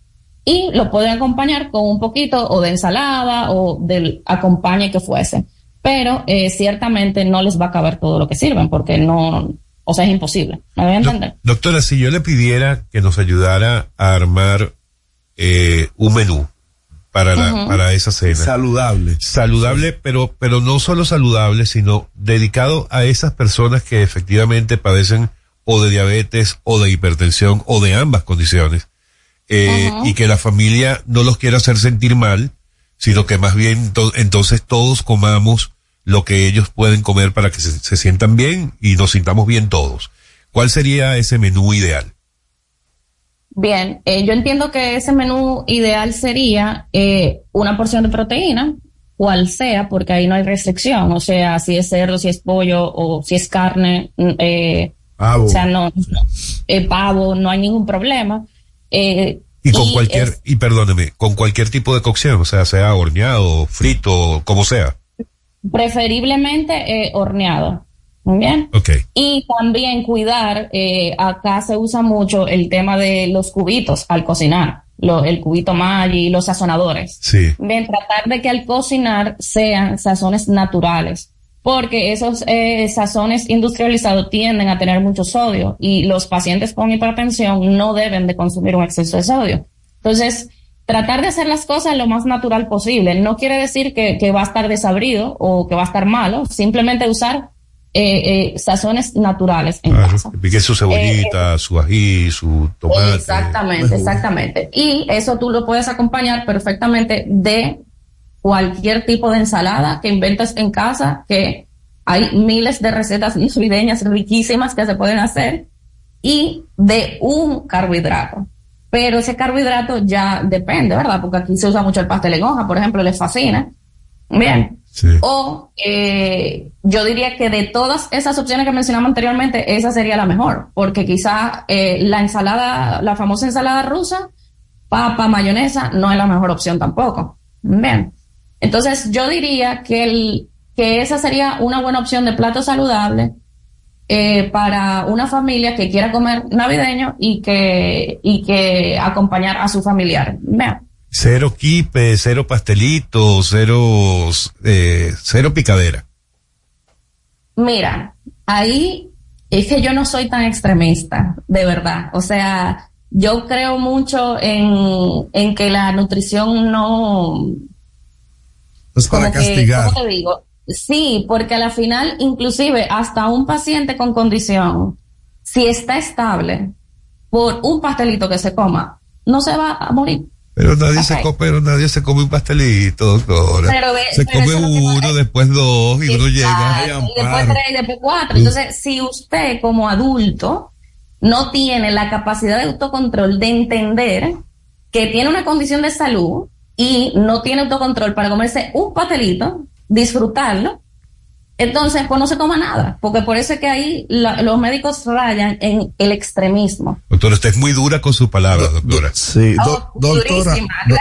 y 0.45 0.71
lo 0.73 0.91
pueden 0.91 1.11
acompañar 1.11 1.71
con 1.71 1.83
un 1.85 2.01
poquito 2.01 2.49
o 2.49 2.61
de 2.61 2.71
ensalada 2.71 3.53
o 3.53 3.79
del 3.81 4.23
acompañe 4.27 4.91
que 4.91 5.01
fuese. 5.01 5.45
Pero 5.83 6.25
eh, 6.27 6.51
ciertamente 6.51 7.25
no 7.25 7.43
les 7.43 7.61
va 7.61 7.67
a 7.67 7.71
caber 7.71 7.97
todo 7.97 8.19
lo 8.19 8.29
que 8.29 8.35
sirven 8.35 8.69
porque 8.69 8.99
no, 8.99 9.55
o 9.85 9.95
sea, 9.95 10.05
es 10.05 10.11
imposible. 10.11 10.61
¿Me 10.77 10.85
voy 10.85 10.93
a 10.93 10.97
entender? 10.97 11.37
Doctora, 11.43 11.81
si 11.81 11.99
yo 11.99 12.11
le 12.11 12.21
pidiera 12.21 12.85
que 12.91 13.01
nos 13.01 13.19
ayudara 13.19 13.89
a 13.97 14.15
armar 14.15 14.73
eh, 15.37 15.89
un 15.97 16.15
menú 16.15 16.47
para, 17.13 17.35
la, 17.37 17.67
para 17.67 17.93
esa 17.93 18.13
cena. 18.13 18.35
Saludable. 18.45 19.17
Saludable, 19.21 19.93
pero, 19.93 20.35
pero 20.39 20.61
no 20.61 20.79
solo 20.81 21.05
saludable, 21.05 21.67
sino 21.67 22.09
dedicado 22.15 22.87
a 22.91 23.05
esas 23.05 23.33
personas 23.33 23.83
que 23.83 24.03
efectivamente 24.03 24.77
padecen 24.79 25.31
o 25.65 25.83
de 25.83 25.91
diabetes 25.91 26.59
o 26.65 26.79
de 26.81 26.91
hipertensión 26.91 27.63
o 27.67 27.81
de 27.81 27.95
ambas 27.95 28.23
condiciones. 28.25 28.89
eh, 29.49 29.91
y 30.05 30.15
que 30.15 30.29
la 30.29 30.37
familia 30.37 31.03
no 31.07 31.25
los 31.25 31.37
quiera 31.37 31.57
hacer 31.57 31.77
sentir 31.77 32.15
mal, 32.15 32.53
sino 32.99 33.27
que 33.27 33.37
más 33.39 33.55
bien 33.57 33.93
to- 33.93 34.13
entonces 34.15 34.63
todos 34.63 35.03
comamos 35.03 35.73
lo 36.05 36.25
que 36.25 36.47
ellos 36.47 36.69
pueden 36.73 37.03
comer 37.03 37.33
para 37.33 37.51
que 37.51 37.61
se, 37.61 37.73
se 37.79 37.97
sientan 37.97 38.37
bien 38.37 38.73
y 38.81 38.95
nos 38.95 39.11
sintamos 39.11 39.47
bien 39.49 39.69
todos. 39.69 40.11
¿Cuál 40.53 40.71
sería 40.71 41.17
ese 41.17 41.39
menú 41.39 41.75
ideal? 41.75 42.15
Bien, 43.51 44.01
eh, 44.05 44.25
yo 44.25 44.33
entiendo 44.33 44.71
que 44.71 44.97
ese 44.97 45.13
menú 45.13 45.65
ideal 45.67 46.13
sería 46.15 46.87
eh, 46.93 47.43
una 47.53 47.77
porción 47.77 48.05
de 48.05 48.09
proteína, 48.09 48.77
cual 49.17 49.49
sea, 49.49 49.89
porque 49.89 50.13
ahí 50.13 50.27
no 50.27 50.35
hay 50.37 50.45
restricción, 50.45 51.11
o 51.13 51.21
sea, 51.21 51.59
si 51.59 51.77
es 51.77 51.89
cerdo, 51.89 52.17
si 52.19 52.29
es 52.29 52.39
pollo 52.41 52.91
o 52.95 53.23
si 53.23 53.35
es 53.35 53.49
carne, 53.49 54.13
mm, 54.17 54.31
eh, 54.39 54.93
Pavo. 55.17 55.45
o 55.45 55.49
sea, 55.49 55.67
no, 55.67 55.93
eh, 56.69 56.87
pavo, 56.87 57.35
no 57.35 57.51
hay 57.51 57.59
ningún 57.59 57.85
problema. 57.85 58.47
Eh, 58.91 59.41
Y 59.63 59.73
con 59.73 59.89
y 59.89 59.93
cualquier, 59.93 60.29
es- 60.29 60.41
y 60.45 60.57
perdóneme, 60.57 61.11
con 61.19 61.35
cualquier 61.35 61.69
tipo 61.69 61.95
de 61.95 62.01
cocción, 62.01 62.41
o 62.41 62.45
sea, 62.47 62.65
sea 62.65 62.95
horneado, 62.95 63.67
frito, 63.67 64.41
como 64.47 64.65
sea. 64.65 64.97
preferiblemente 65.71 66.73
eh, 67.07 67.11
horneado. 67.15 67.85
Muy 68.25 68.39
bien. 68.39 68.69
Y 69.15 69.47
también 69.59 70.03
cuidar, 70.03 70.69
eh, 70.73 71.15
acá 71.19 71.63
se 71.63 71.77
usa 71.77 72.03
mucho 72.03 72.47
el 72.47 72.69
tema 72.69 72.97
de 72.97 73.29
los 73.29 73.51
cubitos 73.51 74.05
al 74.09 74.25
cocinar, 74.25 74.83
lo- 74.99 75.25
el 75.25 75.41
cubito 75.41 75.73
Maggi, 75.75 76.29
los 76.29 76.45
sazonadores. 76.45 77.19
Sí. 77.23 77.53
Bien, 77.59 77.87
tratar 77.87 78.25
de 78.27 78.43
que 78.43 78.51
al 78.51 78.67
cocinar 78.67 79.37
sean 79.39 79.99
sazones 79.99 80.49
naturales, 80.49 81.33
porque 81.63 82.13
esos 82.13 82.45
eh, 82.47 82.89
sazones 82.89 83.49
industrializados 83.49 84.29
tienden 84.31 84.69
a 84.69 84.79
tener 84.79 85.01
mucho 85.01 85.25
sodio 85.25 85.77
y 85.81 86.05
los 86.05 86.27
pacientes 86.27 86.75
con 86.75 86.91
hipertensión 86.91 87.77
no 87.79 87.95
deben 87.95 88.27
de 88.27 88.37
consumir 88.37 88.77
un 88.77 88.85
exceso 88.85 89.17
de 89.17 89.23
sodio. 89.23 89.67
Entonces, 89.97 90.49
tratar 90.85 91.23
de 91.23 91.29
hacer 91.29 91.47
las 91.47 91.67
cosas 91.67 91.97
lo 91.97 92.07
más 92.07 92.25
natural 92.27 92.69
posible. 92.69 93.15
No 93.15 93.37
quiere 93.37 93.57
decir 93.59 93.95
que, 93.95 94.19
que 94.19 94.33
va 94.33 94.41
a 94.41 94.45
estar 94.45 94.69
desabrido 94.69 95.37
o 95.39 95.67
que 95.69 95.75
va 95.75 95.83
a 95.83 95.87
estar 95.87 96.05
malo, 96.05 96.45
simplemente 96.47 97.09
usar 97.09 97.51
eh, 97.93 98.53
eh, 98.55 98.59
sazones 98.59 99.17
naturales 99.17 99.81
en 99.83 99.93
Claro, 99.93 100.13
casa. 100.13 100.31
que 100.41 100.61
su 100.61 100.75
cebollita, 100.77 101.59
su 101.59 101.79
ají, 101.79 102.31
su 102.31 102.71
tomate. 102.79 103.15
Exactamente, 103.17 103.97
exactamente. 103.97 104.71
Y 104.73 105.07
eso 105.09 105.39
tú 105.39 105.51
lo 105.51 105.67
puedes 105.67 105.89
acompañar 105.89 106.47
perfectamente 106.47 107.25
de 107.29 107.81
cualquier 108.41 109.05
tipo 109.07 109.31
de 109.31 109.39
ensalada 109.39 110.01
que 110.01 110.09
inventes 110.09 110.55
en 110.57 110.71
casa, 110.71 111.25
que 111.29 111.67
hay 112.05 112.37
miles 112.37 112.81
de 112.81 112.91
recetas 112.91 113.37
navideñas 113.37 114.03
riquísimas 114.05 114.75
que 114.75 114.87
se 114.87 114.95
pueden 114.95 115.19
hacer, 115.19 115.67
y 116.23 116.65
de 116.77 117.19
un 117.21 117.67
carbohidrato. 117.67 118.47
Pero 118.91 119.19
ese 119.19 119.37
carbohidrato 119.37 119.99
ya 119.99 120.43
depende, 120.45 120.97
¿verdad? 120.97 121.21
Porque 121.21 121.39
aquí 121.39 121.57
se 121.57 121.69
usa 121.69 121.83
mucho 121.83 122.01
el 122.01 122.07
pastel 122.07 122.35
en 122.35 122.43
hoja, 122.43 122.67
por 122.67 122.77
ejemplo, 122.79 123.03
les 123.03 123.19
fascina. 123.19 123.69
Bien. 124.29 124.80
O 125.21 125.73
eh, 125.77 126.73
yo 126.83 127.05
diría 127.05 127.37
que 127.37 127.49
de 127.49 127.65
todas 127.65 128.09
esas 128.11 128.39
opciones 128.39 128.67
que 128.67 128.73
mencionamos 128.73 129.09
anteriormente, 129.09 129.77
esa 129.77 129.93
sería 129.93 130.17
la 130.17 130.27
mejor, 130.27 130.69
porque 130.75 131.07
quizá 131.07 131.65
eh, 131.69 131.99
la 132.03 132.21
ensalada, 132.21 133.01
la 133.01 133.17
famosa 133.17 133.47
ensalada 133.47 133.83
rusa, 133.83 134.31
papa, 134.89 135.29
mayonesa, 135.29 135.91
no 135.91 136.11
es 136.11 136.19
la 136.19 136.27
mejor 136.27 136.51
opción 136.51 136.79
tampoco. 136.79 137.39
Bien. 137.63 138.13
Entonces 138.59 139.11
yo 139.11 139.29
diría 139.29 139.83
que, 139.83 140.05
el, 140.05 140.49
que 140.77 141.01
esa 141.01 141.19
sería 141.19 141.59
una 141.61 141.81
buena 141.81 142.01
opción 142.01 142.25
de 142.25 142.33
plato 142.33 142.63
saludable 142.63 143.33
eh, 144.09 144.51
para 144.51 145.07
una 145.07 145.29
familia 145.29 145.77
que 145.77 145.89
quiera 145.89 146.11
comer 146.11 146.45
navideño 146.51 147.15
y 147.19 147.41
que, 147.41 148.19
y 148.23 148.43
que 148.43 148.99
acompañar 148.99 149.57
a 149.57 149.69
su 149.69 149.83
familiar. 149.83 150.37
Vean. 150.41 150.90
Cero 151.11 151.55
quipe, 151.59 152.17
cero 152.17 152.47
pastelito, 152.47 153.43
cero, 153.43 154.31
eh, 154.65 155.13
cero 155.21 155.53
picadera. 155.53 156.07
Mira, 157.57 158.15
ahí 158.47 159.11
es 159.51 159.67
que 159.67 159.83
yo 159.83 159.93
no 159.93 160.05
soy 160.05 160.29
tan 160.29 160.45
extremista, 160.45 161.35
de 161.49 161.67
verdad. 161.67 162.11
O 162.13 162.21
sea, 162.21 162.91
yo 163.11 163.47
creo 163.47 163.79
mucho 163.79 164.41
en, 164.41 165.29
en 165.33 165.55
que 165.55 165.69
la 165.69 165.91
nutrición 165.93 166.71
no... 166.71 167.49
Es 168.95 169.09
para 169.09 169.31
como 169.31 169.33
que, 169.33 169.49
castigar. 169.49 169.93
¿Cómo 169.93 170.03
te 170.03 170.09
digo? 170.09 170.45
Sí, 170.69 171.25
porque 171.27 171.57
a 171.57 171.59
la 171.59 171.71
final, 171.71 172.15
inclusive 172.21 172.87
hasta 172.89 173.27
un 173.27 173.47
paciente 173.47 173.97
con 173.97 174.15
condición, 174.15 174.99
si 175.43 175.67
está 175.67 175.99
estable, 175.99 176.71
por 177.29 177.61
un 177.65 177.81
pastelito 177.81 178.29
que 178.29 178.39
se 178.39 178.55
coma, 178.55 179.01
no 179.27 179.41
se 179.41 179.57
va 179.57 179.73
a 179.73 179.91
morir. 179.93 180.27
Pero 180.61 180.77
nadie 180.77 181.03
se 181.03 181.23
come, 181.23 181.37
pero 181.39 181.61
nadie 181.61 181.89
se 181.89 182.03
come 182.03 182.23
un 182.23 182.29
pastelito, 182.29 183.19
doctora. 183.19 183.69
Pero 183.71 183.93
ve- 183.95 184.01
se 184.13 184.25
pero 184.25 184.41
come 184.41 184.55
es 184.55 184.61
uno, 184.63 185.15
después 185.15 185.49
dos, 185.49 186.05
y 186.05 186.15
uno 186.15 186.29
llega. 186.29 186.85
Y 186.87 187.21
después 187.21 187.45
tres, 187.47 187.65
y 187.71 187.73
después 187.73 187.99
cuatro. 188.01 188.37
Entonces, 188.37 188.77
si 188.81 189.01
usted 189.01 189.61
como 189.61 189.89
adulto 189.89 190.73
no 191.21 191.51
tiene 191.51 191.91
la 191.91 192.09
capacidad 192.11 192.59
de 192.59 192.65
autocontrol 192.65 193.39
de 193.39 193.49
entender 193.49 194.35
que 194.91 195.07
tiene 195.09 195.29
una 195.31 195.45
condición 195.45 195.83
de 195.83 195.91
salud 195.91 196.49
y 196.77 197.13
no 197.15 197.43
tiene 197.43 197.63
autocontrol 197.63 198.15
para 198.15 198.29
comerse 198.31 198.71
un 198.75 198.93
pastelito, 198.95 199.67
disfrutarlo, 199.89 200.81
entonces 201.61 202.03
pues 202.09 202.19
no 202.19 202.27
se 202.27 202.37
coma 202.39 202.57
nada, 202.57 202.99
porque 203.01 203.23
por 203.23 203.37
eso 203.37 203.53
es 203.53 203.61
que 203.61 203.69
ahí 203.69 204.07
la- 204.09 204.43
los 204.43 204.59
médicos 204.59 205.05
rayan 205.07 205.59
en 205.61 205.95
el 205.99 206.13
extremismo. 206.13 206.99
Doctora, 207.09 207.35
usted 207.35 207.51
es 207.51 207.57
muy 207.57 207.73
dura 207.73 208.01
con 208.01 208.13
sus 208.13 208.29
palabras, 208.31 208.73
doctora. 208.73 209.11
Sí, 209.15 209.55
do- 209.55 209.91
Oh, 209.95 210.01
doctora. 210.01 210.55
do- 210.89 210.97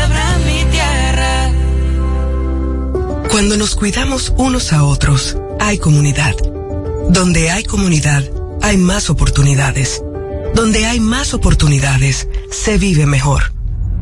Cuando 3.31 3.55
nos 3.55 3.75
cuidamos 3.75 4.33
unos 4.35 4.73
a 4.73 4.83
otros, 4.83 5.37
hay 5.61 5.77
comunidad. 5.77 6.35
Donde 7.09 7.49
hay 7.49 7.63
comunidad, 7.63 8.29
hay 8.61 8.75
más 8.75 9.09
oportunidades. 9.09 10.03
Donde 10.53 10.85
hay 10.85 10.99
más 10.99 11.33
oportunidades, 11.33 12.27
se 12.51 12.77
vive 12.77 13.05
mejor. 13.05 13.53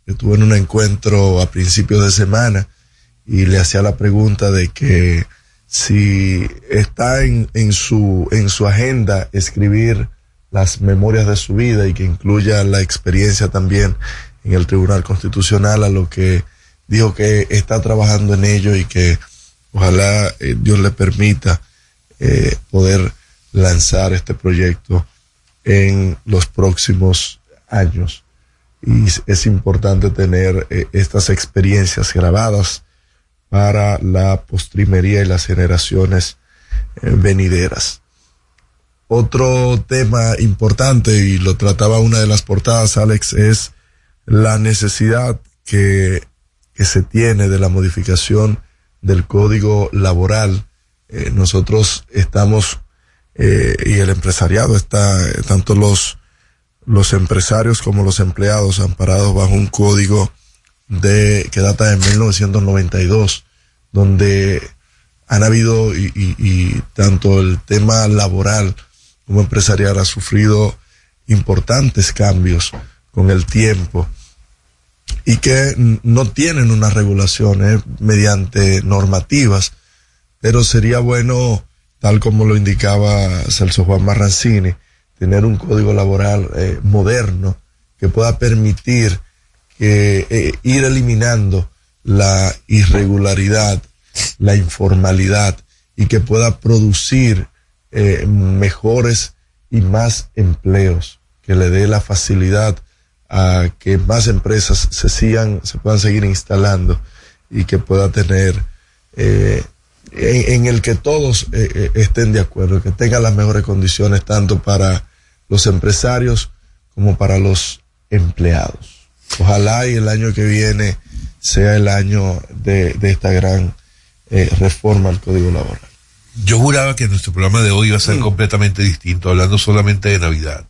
estuvo 0.07 0.35
en 0.35 0.43
un 0.43 0.55
encuentro 0.55 1.41
a 1.41 1.51
principios 1.51 2.05
de 2.05 2.11
semana 2.11 2.67
y 3.25 3.47
le 3.47 3.61
hacía 3.61 3.81
la 3.81 3.97
pregunta 3.97 4.51
de 4.51 4.69
que 4.69 5.25
si 5.67 6.49
está 6.69 7.23
en, 7.23 7.49
en 7.55 7.73
su 7.73 8.27
en 8.33 8.49
su 8.49 8.67
agenda 8.67 9.29
escribir 9.33 10.09
las 10.51 10.81
memorias 10.81 11.27
de 11.27 11.37
su 11.37 11.55
vida 11.55 11.87
y 11.87 11.95
que 11.95 12.05
incluya 12.05 12.65
la 12.65 12.81
experiencia 12.81 13.49
también 13.49 13.97
en 14.45 14.55
el 14.55 14.67
Tribunal 14.67 15.05
Constitucional 15.05 15.85
a 15.85 15.91
lo 15.91 16.09
que 16.09 16.43
dijo 16.89 17.15
que 17.15 17.47
está 17.51 17.81
trabajando 17.81 18.35
en 18.35 18.45
ello 18.45 18.75
y 18.75 18.85
que 18.87 19.19
ojalá 19.73 20.27
eh, 20.41 20.57
Dios 20.59 20.79
le 20.81 20.91
permita 20.91 21.61
eh, 22.19 22.57
poder 22.71 23.13
lanzar 23.53 24.13
este 24.13 24.35
proyecto 24.35 25.07
en 25.65 26.17
los 26.25 26.47
próximos 26.47 27.41
años 27.69 28.25
y 28.83 29.05
es- 29.27 29.47
importante 29.47 30.11
tener 30.11 30.67
eh, 30.71 30.87
estas 30.93 31.31
experiencias 31.31 32.13
grabadas 32.13 32.83
para 33.51 33.99
la 33.99 34.43
postrimería 34.43 35.23
y 35.23 35.27
las 35.27 35.47
generaciones 35.47 36.37
venideras. 37.03 38.03
Otro 39.09 39.83
tema 39.89 40.35
importante, 40.39 41.13
y 41.17 41.39
lo 41.39 41.57
trataba 41.57 41.99
una 41.99 42.19
de 42.21 42.27
las 42.27 42.43
portadas, 42.43 42.99
Alex, 42.99 43.33
es 43.33 43.73
la 44.27 44.59
necesidad 44.59 45.41
que, 45.65 46.23
que 46.79 46.85
se 46.85 47.03
tiene 47.03 47.49
de 47.49 47.59
la 47.59 47.69
modificación 47.69 48.61
del 49.01 49.27
código 49.27 49.91
laboral. 49.93 50.69
Eh, 51.09 51.33
nosotros 51.35 52.05
estamos, 52.09 52.79
eh, 53.35 53.75
y 53.85 53.95
el 53.95 54.11
empresariado 54.11 54.77
está, 54.77 55.29
eh, 55.29 55.43
tanto 55.45 55.75
los, 55.75 56.19
los 56.87 57.15
empresarios 57.15 57.83
como 57.83 58.05
los 58.05 58.21
empleados 58.21 58.79
amparados 58.79 59.35
bajo 59.35 59.55
un 59.55 59.67
código 59.67 60.31
de 60.87 61.49
que 61.51 61.63
data 61.63 61.91
de 61.91 61.97
1992, 61.97 63.45
donde 63.91 64.63
han 65.27 65.43
habido 65.43 65.93
y, 65.97 66.81
tanto 66.95 67.41
el 67.41 67.59
tema 67.59 68.07
laboral 68.07 68.77
como 69.27 69.41
empresarial 69.41 69.99
ha 69.99 70.05
sufrido 70.05 70.79
importantes 71.27 72.13
cambios 72.13 72.71
con 73.11 73.33
el 73.33 73.47
tiempo 73.47 74.07
y 75.29 75.37
que 75.37 75.75
no 75.77 76.25
tienen 76.31 76.71
una 76.71 76.89
regulación 76.89 77.63
eh, 77.63 77.79
mediante 77.99 78.81
normativas, 78.81 79.73
pero 80.41 80.65
sería 80.65 81.01
bueno, 81.01 81.63
tal 81.99 82.19
como 82.19 82.47
lo 82.47 82.57
indicaba 82.57 83.29
Celso 83.51 83.85
Juan 83.85 84.07
Marrancini, 84.07 84.75
tener 85.19 85.45
un 85.45 85.59
código 85.59 85.93
laboral 85.93 86.49
eh, 86.57 86.81
moderno 86.83 87.59
que 87.99 88.09
pueda 88.09 88.39
permitir 88.39 89.21
que 89.77 90.27
eh, 90.31 90.55
ir 90.63 90.85
eliminando 90.85 91.69
la 92.05 92.51
irregularidad, 92.67 93.83
la 94.39 94.57
informalidad 94.57 95.59
y 95.95 96.07
que 96.07 96.21
pueda 96.21 96.59
producir 96.59 97.49
mejores 97.91 99.35
y 99.71 99.83
más 99.83 100.31
empleos, 100.37 101.21
que 101.43 101.55
le 101.55 101.69
dé 101.69 101.87
la 101.87 102.01
facilidad 102.01 102.79
a 103.29 103.69
que 103.79 103.99
más 103.99 104.27
empresas 104.27 104.89
se 104.91 105.09
sigan, 105.09 105.61
se 105.65 105.79
puedan 105.79 106.01
seguir 106.01 106.25
instalando 106.25 107.01
y 107.51 107.65
que 107.65 107.79
pueda 107.79 108.11
tener 108.11 108.63
eh, 109.17 109.63
en, 110.13 110.53
en 110.53 110.67
el 110.67 110.83
que 110.83 110.95
todos 110.95 111.47
eh, 111.53 111.69
eh, 111.75 111.91
estén 111.95 112.33
de 112.33 112.41
acuerdo, 112.41 112.83
que 112.83 112.91
tengan 112.91 113.23
las 113.23 113.35
mejores 113.35 113.63
condiciones 113.63 114.25
tanto 114.25 114.61
para 114.63 115.05
los 115.49 115.67
empresarios 115.67 116.51
como 116.95 117.17
para 117.17 117.39
los 117.39 117.81
empleados. 118.11 119.09
Ojalá 119.39 119.87
y 119.87 119.95
el 119.95 120.09
año 120.09 120.33
que 120.33 120.45
viene 120.45 120.97
sea 121.41 121.77
el 121.77 121.89
año 121.89 122.41
de, 122.51 122.95
de 122.95 123.11
esta 123.11 123.31
gran 123.31 123.75
eh, 124.31 124.51
reforma 124.59 125.11
al 125.11 125.21
Código 125.21 125.51
Laboral. 125.51 125.81
Yo 126.45 126.59
juraba 126.59 126.95
que 126.97 127.09
nuestro 127.09 127.33
programa 127.33 127.63
de 127.63 127.71
hoy 127.71 127.89
iba 127.89 127.97
a 127.97 128.01
ser 128.01 128.19
completamente 128.21 128.83
distinto, 128.83 129.31
hablando 129.31 129.59
solamente 129.59 130.09
de 130.09 130.19
Navidad. 130.19 130.67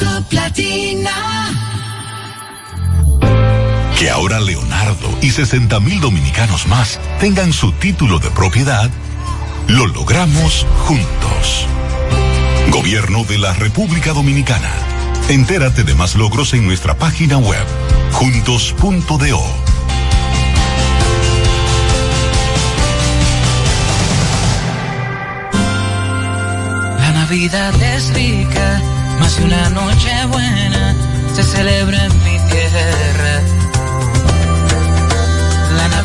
Top 0.00 0.32
Latina. 0.32 1.35
Que 3.98 4.10
ahora 4.10 4.40
Leonardo 4.40 5.08
y 5.22 5.30
60 5.30 5.80
mil 5.80 6.00
dominicanos 6.00 6.66
más 6.66 7.00
tengan 7.18 7.52
su 7.54 7.72
título 7.72 8.18
de 8.18 8.30
propiedad, 8.30 8.90
lo 9.68 9.86
logramos 9.86 10.66
juntos. 10.84 11.66
Gobierno 12.70 13.24
de 13.24 13.38
la 13.38 13.54
República 13.54 14.12
Dominicana. 14.12 14.70
Entérate 15.28 15.82
de 15.82 15.94
más 15.94 16.14
logros 16.14 16.52
en 16.52 16.66
nuestra 16.66 16.98
página 16.98 17.38
web, 17.38 17.64
juntos.do. 18.12 19.42
La 26.98 27.12
Navidad 27.12 27.82
es 27.82 28.12
rica, 28.12 28.82
más 29.20 29.38
de 29.38 29.44
una 29.44 29.70
noche 29.70 30.26
buena 30.26 30.94
se 31.36 31.42
celebra 31.42 32.02
en 32.02 32.24
mi 32.24 32.38
tierra. 32.50 33.65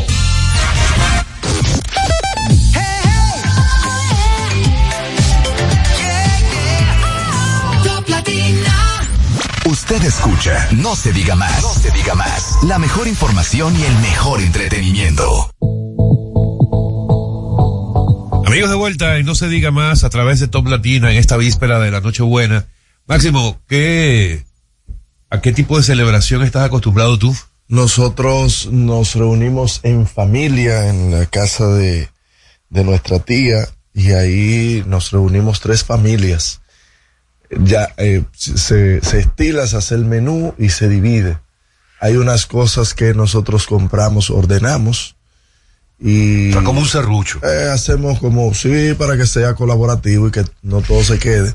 Usted 9.81 10.03
escucha 10.03 10.69
No 10.73 10.95
se 10.95 11.11
diga 11.11 11.35
más. 11.35 11.63
No 11.63 11.73
se 11.73 11.89
diga 11.89 12.13
más. 12.13 12.59
La 12.67 12.77
mejor 12.77 13.07
información 13.07 13.75
y 13.75 13.83
el 13.83 13.93
mejor 13.97 14.39
entretenimiento. 14.39 15.51
Amigos 18.45 18.69
de 18.69 18.75
vuelta, 18.75 19.17
y 19.17 19.23
no 19.23 19.33
se 19.33 19.49
diga 19.49 19.71
más 19.71 20.03
a 20.03 20.11
través 20.11 20.39
de 20.39 20.47
Top 20.47 20.67
Latina 20.67 21.11
en 21.11 21.17
esta 21.17 21.35
víspera 21.35 21.79
de 21.79 21.89
la 21.89 21.99
Nochebuena. 21.99 22.67
Máximo, 23.07 23.59
¿qué, 23.67 24.45
¿a 25.31 25.41
qué 25.41 25.51
tipo 25.51 25.77
de 25.77 25.83
celebración 25.83 26.43
estás 26.43 26.63
acostumbrado 26.63 27.17
tú? 27.17 27.35
Nosotros 27.67 28.69
nos 28.71 29.15
reunimos 29.15 29.79
en 29.81 30.05
familia 30.05 30.89
en 30.89 31.09
la 31.09 31.25
casa 31.25 31.67
de, 31.69 32.07
de 32.69 32.83
nuestra 32.83 33.17
tía 33.17 33.67
y 33.95 34.11
ahí 34.11 34.83
nos 34.85 35.09
reunimos 35.09 35.59
tres 35.59 35.83
familias. 35.83 36.61
Ya 37.59 37.89
eh, 37.97 38.23
se, 38.35 39.01
se 39.01 39.19
estila, 39.19 39.67
se 39.67 39.77
hace 39.77 39.95
el 39.95 40.05
menú 40.05 40.53
y 40.57 40.69
se 40.69 40.87
divide. 40.87 41.37
Hay 41.99 42.15
unas 42.15 42.45
cosas 42.45 42.93
que 42.93 43.13
nosotros 43.13 43.67
compramos, 43.67 44.29
ordenamos 44.29 45.15
y... 45.99 46.51
como 46.53 46.79
un 46.81 46.87
serrucho. 46.87 47.39
Eh, 47.43 47.69
hacemos 47.69 48.19
como, 48.19 48.53
sí, 48.53 48.93
para 48.97 49.17
que 49.17 49.27
sea 49.27 49.53
colaborativo 49.53 50.27
y 50.27 50.31
que 50.31 50.43
no 50.63 50.81
todo 50.81 51.03
se 51.03 51.19
quede 51.19 51.53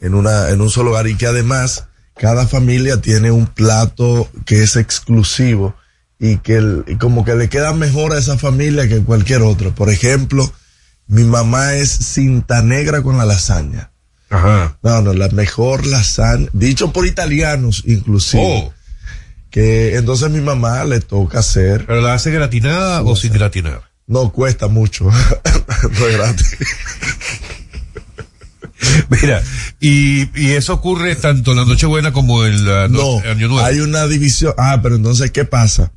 en 0.00 0.14
una, 0.14 0.50
en 0.50 0.60
un 0.60 0.70
solo 0.70 0.90
lugar 0.90 1.06
y 1.06 1.16
que 1.16 1.26
además 1.26 1.86
cada 2.16 2.46
familia 2.46 3.00
tiene 3.00 3.30
un 3.30 3.46
plato 3.46 4.28
que 4.44 4.62
es 4.62 4.76
exclusivo 4.76 5.74
y 6.18 6.38
que 6.38 6.56
el- 6.56 6.84
y 6.88 6.96
como 6.96 7.24
que 7.24 7.36
le 7.36 7.48
queda 7.48 7.72
mejor 7.72 8.12
a 8.12 8.18
esa 8.18 8.36
familia 8.36 8.88
que 8.88 9.02
cualquier 9.04 9.42
otro. 9.42 9.72
Por 9.74 9.88
ejemplo, 9.88 10.52
mi 11.06 11.22
mamá 11.22 11.74
es 11.74 11.90
cinta 11.90 12.60
negra 12.60 13.02
con 13.02 13.16
la 13.16 13.24
lasaña. 13.24 13.90
Ajá. 14.30 14.78
No, 14.82 15.02
no, 15.02 15.12
la 15.14 15.28
mejor 15.28 15.86
lasaña, 15.86 16.48
dicho 16.52 16.92
por 16.92 17.06
italianos 17.06 17.82
inclusive. 17.86 18.42
Oh. 18.44 18.72
Que 19.50 19.96
entonces 19.96 20.30
mi 20.30 20.40
mamá 20.40 20.84
le 20.84 21.00
toca 21.00 21.38
hacer. 21.38 21.86
¿Pero 21.86 22.02
la 22.02 22.14
hace 22.14 22.30
gratinada 22.30 23.02
o 23.02 23.16
sin 23.16 23.32
gratinar? 23.32 23.82
No 24.06 24.30
cuesta 24.32 24.68
mucho. 24.68 25.04
no 25.90 26.06
es 26.06 26.16
gratis. 26.16 26.56
Mira, 29.10 29.42
y, 29.80 30.28
y 30.40 30.52
eso 30.52 30.74
ocurre 30.74 31.16
tanto 31.16 31.52
en 31.52 31.58
la 31.58 31.64
Nochebuena 31.64 32.12
como 32.12 32.44
en 32.44 32.64
la 32.64 32.88
no- 32.88 33.20
No, 33.22 33.30
Año 33.30 33.48
Nuevo. 33.48 33.64
hay 33.64 33.80
una 33.80 34.06
división. 34.06 34.54
Ah, 34.56 34.80
pero 34.82 34.96
entonces, 34.96 35.30
¿qué 35.30 35.44
pasa? 35.44 35.92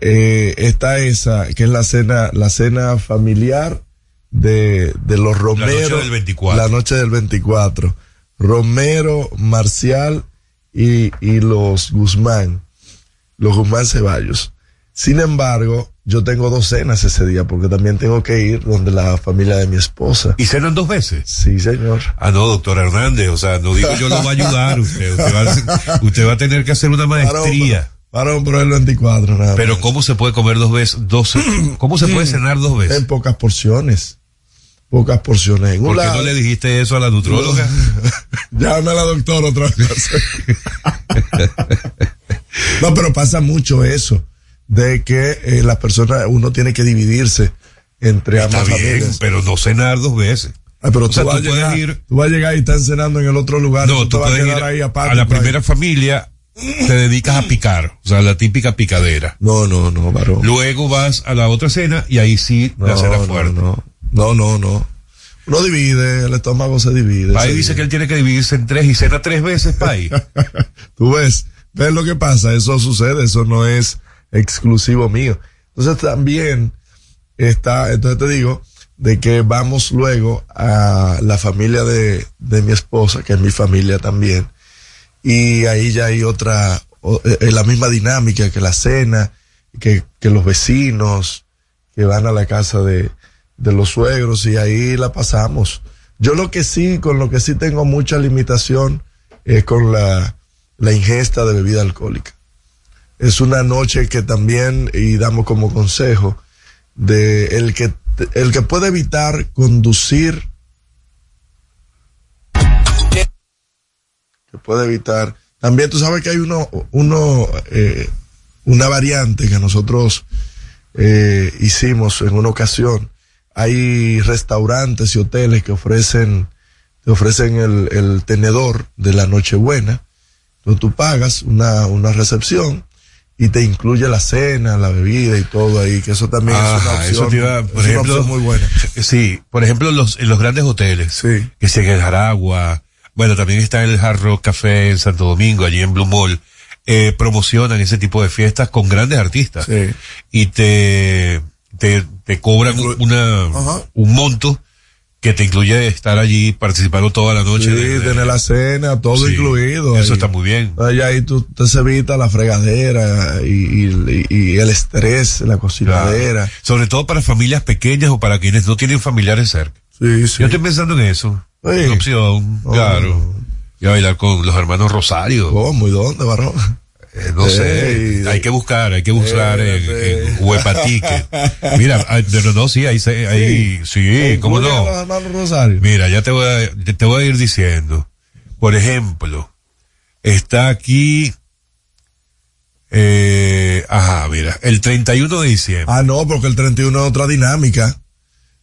Eh, 0.00 0.54
está 0.56 0.98
esa, 0.98 1.48
que 1.48 1.64
es 1.64 1.68
la 1.68 1.82
cena, 1.82 2.30
la 2.32 2.48
cena 2.48 2.96
familiar 2.96 3.82
de, 4.32 4.92
de 5.04 5.18
los 5.18 5.38
Romero. 5.38 5.98
del 5.98 6.10
24. 6.10 6.60
La 6.60 6.68
noche 6.68 6.96
del 6.96 7.10
24. 7.10 7.94
Romero, 8.38 9.30
Marcial 9.38 10.24
y, 10.72 11.12
y 11.20 11.40
los 11.40 11.92
Guzmán. 11.92 12.62
Los 13.36 13.56
Guzmán 13.56 13.86
Ceballos. 13.86 14.52
Sin 14.92 15.20
embargo, 15.20 15.90
yo 16.04 16.24
tengo 16.24 16.50
dos 16.50 16.66
cenas 16.66 17.04
ese 17.04 17.24
día 17.26 17.44
porque 17.44 17.68
también 17.68 17.96
tengo 17.96 18.22
que 18.22 18.40
ir 18.40 18.64
donde 18.64 18.90
la 18.90 19.16
familia 19.16 19.56
de 19.56 19.66
mi 19.66 19.76
esposa. 19.76 20.34
¿Y 20.36 20.46
cenan 20.46 20.74
dos 20.74 20.88
veces? 20.88 21.22
Sí, 21.26 21.60
señor. 21.60 22.00
Ah, 22.18 22.30
no, 22.30 22.46
doctor 22.46 22.78
Hernández, 22.78 23.28
o 23.28 23.36
sea, 23.36 23.58
no 23.58 23.74
digo 23.74 23.94
yo 23.94 24.08
lo 24.08 24.22
va 24.22 24.30
a 24.30 24.32
ayudar 24.32 24.80
usted. 24.80 25.12
Usted 25.12 25.34
va 25.34 25.94
a, 25.94 26.00
usted 26.02 26.26
va 26.26 26.32
a 26.32 26.36
tener 26.36 26.64
que 26.64 26.72
hacer 26.72 26.90
una 26.90 27.06
maestría. 27.06 27.90
Varón, 28.10 28.44
pero 28.44 28.60
el 28.60 28.68
24, 28.68 29.38
nada 29.38 29.54
Pero 29.56 29.80
¿cómo 29.80 30.02
se 30.02 30.14
puede 30.14 30.34
comer 30.34 30.58
dos 30.58 30.70
veces? 30.70 31.08
Dos, 31.08 31.34
¿Cómo 31.78 31.96
se 31.96 32.08
puede 32.08 32.26
cenar 32.26 32.58
dos 32.58 32.76
veces? 32.76 32.98
En 32.98 33.06
pocas 33.06 33.36
porciones. 33.36 34.18
Pocas 34.92 35.20
porciones. 35.20 35.76
En 35.76 35.82
¿Por 35.82 35.96
qué 35.96 36.02
lado- 36.04 36.16
no 36.18 36.22
le 36.22 36.34
dijiste 36.34 36.82
eso 36.82 36.96
a 36.96 37.00
la 37.00 37.08
nutróloga? 37.08 37.66
Llámame 38.50 38.90
a 38.90 38.94
la 38.94 39.02
doctora 39.04 39.46
otra 39.48 39.64
vez. 39.64 40.10
no, 42.82 42.92
pero 42.94 43.10
pasa 43.12 43.40
mucho 43.40 43.84
eso. 43.84 44.22
De 44.68 45.02
que 45.02 45.38
eh, 45.44 45.62
la 45.62 45.78
persona, 45.78 46.26
uno 46.26 46.52
tiene 46.52 46.72
que 46.74 46.82
dividirse 46.84 47.52
entre 48.00 48.42
Está 48.42 48.60
ambas 48.60 48.66
bien, 48.68 48.80
familias. 48.80 49.16
pero 49.18 49.42
no 49.42 49.56
cenar 49.56 49.98
dos 49.98 50.14
veces. 50.14 50.52
Ah, 50.82 50.90
pero 50.92 51.06
tú, 51.08 51.14
sea, 51.14 51.24
vas 51.24 51.40
tú 51.42 51.48
a 51.48 51.54
llegar, 51.54 51.70
puedes 51.72 51.88
ir- 51.88 52.02
tú 52.06 52.16
vas 52.16 52.26
a 52.26 52.30
llegar 52.30 52.54
y 52.54 52.58
están 52.58 52.80
cenando 52.80 53.20
en 53.20 53.26
el 53.28 53.36
otro 53.38 53.60
lugar. 53.60 53.88
No, 53.88 54.00
tú 54.02 54.08
te 54.10 54.16
vas 54.18 54.32
a 54.32 54.36
quedar 54.36 54.58
ir 54.58 54.64
ahí 54.64 54.80
a 54.82 54.86
aparte, 54.86 55.14
la 55.16 55.26
pues. 55.26 55.38
primera 55.40 55.62
familia 55.62 56.30
te 56.54 56.92
dedicas 56.92 57.36
a 57.36 57.48
picar, 57.48 57.98
o 58.04 58.08
sea, 58.08 58.20
la 58.20 58.36
típica 58.36 58.76
picadera. 58.76 59.36
No, 59.40 59.66
no, 59.66 59.90
no, 59.90 60.12
varón. 60.12 60.40
Luego 60.42 60.88
vas 60.88 61.22
a 61.24 61.34
la 61.34 61.48
otra 61.48 61.70
cena 61.70 62.04
y 62.10 62.18
ahí 62.18 62.36
sí 62.36 62.74
la 62.78 62.96
cena 62.96 63.18
fuerte. 63.20 63.54
No, 63.54 63.62
no, 63.62 63.84
no, 64.34 64.58
no. 64.58 64.86
Uno 65.46 65.62
divide, 65.62 66.26
el 66.26 66.34
estómago 66.34 66.78
se 66.78 66.90
divide. 66.90 67.38
Se 67.40 67.52
dice 67.52 67.74
que 67.74 67.82
él 67.82 67.88
tiene 67.88 68.06
que 68.06 68.16
dividirse 68.16 68.54
en 68.54 68.66
tres 68.66 68.86
y 68.86 68.94
cena 68.94 69.22
tres 69.22 69.42
veces, 69.42 69.74
Pai. 69.76 70.10
Tú 70.96 71.14
ves, 71.14 71.46
ves 71.72 71.92
lo 71.92 72.04
que 72.04 72.14
pasa, 72.14 72.52
eso 72.52 72.78
sucede, 72.78 73.24
eso 73.24 73.44
no 73.44 73.66
es 73.66 73.98
exclusivo 74.30 75.08
mío. 75.08 75.40
Entonces 75.74 76.00
también 76.00 76.72
está, 77.38 77.92
entonces 77.92 78.18
te 78.18 78.28
digo, 78.28 78.62
de 78.96 79.18
que 79.18 79.40
vamos 79.42 79.90
luego 79.90 80.44
a 80.54 81.18
la 81.22 81.38
familia 81.38 81.82
de, 81.82 82.24
de 82.38 82.62
mi 82.62 82.72
esposa, 82.72 83.22
que 83.22 83.32
es 83.32 83.40
mi 83.40 83.50
familia 83.50 83.98
también, 83.98 84.46
y 85.24 85.66
ahí 85.66 85.90
ya 85.90 86.06
hay 86.06 86.22
otra, 86.22 86.80
eh, 87.24 87.50
la 87.50 87.64
misma 87.64 87.88
dinámica 87.88 88.50
que 88.50 88.60
la 88.60 88.72
cena, 88.72 89.32
que, 89.80 90.04
que 90.20 90.30
los 90.30 90.44
vecinos, 90.44 91.46
que 91.96 92.04
van 92.04 92.26
a 92.26 92.32
la 92.32 92.46
casa 92.46 92.80
de, 92.82 93.10
de 93.56 93.72
los 93.72 93.90
suegros 93.90 94.46
y 94.46 94.56
ahí 94.56 94.96
la 94.96 95.12
pasamos. 95.12 95.82
Yo 96.18 96.34
lo 96.34 96.50
que 96.50 96.64
sí, 96.64 96.98
con 96.98 97.18
lo 97.18 97.30
que 97.30 97.40
sí 97.40 97.54
tengo 97.54 97.84
mucha 97.84 98.18
limitación 98.18 99.02
es 99.44 99.64
con 99.64 99.92
la, 99.92 100.36
la 100.78 100.92
ingesta 100.92 101.44
de 101.44 101.54
bebida 101.54 101.80
alcohólica. 101.80 102.32
Es 103.18 103.40
una 103.40 103.62
noche 103.62 104.08
que 104.08 104.22
también, 104.22 104.90
y 104.92 105.16
damos 105.16 105.46
como 105.46 105.72
consejo, 105.72 106.36
de 106.94 107.56
el 107.56 107.72
que, 107.72 107.94
el 108.34 108.52
que 108.52 108.62
puede 108.62 108.88
evitar 108.88 109.46
conducir, 109.52 110.42
que 114.50 114.58
puede 114.58 114.84
evitar, 114.86 115.36
también 115.60 115.88
tú 115.88 116.00
sabes 116.00 116.22
que 116.22 116.30
hay 116.30 116.38
uno, 116.38 116.68
uno, 116.90 117.46
eh, 117.70 118.10
una 118.64 118.88
variante 118.88 119.48
que 119.48 119.60
nosotros 119.60 120.24
eh, 120.94 121.54
hicimos 121.60 122.20
en 122.22 122.34
una 122.34 122.48
ocasión. 122.48 123.11
Hay 123.54 124.20
restaurantes 124.20 125.14
y 125.14 125.18
hoteles 125.18 125.62
que 125.62 125.72
ofrecen, 125.72 126.48
te 127.04 127.10
ofrecen 127.10 127.56
el, 127.56 127.88
el 127.92 128.24
tenedor 128.24 128.86
de 128.96 129.12
la 129.12 129.26
Nochebuena. 129.26 130.02
Entonces 130.58 130.80
tú 130.80 130.92
pagas 130.92 131.42
una, 131.42 131.86
una 131.86 132.12
recepción 132.12 132.84
y 133.36 133.48
te 133.48 133.62
incluye 133.62 134.06
la 134.08 134.20
cena, 134.20 134.76
la 134.76 134.90
bebida 134.90 135.36
y 135.36 135.42
todo 135.42 135.80
ahí, 135.80 136.00
que 136.00 136.12
eso 136.12 136.28
también 136.28 136.56
es 136.56 136.62
una 136.62 136.76
opción, 136.76 137.10
eso 137.10 137.26
te 137.26 137.36
iba, 137.38 137.58
es 137.58 137.66
por 137.66 137.80
una 137.80 137.90
ejemplo, 137.90 138.14
opción 138.14 138.28
muy 138.28 138.44
buena. 138.44 138.68
Sí, 139.00 139.42
por 139.50 139.64
ejemplo, 139.64 139.90
los, 139.90 140.18
en 140.20 140.28
los 140.28 140.38
grandes 140.38 140.62
hoteles, 140.64 141.20
que 141.58 141.68
si 141.68 141.80
en 141.80 141.86
el 141.86 142.00
Jaragua, 142.00 142.82
bueno, 143.14 143.34
también 143.34 143.58
está 143.58 143.82
el 143.82 143.98
Hard 143.98 144.20
Rock 144.20 144.42
Café 144.44 144.90
en 144.90 144.98
Santo 144.98 145.24
Domingo, 145.24 145.64
allí 145.64 145.80
en 145.80 145.92
Blue 145.92 146.06
Mall, 146.06 146.40
eh, 146.86 147.14
promocionan 147.18 147.80
ese 147.80 147.98
tipo 147.98 148.22
de 148.22 148.28
fiestas 148.28 148.70
con 148.70 148.88
grandes 148.88 149.18
artistas. 149.18 149.66
Y 150.30 150.46
te, 150.46 151.40
te, 151.82 152.04
te 152.22 152.40
cobran 152.40 152.76
una, 153.00 153.46
un 153.94 154.14
monto 154.14 154.56
que 155.20 155.32
te 155.32 155.42
incluye 155.42 155.88
estar 155.88 156.16
allí 156.16 156.52
participando 156.52 157.10
toda 157.10 157.34
la 157.34 157.42
noche. 157.42 157.64
Sí, 157.64 157.70
de- 157.72 157.98
de- 157.98 158.08
tener 158.08 158.24
la 158.24 158.38
cena, 158.38 159.00
todo 159.00 159.26
Sí, 159.26 159.32
incluido. 159.32 159.96
eso 159.98 160.12
ahí. 160.12 160.16
está 160.16 160.28
muy 160.28 160.44
bien. 160.44 160.74
Ahí, 160.78 161.00
ahí 161.00 161.22
tú 161.22 161.42
te 161.42 161.66
se 161.66 161.80
evita 161.80 162.16
la 162.16 162.28
fregadera 162.28 163.42
y, 163.42 163.48
y- 163.48 164.26
y 164.30 164.58
el 164.58 164.68
estrés, 164.68 165.40
la 165.40 165.56
cocinadera. 165.56 166.44
Claro. 166.46 166.52
Sobre 166.62 166.86
todo 166.86 167.04
para 167.04 167.20
familias 167.20 167.62
pequeñas 167.64 168.10
o 168.10 168.20
para 168.20 168.38
quienes 168.38 168.64
no 168.68 168.76
tienen 168.76 169.00
familiares 169.00 169.50
cerca. 169.50 169.80
Sí, 169.98 170.28
sí. 170.28 170.36
Yo 170.38 170.46
estoy 170.46 170.60
pensando 170.60 170.94
en 170.94 171.06
eso. 171.06 171.44
Sí. 171.64 171.68
Una 171.70 171.94
opción, 171.94 172.60
Oh. 172.64 172.70
claro. 172.72 173.34
Y 173.80 173.86
a 173.86 173.90
bailar 173.90 174.16
con 174.16 174.46
los 174.46 174.54
hermanos 174.54 174.92
Rosario. 174.92 175.50
¿Cómo 175.50 175.88
y 175.88 175.90
dónde, 175.90 176.24
varón? 176.24 176.52
Eh, 177.14 177.32
no 177.34 177.48
sé, 177.50 178.24
hay 178.26 178.40
que 178.40 178.48
buscar, 178.48 178.92
hay 178.94 179.02
que 179.02 179.12
buscar 179.12 179.60
en, 179.60 179.82
en 179.84 180.36
Huepatique. 180.40 181.26
Mira, 181.78 182.04
ah, 182.08 182.20
pero 182.30 182.52
no, 182.54 182.68
sí, 182.68 182.86
ahí, 182.86 182.98
sí, 182.98 184.38
cómo 184.40 184.60
no. 184.60 184.84
Mira, 185.80 186.08
ya 186.08 186.22
te 186.22 186.30
voy 186.30 186.46
a, 186.46 186.70
te 186.84 186.94
te 186.94 187.04
voy 187.04 187.24
a 187.24 187.26
ir 187.26 187.36
diciendo. 187.36 188.08
Por 188.58 188.74
ejemplo, 188.74 189.52
está 190.22 190.68
aquí, 190.68 191.34
eh, 192.90 193.84
ajá, 193.88 194.28
mira, 194.28 194.58
el 194.62 194.80
31 194.80 195.40
de 195.40 195.48
diciembre. 195.48 195.86
Ah, 195.88 196.02
no, 196.02 196.26
porque 196.26 196.46
el 196.46 196.56
31 196.56 196.98
es 197.02 197.08
otra 197.08 197.26
dinámica. 197.26 197.98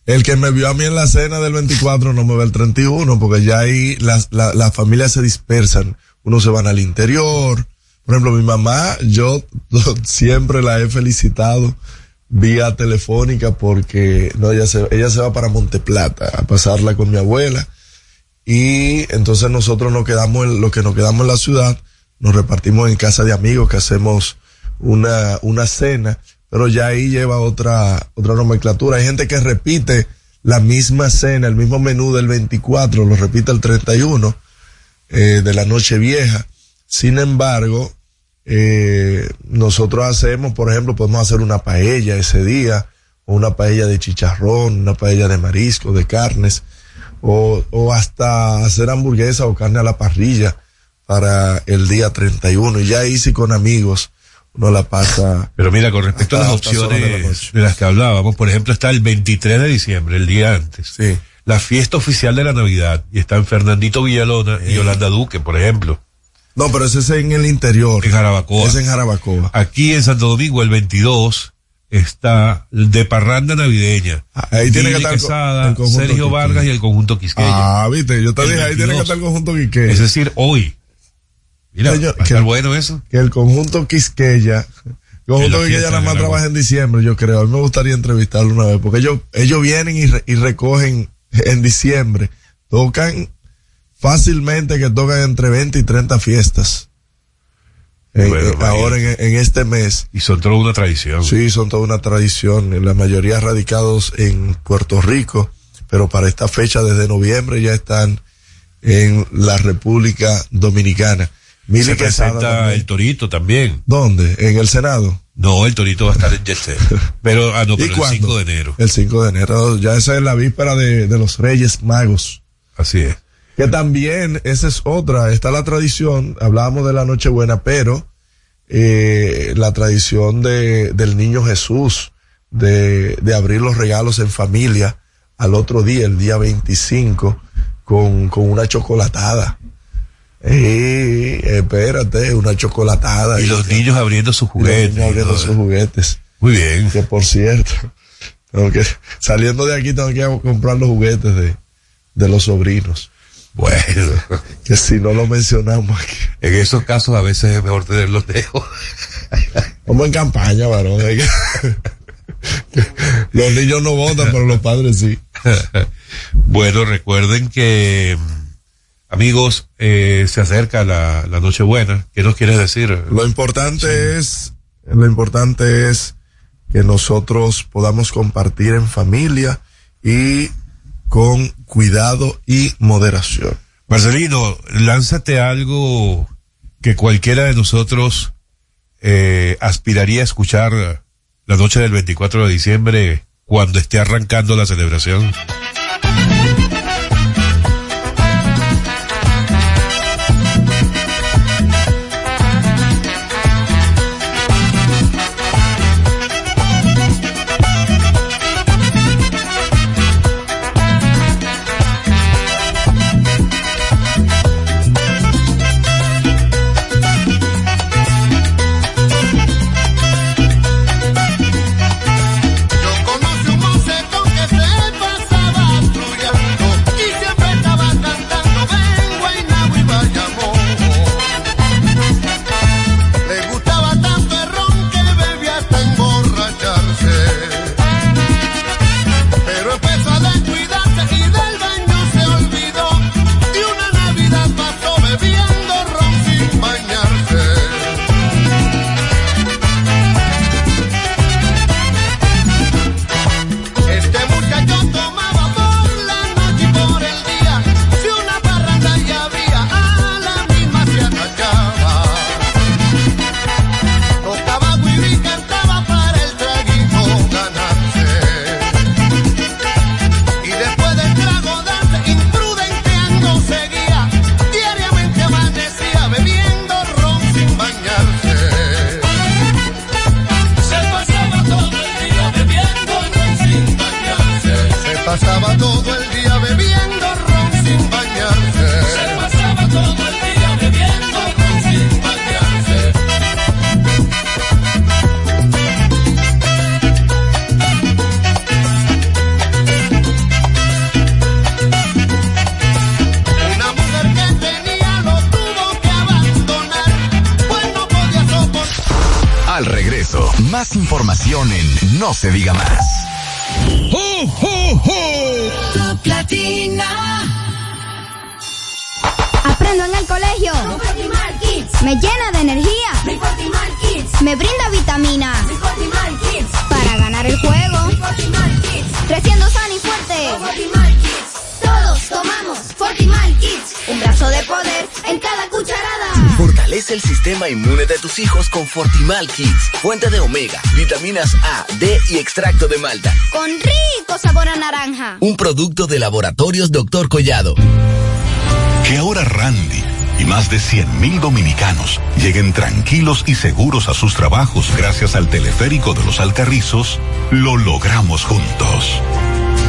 El 0.06 0.24
que 0.24 0.36
me 0.36 0.50
vio 0.52 0.68
a 0.70 0.74
mí 0.74 0.86
en 0.86 0.96
la 0.96 1.08
cena 1.08 1.40
del 1.40 1.54
24 1.54 2.14
no 2.14 2.24
me 2.26 2.36
ve 2.36 2.44
el 2.44 2.52
31, 2.52 3.20
porque 3.20 3.44
ya 3.44 3.60
ahí 3.60 3.96
las, 3.98 4.30
la- 4.32 4.54
las 4.54 4.74
familias 4.74 5.12
se 5.12 5.22
dispersan. 5.22 5.98
Unos 6.24 6.44
se 6.44 6.50
van 6.50 6.68
al 6.68 6.80
interior. 6.80 7.66
Por 8.10 8.16
ejemplo, 8.16 8.32
mi 8.36 8.44
mamá, 8.44 8.98
yo 9.06 9.44
siempre 10.04 10.64
la 10.64 10.80
he 10.80 10.90
felicitado 10.90 11.76
vía 12.28 12.76
telefónica 12.76 13.52
porque 13.52 14.32
no, 14.36 14.52
ella 14.52 14.66
se, 14.66 14.88
ella 14.90 15.12
se 15.12 15.22
va 15.22 15.32
para 15.32 15.48
Monteplata 15.48 16.28
a 16.36 16.42
pasarla 16.42 16.96
con 16.96 17.12
mi 17.12 17.18
abuela. 17.18 17.68
Y 18.44 19.02
entonces 19.14 19.52
nosotros 19.52 19.94
nos 19.94 20.06
quedamos 20.06 20.48
en 20.48 20.60
lo 20.60 20.72
que 20.72 20.82
nos 20.82 20.96
quedamos 20.96 21.22
en 21.22 21.28
la 21.28 21.38
ciudad, 21.38 21.80
nos 22.18 22.34
repartimos 22.34 22.90
en 22.90 22.96
casa 22.96 23.24
de 23.24 23.32
amigos 23.32 23.70
que 23.70 23.78
hacemos 23.78 24.38
una, 24.80 25.38
una 25.44 25.68
cena, 25.68 26.18
pero 26.50 26.68
ya 26.68 26.88
ahí 26.88 27.10
lleva 27.10 27.38
otra, 27.38 28.10
otra 28.16 28.34
nomenclatura. 28.34 28.98
Hay 28.98 29.06
gente 29.06 29.28
que 29.28 29.40
repite 29.40 30.08
la 30.42 30.60
misma 30.60 31.12
cena, 31.12 31.46
el 31.46 31.56
mismo 31.56 31.78
menú 31.78 32.16
del 32.16 32.28
24, 32.28 33.06
lo 33.06 33.16
repite 33.16 33.52
el 33.52 33.62
31 33.62 34.36
eh, 35.10 35.42
de 35.44 35.54
la 35.54 35.66
noche 35.66 36.00
vieja. 36.00 36.48
Sin 36.88 37.20
embargo, 37.20 37.94
eh, 38.52 39.30
nosotros 39.48 40.06
hacemos, 40.06 40.54
por 40.54 40.72
ejemplo, 40.72 40.96
podemos 40.96 41.22
hacer 41.22 41.42
una 41.42 41.60
paella 41.60 42.16
ese 42.16 42.44
día, 42.44 42.88
o 43.26 43.36
una 43.36 43.56
paella 43.56 43.86
de 43.86 44.00
chicharrón, 44.00 44.82
una 44.82 44.96
paella 44.96 45.28
de 45.28 45.38
marisco, 45.38 45.94
de 45.94 46.08
carnes, 46.08 46.64
o, 47.22 47.64
o 47.70 47.94
hasta 47.94 48.66
hacer 48.66 48.90
hamburguesa 48.90 49.46
o 49.46 49.54
carne 49.54 49.78
a 49.78 49.84
la 49.84 50.00
parrilla 50.00 50.58
para 51.06 51.62
el 51.68 51.88
día 51.88 52.12
31. 52.12 52.80
Y 52.80 52.88
ya 52.88 53.02
ahí 53.02 53.20
sí 53.20 53.34
con 53.34 53.52
amigos 53.52 54.10
uno 54.54 54.72
la 54.72 54.82
pasa. 54.82 55.52
Pero 55.56 55.72
mira, 55.72 55.92
con 55.92 56.04
respecto 56.04 56.36
a 56.36 56.40
las 56.40 56.48
de 56.48 56.52
la 56.52 56.58
opciones 56.58 57.52
de 57.54 57.62
las 57.62 57.78
que 57.78 57.86
hablábamos, 57.86 58.36
por 58.36 58.50
ejemplo, 58.50 58.74
está 58.74 58.90
el 58.90 59.00
23 59.00 59.62
de 59.62 59.68
diciembre, 59.68 60.18
el 60.18 60.26
día 60.26 60.56
antes. 60.56 60.98
La 61.46 61.60
fiesta 61.60 61.98
oficial 61.98 62.36
de 62.36 62.44
la 62.44 62.54
Navidad. 62.54 63.06
Y 63.12 63.20
están 63.20 63.46
Fernandito 63.46 64.02
Villalona 64.02 64.60
y 64.66 64.74
Yolanda 64.74 65.08
Duque, 65.10 65.40
por 65.40 65.56
ejemplo. 65.56 66.00
No, 66.60 66.72
pero 66.72 66.86
ese 66.86 67.00
es 67.00 67.10
en 67.10 67.32
el 67.32 67.46
interior. 67.46 68.06
En 68.06 68.12
Jarabacoa. 68.12 68.68
Es 68.68 68.76
en 68.76 68.86
Jarabacoa. 68.86 69.50
Aquí 69.54 69.94
en 69.94 70.04
Santo 70.04 70.28
Domingo, 70.28 70.62
el 70.62 70.70
22, 70.70 71.54
está 71.90 72.68
de 72.72 73.06
parranda 73.06 73.56
navideña. 73.56 74.26
Ahí 74.34 74.70
tiene 74.70 74.92
que 74.92 74.98
estar 74.98 75.14
Quesada, 75.14 75.70
el 75.70 75.76
Sergio 75.76 76.06
Quisqueya. 76.08 76.26
Vargas 76.26 76.66
y 76.66 76.70
el 76.70 76.80
conjunto 76.80 77.18
Quisqueya. 77.18 77.84
Ah, 77.84 77.90
viste, 77.90 78.22
yo 78.22 78.34
te 78.34 78.44
El 78.44 78.50
dije, 78.50 78.62
ahí 78.62 78.76
tiene 78.76 78.92
que 78.94 79.00
22. 79.00 79.02
estar 79.04 79.18
el 79.18 79.24
conjunto 79.24 79.56
Quiqueya. 79.56 79.92
Es 79.94 80.00
decir, 80.00 80.32
hoy. 80.36 80.76
Mira, 81.72 81.94
Señor, 81.94 82.16
va 82.20 82.22
a 82.22 82.24
estar 82.24 82.44
bueno 82.44 82.76
eso. 82.76 83.02
que 83.10 83.18
el 83.18 83.30
conjunto 83.30 83.88
Quisqueya, 83.88 84.68
el 84.86 84.96
conjunto 85.26 85.60
Quisqueya 85.60 85.90
nada 85.92 86.02
más 86.02 86.16
trabaja 86.16 86.46
en 86.46 86.54
diciembre, 86.54 87.04
yo 87.04 87.16
creo. 87.16 87.40
A 87.42 87.46
mí 87.46 87.52
me 87.52 87.60
gustaría 87.62 87.94
entrevistarlo 87.94 88.54
una 88.54 88.66
vez, 88.66 88.80
porque 88.82 89.00
ellos, 89.00 89.20
ellos 89.34 89.62
vienen 89.62 89.96
y, 89.96 90.06
re- 90.08 90.24
y 90.28 90.36
recogen 90.36 91.10
en 91.32 91.62
diciembre. 91.62 92.30
Tocan 92.70 93.30
fácilmente 94.00 94.80
que 94.80 94.90
tocan 94.90 95.22
entre 95.22 95.50
20 95.50 95.80
y 95.80 95.84
30 95.84 96.20
fiestas. 96.20 96.90
En- 98.14 98.30
Bueno, 98.30 98.50
en- 98.50 98.64
ahora 98.64 98.98
en, 98.98 99.16
en 99.20 99.36
este 99.36 99.66
mes. 99.66 100.08
Y 100.14 100.22
son 100.22 100.42
toda 100.42 100.56
una 100.56 100.74
tradición. 100.74 101.24
Sí, 101.24 101.50
son 101.50 101.70
toda 101.70 101.84
una 101.84 102.00
tradición. 102.00 102.84
La 102.84 102.94
mayoría 102.94 103.40
radicados 103.40 104.14
en 104.18 104.56
Puerto 104.64 105.02
Rico, 105.02 105.52
pero 105.90 106.08
para 106.10 106.28
esta 106.28 106.48
fecha 106.48 106.82
desde 106.82 107.08
noviembre 107.08 107.62
ya 107.62 107.74
están 107.74 108.20
en 108.82 109.28
la 109.32 109.58
República 109.58 110.44
Dominicana. 110.52 111.30
Mili 111.68 111.84
Se 111.86 111.96
presenta 111.96 112.74
el 112.74 112.86
Torito 112.86 113.30
también. 113.30 113.84
¿Dónde? 113.86 114.36
¿En 114.40 114.58
el 114.58 114.68
Senado? 114.68 115.22
No, 115.36 115.68
el 115.68 115.76
Torito 115.76 116.06
va 116.06 116.12
a 116.12 116.16
estar 116.16 116.34
en 116.34 116.56
Set. 116.56 116.78
Pero, 117.22 117.56
ah, 117.56 117.64
no, 117.66 117.76
¿Y 117.76 117.78
pero 117.78 117.92
el 117.92 117.98
cuándo? 117.98 118.16
5 118.16 118.36
de 118.38 118.42
enero. 118.42 118.76
El 118.80 118.90
5 118.90 119.24
de 119.24 119.30
enero. 119.30 119.78
Ya 119.78 119.96
esa 119.96 120.16
es 120.16 120.22
la 120.24 120.34
víspera 120.34 120.76
de, 120.76 121.08
de 121.08 121.18
los 121.20 121.38
Reyes 121.38 121.84
Magos. 121.84 122.42
Así 122.76 123.02
es. 123.02 123.16
Que 123.60 123.68
también, 123.68 124.40
esa 124.46 124.70
es 124.70 124.80
otra, 124.86 125.34
está 125.34 125.52
la 125.52 125.66
tradición, 125.66 126.38
hablábamos 126.40 126.88
de 126.88 126.94
la 126.94 127.04
Nochebuena, 127.04 127.62
pero 127.62 128.08
eh, 128.70 129.52
la 129.58 129.74
tradición 129.74 130.42
de, 130.42 130.94
del 130.94 131.18
niño 131.18 131.44
Jesús, 131.44 132.14
de, 132.52 133.18
de 133.22 133.36
abrir 133.36 133.60
los 133.60 133.76
regalos 133.76 134.20
en 134.20 134.30
familia 134.30 135.00
al 135.38 135.56
otro 135.56 135.84
día, 135.84 136.06
el 136.06 136.18
día 136.18 136.38
25, 136.38 137.38
con, 137.84 138.30
con 138.30 138.50
una 138.50 138.66
chocolatada. 138.66 139.60
Eh, 140.40 141.42
espérate, 141.44 142.34
una 142.36 142.56
chocolatada. 142.56 143.42
Y 143.42 143.46
los 143.48 143.68
niños 143.68 143.98
abriendo 143.98 144.32
sus 144.32 144.44
los 144.44 144.52
juguetes. 144.52 144.92
niños 144.92 145.10
abriendo 145.10 145.38
sus 145.38 145.56
juguetes. 145.58 146.20
Muy 146.40 146.54
bien. 146.54 146.90
Que 146.92 147.04
por 147.04 147.26
cierto, 147.26 147.74
tengo 148.54 148.72
que, 148.72 148.86
saliendo 149.20 149.66
de 149.66 149.76
aquí 149.76 149.92
tengo 149.92 150.14
que 150.14 150.48
comprar 150.48 150.78
los 150.78 150.88
juguetes 150.88 151.36
de, 151.36 151.58
de 152.16 152.30
los 152.30 152.44
sobrinos. 152.44 153.12
Bueno. 153.54 154.14
Que 154.64 154.78
si 154.78 155.00
no 155.00 155.14
lo 155.14 155.26
mencionamos 155.26 156.00
aquí. 156.00 156.16
En 156.42 156.54
esos 156.54 156.84
casos 156.84 157.16
a 157.16 157.22
veces 157.22 157.56
es 157.56 157.64
mejor 157.64 157.86
tenerlos 157.86 158.28
lejos. 158.28 158.64
Vamos 159.88 160.06
en 160.06 160.14
campaña, 160.14 160.68
varón. 160.68 161.02
Los 163.32 163.52
niños 163.54 163.82
no 163.82 163.96
votan, 163.96 164.28
pero 164.32 164.46
los 164.46 164.60
padres 164.60 165.00
sí. 165.00 165.20
bueno, 166.34 166.86
recuerden 166.86 167.50
que, 167.50 168.16
mm, 168.18 168.54
amigos, 169.10 169.70
eh, 169.80 170.28
se 170.30 170.42
acerca 170.42 170.86
la, 170.86 171.26
la 171.28 171.40
Nochebuena. 171.40 172.06
¿Qué 172.14 172.22
nos 172.22 172.36
quieres 172.36 172.60
decir? 172.60 173.06
Lo 173.10 173.26
importante 173.26 174.20
es, 174.20 174.54
lo 174.86 175.06
importante 175.06 175.90
es 175.90 176.16
que 176.72 176.84
nosotros 176.84 177.64
podamos 177.64 178.12
compartir 178.12 178.76
en 178.76 178.88
familia 178.88 179.60
y 180.04 180.50
con 181.10 181.50
cuidado 181.66 182.40
y 182.46 182.72
moderación. 182.80 183.58
Marcelino, 183.88 184.58
lánzate 184.72 185.40
algo 185.40 186.30
que 186.82 186.96
cualquiera 186.96 187.46
de 187.46 187.56
nosotros 187.56 188.34
eh, 189.02 189.58
aspiraría 189.60 190.22
a 190.22 190.24
escuchar 190.24 191.04
la 191.46 191.58
noche 191.58 191.80
del 191.80 191.92
24 191.92 192.46
de 192.48 192.54
diciembre 192.54 193.24
cuando 193.46 193.80
esté 193.80 194.00
arrancando 194.00 194.56
la 194.56 194.68
celebración. 194.68 195.34
Información 311.30 311.52
en 311.52 312.00
No 312.00 312.14
se 312.14 312.32
diga 312.32 312.54
más. 312.54 312.86
Top 315.74 316.06
Latina. 316.06 316.86
Aprendo 319.44 319.86
en 319.86 319.96
el 319.96 320.06
colegio. 320.06 320.54
Me 321.84 321.96
llena 321.96 322.32
de 322.34 322.40
energía. 322.40 323.20
Me 324.22 324.36
brinda 324.36 324.70
vitamina. 324.72 325.34
Para 326.70 326.98
ganar 326.98 327.26
el 327.26 327.38
juego. 327.40 327.78
Creciendo 329.08 329.50
sano 329.50 329.76
y 329.76 329.80
fuerte. 329.80 330.30
Todos 331.62 332.10
tomamos 332.10 332.58
Fortimal 332.76 333.38
Kids. 333.40 333.76
Un 333.88 334.00
brazo 334.00 334.30
de 334.30 334.44
poder 334.44 334.90
en. 335.08 335.19
Fortalece 336.80 336.94
el 336.94 337.02
sistema 337.02 337.50
inmune 337.50 337.86
de 337.86 337.98
tus 337.98 338.20
hijos 338.20 338.48
con 338.48 338.66
Fortimal 338.66 339.28
Kids, 339.28 339.70
fuente 339.82 340.10
de 340.10 340.22
omega, 340.22 340.62
vitaminas 340.76 341.36
A, 341.44 341.66
D 341.78 342.00
y 342.10 342.18
extracto 342.18 342.70
de 342.70 342.78
malta. 342.78 343.14
Con 343.34 343.50
rico 343.50 344.18
sabor 344.18 344.48
a 344.48 344.56
naranja. 344.56 345.18
Un 345.20 345.36
producto 345.36 345.88
de 345.88 346.00
laboratorios 346.00 346.72
Dr. 346.72 347.10
Collado. 347.10 347.56
Que 348.86 348.96
ahora 348.96 349.26
Randy 349.26 349.84
y 350.20 350.24
más 350.24 350.50
de 350.50 350.58
100.000 350.58 351.20
dominicanos 351.20 352.00
lleguen 352.16 352.54
tranquilos 352.54 353.26
y 353.28 353.36
seguros 353.36 353.90
a 353.90 353.94
sus 353.94 354.16
trabajos 354.16 354.72
gracias 354.78 355.16
al 355.16 355.28
teleférico 355.28 355.94
de 355.94 356.06
los 356.06 356.22
Alcarrizos, 356.22 356.98
lo 357.32 357.58
logramos 357.58 358.24
juntos. 358.24 359.02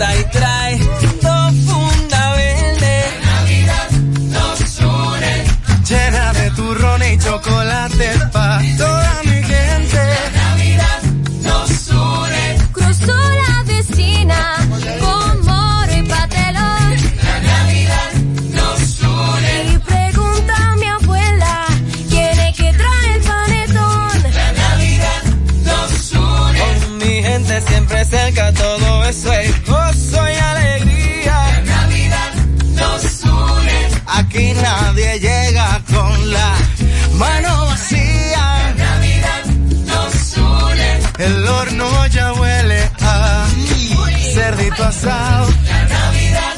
Y 0.00 0.24
trae 0.30 0.78
funda 1.66 2.32
verde. 2.34 3.04
La 3.20 3.32
Navidad 3.32 3.90
nos 3.90 4.80
une. 4.80 5.44
Llena 5.88 6.32
de 6.34 6.50
turrón 6.52 7.02
y 7.02 7.18
chocolate 7.18 8.12
pa' 8.32 8.60
con 36.18 36.30
la 36.32 36.54
mano 37.14 37.66
vacía. 37.66 38.74
La 38.76 38.84
Navidad 38.84 39.44
nos 39.86 40.36
une. 40.36 41.00
El 41.18 41.46
horno 41.46 42.06
ya 42.08 42.32
huele 42.32 42.90
a 43.00 43.46
cerdito 44.34 44.84
asado. 44.84 45.48
La 45.64 45.84
Navidad 45.84 46.57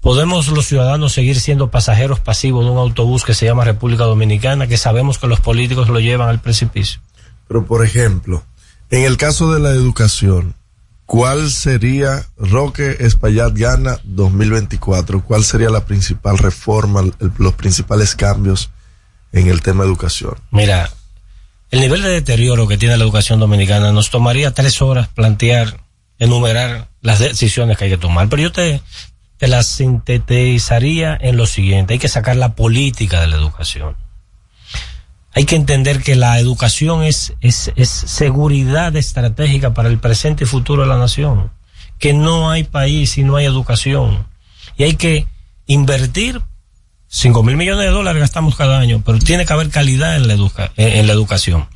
Podemos 0.00 0.46
los 0.46 0.66
ciudadanos 0.66 1.12
seguir 1.12 1.40
siendo 1.40 1.72
pasajeros 1.72 2.20
pasivos 2.20 2.64
de 2.66 2.70
un 2.70 2.78
autobús 2.78 3.24
que 3.24 3.34
se 3.34 3.46
llama 3.46 3.64
República 3.64 4.04
Dominicana, 4.04 4.68
que 4.68 4.76
sabemos 4.76 5.18
que 5.18 5.26
los 5.26 5.40
políticos 5.40 5.88
lo 5.88 5.98
llevan 5.98 6.28
al 6.28 6.40
precipicio. 6.40 7.00
Pero, 7.48 7.66
por 7.66 7.84
ejemplo, 7.84 8.44
en 8.90 9.02
el 9.02 9.16
caso 9.16 9.52
de 9.52 9.58
la 9.58 9.70
educación, 9.70 10.54
¿cuál 11.08 11.50
sería 11.50 12.26
Roque 12.36 12.98
Espaillat 13.00 13.54
gana 13.54 13.98
2024? 14.04 15.24
¿Cuál 15.24 15.42
sería 15.42 15.70
la 15.70 15.86
principal 15.86 16.36
reforma, 16.36 17.00
el- 17.00 17.14
los 17.38 17.54
principales 17.54 18.14
cambios 18.14 18.68
en 19.32 19.48
el 19.48 19.62
tema 19.62 19.84
educación? 19.84 20.34
Mira, 20.50 20.90
el 21.70 21.80
nivel 21.80 22.02
de 22.02 22.10
deterioro 22.10 22.68
que 22.68 22.76
tiene 22.76 22.96
la 22.98 23.04
educación 23.04 23.40
dominicana 23.40 23.90
nos 23.90 24.10
tomaría 24.10 24.52
tres 24.52 24.82
horas 24.82 25.08
plantear, 25.08 25.80
enumerar 26.18 26.88
las 27.00 27.20
decisiones 27.20 27.78
que 27.78 27.84
hay 27.84 27.90
que 27.90 27.96
tomar. 27.98 28.28
Pero 28.28 28.42
yo 28.42 28.52
te, 28.52 28.82
te 29.38 29.48
las 29.48 29.66
sintetizaría 29.66 31.16
en 31.20 31.36
lo 31.38 31.46
siguiente. 31.46 31.94
Hay 31.94 31.98
que 31.98 32.08
sacar 32.08 32.36
la 32.36 32.54
política 32.54 33.20
de 33.20 33.28
la 33.28 33.36
educación. 33.36 33.96
Hay 35.38 35.44
que 35.44 35.54
entender 35.54 36.02
que 36.02 36.16
la 36.16 36.40
educación 36.40 37.04
es, 37.04 37.32
seguridad 37.84 38.96
estratégica 38.96 39.72
para 39.72 39.88
el 39.88 40.00
presente 40.00 40.42
y 40.42 40.46
futuro 40.48 40.82
de 40.82 40.88
la 40.88 40.98
nación. 40.98 41.52
Que 42.00 42.12
no 42.12 42.50
hay 42.50 42.64
país 42.64 43.12
si 43.12 43.22
no 43.22 43.36
hay 43.36 43.44
educación. 43.44 44.26
Y 44.76 44.82
hay 44.82 44.96
que 44.96 45.28
invertir 45.68 46.42
5 47.06 47.44
mil 47.44 47.56
millones 47.56 47.84
de 47.84 47.92
dólares 47.92 48.20
gastamos 48.20 48.56
cada 48.56 48.80
año, 48.80 49.00
pero 49.06 49.20
tiene 49.20 49.46
que 49.46 49.52
haber 49.52 49.70
calidad 49.70 50.16
en 50.16 50.26
la 51.06 51.12
educación. 51.12 51.68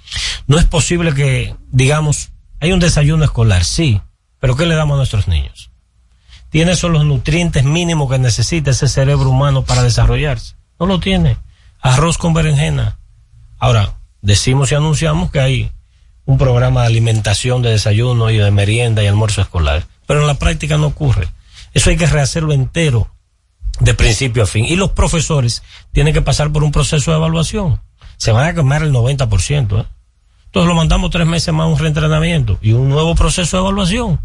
No 0.49 0.59
es 0.59 0.65
posible 0.65 1.15
que, 1.15 1.55
digamos, 1.71 2.31
hay 2.59 2.73
un 2.73 2.81
desayuno 2.81 3.25
escolar, 3.25 3.63
sí, 3.63 4.01
pero 4.41 4.57
¿qué 4.57 4.67
le 4.67 4.75
damos 4.75 4.95
a 4.95 4.97
nuestros 4.97 5.29
niños? 5.29 5.71
¿Tiene 6.51 6.73
esos 6.73 6.91
los 6.91 7.05
nutrientes 7.05 7.63
mínimos 7.63 8.11
que 8.11 8.19
necesita 8.19 8.73
ese 8.73 8.89
cerebro 8.89 9.31
humano 9.31 9.65
para 9.65 9.85
desarrollarse? 9.85 10.57
No 10.81 10.87
lo 10.87 10.99
tiene. 10.99 11.37
Arroz 11.81 12.19
con 12.19 12.35
berenjena. 12.35 12.99
Ahora, 13.63 13.95
decimos 14.23 14.73
y 14.73 14.75
anunciamos 14.75 15.31
que 15.31 15.39
hay 15.39 15.71
un 16.25 16.37
programa 16.37 16.81
de 16.81 16.89
alimentación 16.89 17.63
de 17.63 17.71
desayuno 17.71 18.29
y 18.29 18.37
de 18.37 18.51
merienda 18.51 19.05
y 19.05 19.07
almuerzo 19.07 19.41
escolar, 19.41 19.87
pero 20.09 20.21
en 20.21 20.27
la 20.27 20.35
práctica 20.35 20.79
no 20.79 20.89
ocurre. 20.89 21.29
Eso 21.73 21.91
hay 21.91 21.97
que 21.97 22.09
rehacerlo 22.09 22.55
entero 22.55 23.15
de 23.79 23.95
principio 23.95 24.43
a 24.43 24.47
fin. 24.47 24.65
Y 24.65 24.75
los 24.75 24.91
profesores 24.91 25.63
tienen 25.93 26.13
que 26.13 26.23
pasar 26.23 26.51
por 26.51 26.65
un 26.65 26.73
proceso 26.73 27.13
de 27.13 27.19
evaluación. 27.19 27.81
Se 28.17 28.33
van 28.33 28.47
a 28.47 28.53
quemar 28.53 28.83
el 28.83 28.93
90%. 28.93 29.81
¿eh? 29.81 29.87
Entonces 30.47 30.69
lo 30.69 30.75
mandamos 30.75 31.13
tres 31.13 31.29
meses 31.29 31.55
más 31.55 31.67
a 31.67 31.69
un 31.69 31.79
reentrenamiento 31.79 32.59
y 32.63 32.73
un 32.73 32.89
nuevo 32.89 33.15
proceso 33.15 33.57
de 33.57 33.63
evaluación. 33.63 34.19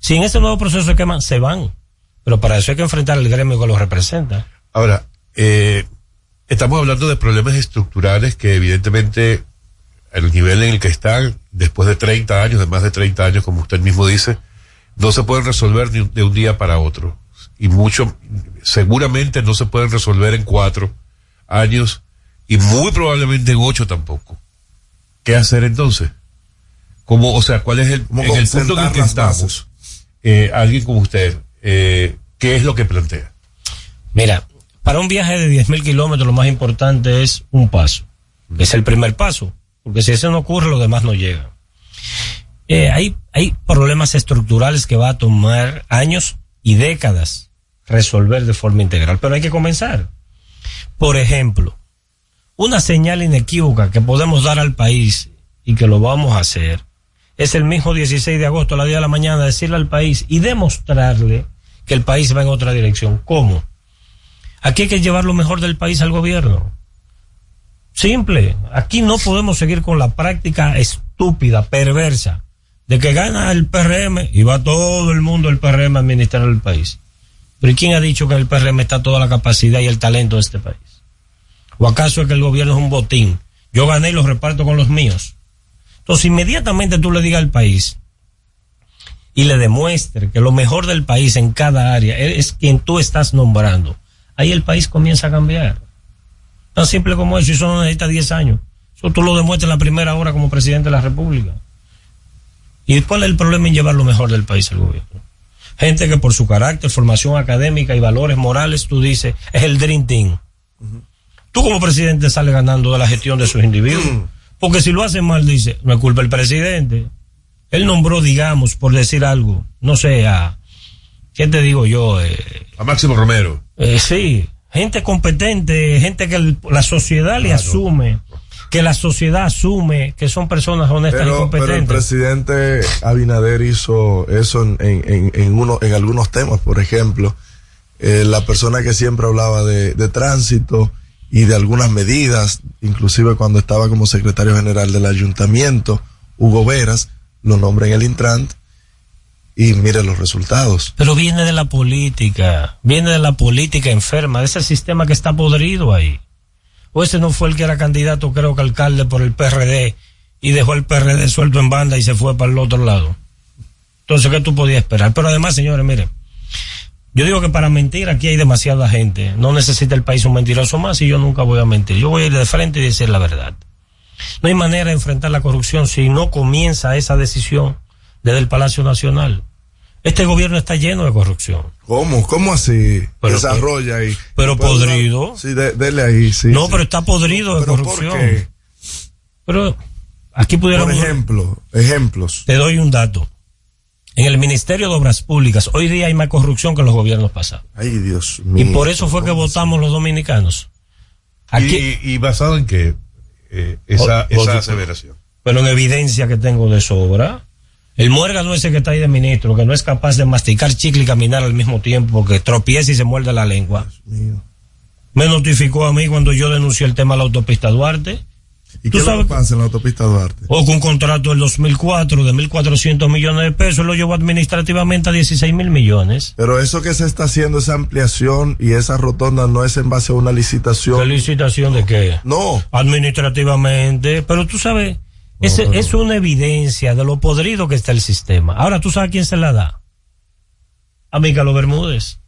Si 0.00 0.16
en 0.16 0.22
ese 0.22 0.38
nuevo 0.38 0.58
proceso 0.58 0.82
se 0.82 0.96
queman, 0.96 1.22
se 1.22 1.38
van. 1.38 1.72
Pero 2.24 2.40
para 2.40 2.58
eso 2.58 2.72
hay 2.72 2.76
que 2.76 2.82
enfrentar 2.82 3.16
el 3.16 3.30
gremio 3.30 3.58
que 3.58 3.66
los 3.66 3.78
representa. 3.78 4.48
Ahora, 4.74 5.06
eh, 5.34 5.86
estamos 6.50 6.80
hablando 6.80 7.08
de 7.08 7.16
problemas 7.16 7.54
estructurales 7.54 8.36
que 8.36 8.56
evidentemente 8.56 9.44
el 10.12 10.32
nivel 10.32 10.62
en 10.64 10.74
el 10.74 10.80
que 10.80 10.88
están, 10.88 11.38
después 11.52 11.88
de 11.88 11.94
30 11.96 12.42
años, 12.42 12.58
de 12.58 12.66
más 12.66 12.82
de 12.82 12.90
30 12.90 13.24
años, 13.24 13.44
como 13.44 13.62
usted 13.62 13.78
mismo 13.80 14.06
dice, 14.06 14.36
no 14.96 15.12
se 15.12 15.22
pueden 15.22 15.46
resolver 15.46 15.92
ni 15.92 16.06
de 16.08 16.22
un 16.24 16.34
día 16.34 16.58
para 16.58 16.78
otro. 16.78 17.16
Y 17.58 17.68
mucho, 17.68 18.16
seguramente 18.62 19.42
no 19.42 19.54
se 19.54 19.66
pueden 19.66 19.90
resolver 19.90 20.34
en 20.34 20.42
cuatro 20.42 20.92
años 21.46 22.02
y 22.48 22.56
muy 22.56 22.90
probablemente 22.90 23.52
en 23.52 23.58
ocho 23.60 23.86
tampoco. 23.86 24.36
¿Qué 25.22 25.36
hacer 25.36 25.62
entonces? 25.62 26.10
¿Cómo, 27.04 27.34
o 27.34 27.42
sea, 27.42 27.62
cuál 27.62 27.78
es 27.78 27.90
el, 27.90 28.06
¿Cómo 28.06 28.24
en 28.24 28.34
el 28.34 28.48
punto 28.48 28.78
en 28.78 28.86
el 28.86 28.92
que 28.92 29.00
estamos? 29.00 29.68
Eh, 30.24 30.50
alguien 30.52 30.84
como 30.84 30.98
usted, 30.98 31.38
eh, 31.62 32.16
¿qué 32.38 32.56
es 32.56 32.64
lo 32.64 32.74
que 32.74 32.84
plantea? 32.84 33.32
Mira, 34.14 34.48
para 34.82 35.00
un 35.00 35.08
viaje 35.08 35.38
de 35.38 35.62
10.000 35.62 35.82
kilómetros 35.82 36.26
lo 36.26 36.32
más 36.32 36.46
importante 36.46 37.22
es 37.22 37.44
un 37.50 37.68
paso. 37.68 38.04
Es 38.58 38.74
el 38.74 38.82
primer 38.82 39.14
paso. 39.14 39.52
Porque 39.82 40.02
si 40.02 40.12
eso 40.12 40.30
no 40.30 40.38
ocurre, 40.38 40.68
lo 40.68 40.78
demás 40.78 41.04
no 41.04 41.14
llega. 41.14 41.50
Eh, 42.68 42.90
hay, 42.90 43.16
hay 43.32 43.54
problemas 43.66 44.14
estructurales 44.14 44.86
que 44.86 44.96
va 44.96 45.10
a 45.10 45.18
tomar 45.18 45.84
años 45.88 46.36
y 46.62 46.74
décadas 46.74 47.50
resolver 47.86 48.44
de 48.44 48.54
forma 48.54 48.82
integral. 48.82 49.18
Pero 49.18 49.34
hay 49.34 49.40
que 49.40 49.50
comenzar. 49.50 50.10
Por 50.98 51.16
ejemplo, 51.16 51.78
una 52.56 52.80
señal 52.80 53.22
inequívoca 53.22 53.90
que 53.90 54.00
podemos 54.00 54.44
dar 54.44 54.58
al 54.58 54.74
país 54.74 55.30
y 55.64 55.74
que 55.74 55.86
lo 55.86 56.00
vamos 56.00 56.32
a 56.32 56.40
hacer 56.40 56.84
es 57.36 57.54
el 57.54 57.64
mismo 57.64 57.94
16 57.94 58.38
de 58.38 58.46
agosto 58.46 58.74
a 58.74 58.78
la 58.78 58.84
10 58.84 58.96
de 58.96 59.00
la 59.00 59.08
mañana 59.08 59.44
decirle 59.44 59.76
al 59.76 59.88
país 59.88 60.26
y 60.28 60.40
demostrarle 60.40 61.46
que 61.86 61.94
el 61.94 62.02
país 62.02 62.36
va 62.36 62.42
en 62.42 62.48
otra 62.48 62.72
dirección. 62.72 63.20
¿Cómo? 63.24 63.64
Aquí 64.60 64.82
hay 64.82 64.88
que 64.88 65.00
llevar 65.00 65.24
lo 65.24 65.34
mejor 65.34 65.60
del 65.60 65.76
país 65.76 66.00
al 66.00 66.10
gobierno. 66.10 66.70
Simple. 67.92 68.56
Aquí 68.72 69.02
no 69.02 69.18
podemos 69.18 69.58
seguir 69.58 69.82
con 69.82 69.98
la 69.98 70.14
práctica 70.14 70.78
estúpida, 70.78 71.66
perversa, 71.66 72.44
de 72.86 72.98
que 72.98 73.12
gana 73.12 73.52
el 73.52 73.66
PRM 73.66 74.28
y 74.32 74.42
va 74.42 74.62
todo 74.62 75.12
el 75.12 75.20
mundo 75.20 75.48
el 75.48 75.58
PRM 75.58 75.96
a 75.96 76.00
administrar 76.00 76.48
el 76.48 76.60
país. 76.60 76.98
Pero 77.60 77.72
¿y 77.72 77.76
quién 77.76 77.94
ha 77.94 78.00
dicho 78.00 78.26
que 78.26 78.34
el 78.34 78.46
PRM 78.46 78.80
está 78.80 79.02
toda 79.02 79.20
la 79.20 79.28
capacidad 79.28 79.80
y 79.80 79.86
el 79.86 79.98
talento 79.98 80.36
de 80.36 80.40
este 80.40 80.58
país? 80.58 80.78
¿O 81.78 81.88
acaso 81.88 82.22
es 82.22 82.28
que 82.28 82.34
el 82.34 82.42
gobierno 82.42 82.72
es 82.72 82.78
un 82.78 82.90
botín? 82.90 83.38
Yo 83.72 83.86
gané 83.86 84.10
y 84.10 84.12
los 84.12 84.26
reparto 84.26 84.64
con 84.64 84.76
los 84.76 84.88
míos. 84.88 85.34
Entonces, 85.98 86.24
inmediatamente 86.26 86.98
tú 86.98 87.12
le 87.12 87.22
digas 87.22 87.38
al 87.38 87.50
país 87.50 87.98
y 89.34 89.44
le 89.44 89.56
demuestre 89.58 90.30
que 90.30 90.40
lo 90.40 90.52
mejor 90.52 90.86
del 90.86 91.04
país 91.04 91.36
en 91.36 91.52
cada 91.52 91.94
área 91.94 92.18
es 92.18 92.52
quien 92.52 92.80
tú 92.80 92.98
estás 92.98 93.32
nombrando, 93.32 93.96
ahí 94.36 94.52
el 94.52 94.62
país 94.62 94.88
comienza 94.88 95.28
a 95.28 95.30
cambiar. 95.30 95.78
Tan 96.74 96.86
simple 96.86 97.16
como 97.16 97.38
eso, 97.38 97.50
y 97.50 97.54
eso 97.54 97.66
no 97.66 97.80
necesita 97.80 98.06
10 98.06 98.32
años. 98.32 98.60
Eso 98.96 99.10
tú 99.10 99.22
lo 99.22 99.36
demuestras 99.36 99.64
en 99.64 99.70
la 99.70 99.78
primera 99.78 100.14
hora 100.14 100.32
como 100.32 100.50
presidente 100.50 100.88
de 100.88 100.92
la 100.92 101.00
República. 101.00 101.52
¿Y 102.86 103.00
cuál 103.02 103.22
es 103.22 103.30
el 103.30 103.36
problema 103.36 103.68
en 103.68 103.74
llevar 103.74 103.94
lo 103.94 104.04
mejor 104.04 104.30
del 104.30 104.44
país 104.44 104.70
al 104.72 104.78
gobierno? 104.78 105.20
Gente 105.78 106.08
que 106.08 106.18
por 106.18 106.34
su 106.34 106.46
carácter, 106.46 106.90
formación 106.90 107.38
académica 107.38 107.96
y 107.96 108.00
valores 108.00 108.36
morales, 108.36 108.86
tú 108.86 109.00
dices, 109.00 109.34
es 109.52 109.62
el 109.62 109.78
Dream 109.78 110.06
Team. 110.06 110.38
Tú 111.52 111.62
como 111.62 111.80
presidente 111.80 112.30
sales 112.30 112.52
ganando 112.52 112.92
de 112.92 112.98
la 112.98 113.08
gestión 113.08 113.38
de 113.38 113.46
sus 113.46 113.64
individuos. 113.64 114.28
Porque 114.58 114.82
si 114.82 114.92
lo 114.92 115.02
hacen 115.02 115.24
mal, 115.24 115.46
dice, 115.46 115.78
no 115.82 115.94
es 115.94 116.00
culpa 116.00 116.20
del 116.20 116.30
presidente. 116.30 117.06
Él 117.70 117.86
nombró, 117.86 118.20
digamos, 118.20 118.76
por 118.76 118.92
decir 118.92 119.24
algo, 119.24 119.64
no 119.80 119.96
sé, 119.96 120.26
a, 120.26 120.58
¿qué 121.44 121.48
te 121.48 121.62
digo 121.62 121.86
yo? 121.86 122.20
Eh, 122.20 122.36
A 122.78 122.84
Máximo 122.84 123.14
Romero. 123.16 123.62
eh, 123.76 123.98
sí, 123.98 124.48
gente 124.70 125.02
competente, 125.02 125.98
gente 126.00 126.28
que 126.28 126.36
el- 126.36 126.58
la 126.70 126.82
sociedad 126.82 127.40
le 127.40 127.52
asume, 127.52 128.20
que 128.70 128.82
la 128.82 128.94
sociedad 128.94 129.44
asume 129.46 130.14
que 130.16 130.28
son 130.28 130.48
personas 130.48 130.90
honestas 130.90 131.22
y 131.22 131.24
Pero, 131.24 131.50
pero 131.50 131.64
el 131.64 131.70
competentes. 131.70 131.88
presidente 131.88 132.80
Abinader 133.02 133.62
hizo 133.62 134.28
eso 134.28 134.62
en, 134.62 134.76
en, 134.80 135.02
en, 135.12 135.30
en 135.34 135.58
uno, 135.58 135.78
en 135.82 135.92
algunos 135.94 136.30
temas. 136.30 136.60
Por 136.60 136.78
ejemplo, 136.78 137.34
eh, 137.98 138.24
la 138.24 138.44
persona 138.46 138.82
que 138.82 138.94
siempre 138.94 139.26
hablaba 139.26 139.64
de, 139.64 139.94
de 139.94 140.08
tránsito 140.08 140.92
y 141.32 141.44
de 141.44 141.54
algunas 141.56 141.90
medidas, 141.90 142.60
inclusive 142.80 143.34
cuando 143.34 143.58
estaba 143.58 143.88
como 143.88 144.06
secretario 144.06 144.54
general 144.54 144.92
del 144.92 145.06
ayuntamiento, 145.06 146.00
Hugo 146.38 146.64
Veras, 146.64 147.08
lo 147.42 147.56
nombra 147.56 147.86
en 147.88 147.92
el 147.94 148.02
Intrant 148.02 148.52
y 149.56 149.74
mire 149.74 150.02
los 150.02 150.18
resultados. 150.18 150.94
Pero 150.96 151.14
viene 151.14 151.44
de 151.44 151.52
la 151.52 151.66
política, 151.66 152.78
viene 152.82 153.10
de 153.10 153.18
la 153.18 153.32
política 153.32 153.90
enferma, 153.90 154.40
de 154.40 154.46
ese 154.46 154.62
sistema 154.62 155.06
que 155.06 155.12
está 155.12 155.32
podrido 155.32 155.92
ahí. 155.92 156.20
O 156.92 157.02
ese 157.02 157.18
no 157.18 157.30
fue 157.30 157.48
el 157.48 157.56
que 157.56 157.64
era 157.64 157.76
candidato, 157.76 158.32
creo 158.32 158.54
que 158.54 158.62
alcalde 158.62 159.04
por 159.04 159.22
el 159.22 159.32
PRD 159.32 159.94
y 160.40 160.52
dejó 160.52 160.74
el 160.74 160.84
PRD 160.84 161.28
suelto 161.28 161.60
en 161.60 161.70
banda 161.70 161.98
y 161.98 162.02
se 162.02 162.14
fue 162.14 162.36
para 162.36 162.50
el 162.50 162.58
otro 162.58 162.84
lado. 162.84 163.16
Entonces, 164.00 164.30
¿qué 164.30 164.40
tú 164.40 164.54
podías 164.54 164.78
esperar? 164.78 165.12
Pero 165.12 165.28
además, 165.28 165.54
señores, 165.54 165.84
miren, 165.84 166.08
yo 167.12 167.24
digo 167.24 167.40
que 167.40 167.48
para 167.48 167.68
mentir 167.68 168.08
aquí 168.08 168.28
hay 168.28 168.36
demasiada 168.36 168.88
gente. 168.88 169.34
No 169.36 169.52
necesita 169.52 169.94
el 169.94 170.02
país 170.02 170.24
un 170.24 170.34
mentiroso 170.34 170.78
más 170.78 171.00
y 171.00 171.08
yo 171.08 171.18
nunca 171.18 171.42
voy 171.42 171.60
a 171.60 171.64
mentir. 171.64 171.96
Yo 171.96 172.08
voy 172.08 172.22
a 172.22 172.26
ir 172.26 172.32
de 172.32 172.46
frente 172.46 172.80
y 172.80 172.82
decir 172.82 173.08
la 173.08 173.18
verdad. 173.18 173.54
No 174.42 174.48
hay 174.48 174.54
manera 174.54 174.86
de 174.86 174.92
enfrentar 174.92 175.30
la 175.30 175.40
corrupción 175.40 175.86
si 175.86 176.08
no 176.08 176.30
comienza 176.30 176.96
esa 176.96 177.16
decisión 177.16 177.76
desde 178.22 178.38
el 178.38 178.48
Palacio 178.48 178.82
Nacional. 178.84 179.44
Este 180.02 180.24
gobierno 180.24 180.56
está 180.56 180.76
lleno 180.76 181.04
de 181.04 181.12
corrupción. 181.12 181.62
¿Cómo? 181.86 182.26
¿Cómo 182.26 182.52
así? 182.54 183.02
Pero- 183.20 183.34
Desarrolla 183.34 183.96
ahí. 183.96 184.16
pero 184.34 184.56
¿Puedo 184.56 184.78
dar- 184.78 184.88
podrido. 184.88 185.34
Sí, 185.36 185.52
de- 185.52 185.72
dele 185.72 186.02
ahí, 186.02 186.32
sí. 186.32 186.48
no, 186.48 186.64
sí. 186.64 186.68
pero 186.70 186.82
está 186.84 187.02
podrido 187.02 187.54
de 187.60 187.60
¿Pero 187.66 187.76
por 187.76 187.84
corrupción. 187.84 188.18
qué? 188.18 188.48
Pero 189.44 189.76
aquí 190.32 190.56
pudiéramos... 190.56 190.94
Por 190.94 191.04
ejemplo, 191.04 191.62
ejemplos. 191.72 192.44
Te 192.46 192.54
doy 192.54 192.78
un 192.78 192.90
dato. 192.90 193.28
En 194.16 194.26
el 194.26 194.38
Ministerio 194.38 194.88
de 194.88 194.94
Obras 194.94 195.22
Públicas, 195.22 195.70
hoy 195.72 195.88
día 195.88 196.06
hay 196.06 196.14
más 196.14 196.28
corrupción 196.28 196.74
que 196.74 196.80
en 196.80 196.86
los 196.86 196.94
gobiernos 196.94 197.30
pasados. 197.30 197.66
Ay, 197.74 197.90
Dios 197.98 198.40
Y 198.44 198.48
mío. 198.48 198.72
por 198.72 198.88
eso 198.88 199.06
fue 199.08 199.24
que 199.24 199.30
votamos 199.30 199.80
los 199.80 199.90
dominicanos. 199.92 200.70
Aquí, 201.48 201.98
¿Y, 202.02 202.12
y 202.12 202.18
basado 202.18 202.56
en 202.56 202.64
qué? 202.66 202.94
Eh, 203.50 203.78
esa, 203.86 204.26
O- 204.30 204.34
o- 204.36 204.42
esa 204.42 204.58
aseveración. 204.58 205.16
pero 205.42 205.60
en 205.60 205.66
evidencia 205.66 206.26
que 206.26 206.36
tengo 206.38 206.68
de 206.70 206.80
sobra. 206.80 207.46
El 208.00 208.08
muérgano 208.08 208.54
ese 208.54 208.70
que 208.70 208.78
está 208.78 208.92
ahí 208.92 208.98
de 208.98 209.08
ministro, 209.08 209.54
que 209.54 209.66
no 209.66 209.74
es 209.74 209.82
capaz 209.82 210.16
de 210.16 210.24
masticar 210.24 210.74
chicle 210.74 211.02
y 211.02 211.06
caminar 211.06 211.44
al 211.44 211.52
mismo 211.52 211.82
tiempo, 211.82 212.24
que 212.24 212.40
tropieza 212.40 212.92
y 212.92 212.94
se 212.94 213.04
muerde 213.04 213.34
la 213.34 213.44
lengua. 213.44 213.86
Me 215.12 215.26
notificó 215.26 215.84
a 215.84 215.92
mí 215.92 216.08
cuando 216.08 216.32
yo 216.32 216.48
denuncié 216.48 216.86
el 216.86 216.94
tema 216.94 217.12
de 217.12 217.18
la 217.18 217.24
autopista 217.24 217.68
Duarte. 217.68 218.24
¿Y 218.82 218.88
¿Tú 218.88 218.92
qué 218.92 218.98
es 218.98 219.04
sabes 219.04 219.26
pasa 219.26 219.52
en 219.52 219.58
la 219.58 219.64
autopista 219.66 220.04
Duarte? 220.04 220.46
O 220.48 220.64
con 220.64 220.76
un 220.76 220.80
contrato 220.80 221.28
del 221.28 221.40
2004 221.40 222.24
de 222.24 222.32
1.400 222.32 223.10
millones 223.10 223.42
de 223.42 223.52
pesos, 223.52 223.84
lo 223.84 223.94
llevó 223.94 224.14
administrativamente 224.14 225.10
a 225.10 225.12
16 225.12 225.52
mil 225.52 225.68
millones. 225.68 226.32
Pero 226.38 226.58
eso 226.58 226.80
que 226.80 226.94
se 226.94 227.04
está 227.04 227.24
haciendo, 227.24 227.58
esa 227.58 227.74
ampliación 227.74 228.56
y 228.58 228.72
esa 228.72 228.96
rotonda 228.96 229.46
no 229.46 229.62
es 229.62 229.76
en 229.76 229.90
base 229.90 230.12
a 230.12 230.14
una 230.14 230.32
licitación. 230.32 230.98
¿Qué 231.00 231.04
licitación 231.04 231.74
de 231.74 231.84
qué? 231.84 232.18
No. 232.24 232.62
Administrativamente. 232.70 234.22
Pero 234.22 234.46
tú 234.46 234.56
sabes, 234.56 234.96
es, 235.40 235.58
es 235.58 235.94
una 235.94 236.16
evidencia 236.16 236.94
de 236.94 237.04
lo 237.04 237.18
podrido 237.20 237.66
que 237.68 237.74
está 237.74 237.92
el 237.92 238.00
sistema. 238.00 238.54
Ahora, 238.54 238.80
¿tú 238.80 238.90
sabes 238.90 239.10
quién 239.10 239.24
se 239.24 239.36
la 239.36 239.52
da? 239.52 239.80
A 241.10 241.18
Mícalo 241.20 241.52
Bermúdez. 241.54 242.20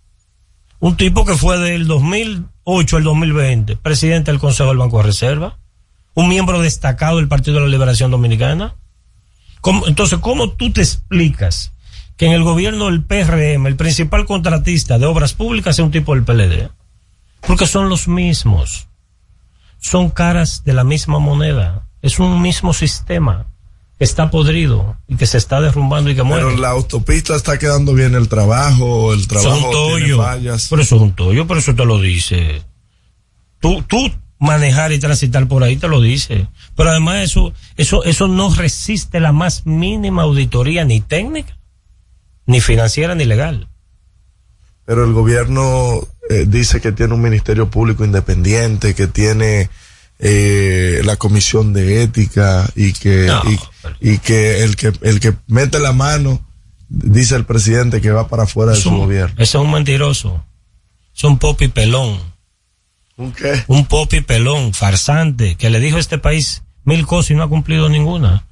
Un 0.80 0.96
tipo 0.96 1.24
que 1.24 1.34
fue 1.34 1.58
del 1.58 1.86
2008 1.86 2.96
al 2.96 3.04
2020, 3.04 3.76
presidente 3.76 4.30
del 4.32 4.40
Consejo 4.40 4.70
del 4.70 4.78
Banco 4.78 4.98
de 4.98 5.04
Reserva. 5.04 5.58
Un 6.14 6.28
miembro 6.28 6.60
destacado 6.60 7.18
del 7.18 7.28
Partido 7.28 7.56
de 7.58 7.62
la 7.62 7.68
Liberación 7.68 8.10
Dominicana. 8.10 8.74
¿Cómo- 9.60 9.86
entonces, 9.86 10.18
¿cómo 10.18 10.50
tú 10.50 10.72
te 10.72 10.80
explicas 10.80 11.72
que 12.16 12.26
en 12.26 12.32
el 12.32 12.42
gobierno 12.42 12.86
del 12.86 13.04
PRM, 13.04 13.66
el 13.68 13.76
principal 13.76 14.26
contratista 14.26 14.98
de 14.98 15.06
obras 15.06 15.34
públicas 15.34 15.76
sea 15.76 15.84
un 15.84 15.90
tipo 15.92 16.14
del 16.14 16.24
PLD? 16.24 16.70
Porque 17.46 17.66
son 17.66 17.88
los 17.88 18.08
mismos. 18.08 18.88
Son 19.78 20.10
caras 20.10 20.64
de 20.64 20.72
la 20.72 20.84
misma 20.84 21.18
moneda. 21.18 21.88
Es 22.02 22.18
un 22.18 22.42
mismo 22.42 22.74
sistema 22.74 23.46
que 23.98 24.04
está 24.04 24.30
podrido 24.30 24.96
y 25.08 25.16
que 25.16 25.26
se 25.26 25.38
está 25.38 25.60
derrumbando 25.60 26.10
y 26.10 26.14
que 26.14 26.22
muere. 26.22 26.44
Pero 26.44 26.56
la 26.58 26.70
autopista 26.70 27.36
está 27.36 27.58
quedando 27.58 27.94
bien 27.94 28.14
el 28.14 28.28
trabajo, 28.28 29.14
el 29.14 29.26
trabajo 29.28 29.56
es 29.56 29.64
un 29.64 29.70
tollo. 29.70 30.16
fallas. 30.18 30.68
Por 30.68 30.80
eso 30.80 30.96
es 30.96 31.02
un 31.02 31.12
tollo, 31.12 31.46
por 31.46 31.58
eso 31.58 31.74
te 31.74 31.84
lo 31.84 32.00
dice. 32.00 32.62
Tú, 33.60 33.82
tú 33.82 34.10
manejar 34.42 34.90
y 34.90 34.98
transitar 34.98 35.46
por 35.46 35.62
ahí 35.62 35.76
te 35.76 35.86
lo 35.86 36.00
dice. 36.00 36.48
Pero 36.76 36.90
además 36.90 37.22
eso, 37.22 37.52
eso, 37.76 38.02
eso 38.02 38.26
no 38.26 38.52
resiste 38.52 39.20
la 39.20 39.30
más 39.30 39.66
mínima 39.66 40.22
auditoría 40.22 40.84
ni 40.84 41.00
técnica, 41.00 41.56
ni 42.46 42.60
financiera, 42.60 43.14
ni 43.14 43.24
legal. 43.24 43.68
Pero 44.84 45.04
el 45.04 45.12
gobierno 45.12 46.00
eh, 46.28 46.44
dice 46.48 46.80
que 46.80 46.90
tiene 46.90 47.14
un 47.14 47.22
ministerio 47.22 47.70
público 47.70 48.04
independiente, 48.04 48.96
que 48.96 49.06
tiene 49.06 49.70
eh, 50.24 51.00
la 51.04 51.16
comisión 51.16 51.72
de 51.72 52.02
ética 52.04 52.70
y 52.76 52.92
que 52.92 53.26
No, 53.26 53.42
y, 54.00 54.12
y 54.12 54.18
que 54.18 54.62
el 54.62 54.76
que 54.76 54.92
el 55.02 55.18
que 55.18 55.34
mete 55.48 55.80
la 55.80 55.92
mano 55.92 56.40
dice 56.88 57.34
el 57.34 57.44
presidente 57.44 58.00
que 58.00 58.12
va 58.12 58.28
para 58.28 58.44
afuera 58.44 58.72
de 58.72 58.78
su 58.80 58.90
un- 58.90 58.98
gobierno. 58.98 59.34
Ese 59.34 59.58
es 59.58 59.62
un 59.62 59.72
mentiroso. 59.72 60.44
Es 61.14 61.24
un 61.24 61.38
popi 61.38 61.66
pelón. 61.68 62.20
¿Un 63.16 63.32
qué? 63.32 63.64
Un 63.66 63.86
popi 63.86 64.20
pelón, 64.20 64.72
farsante, 64.74 65.56
que 65.56 65.70
le 65.70 65.80
dijo 65.80 65.96
a 65.96 66.00
este 66.00 66.18
país 66.18 66.62
mil 66.84 67.04
cosas 67.06 67.32
y 67.32 67.34
no 67.34 67.42
ha 67.42 67.48
cumplido 67.48 67.88
ninguna. 67.88 68.46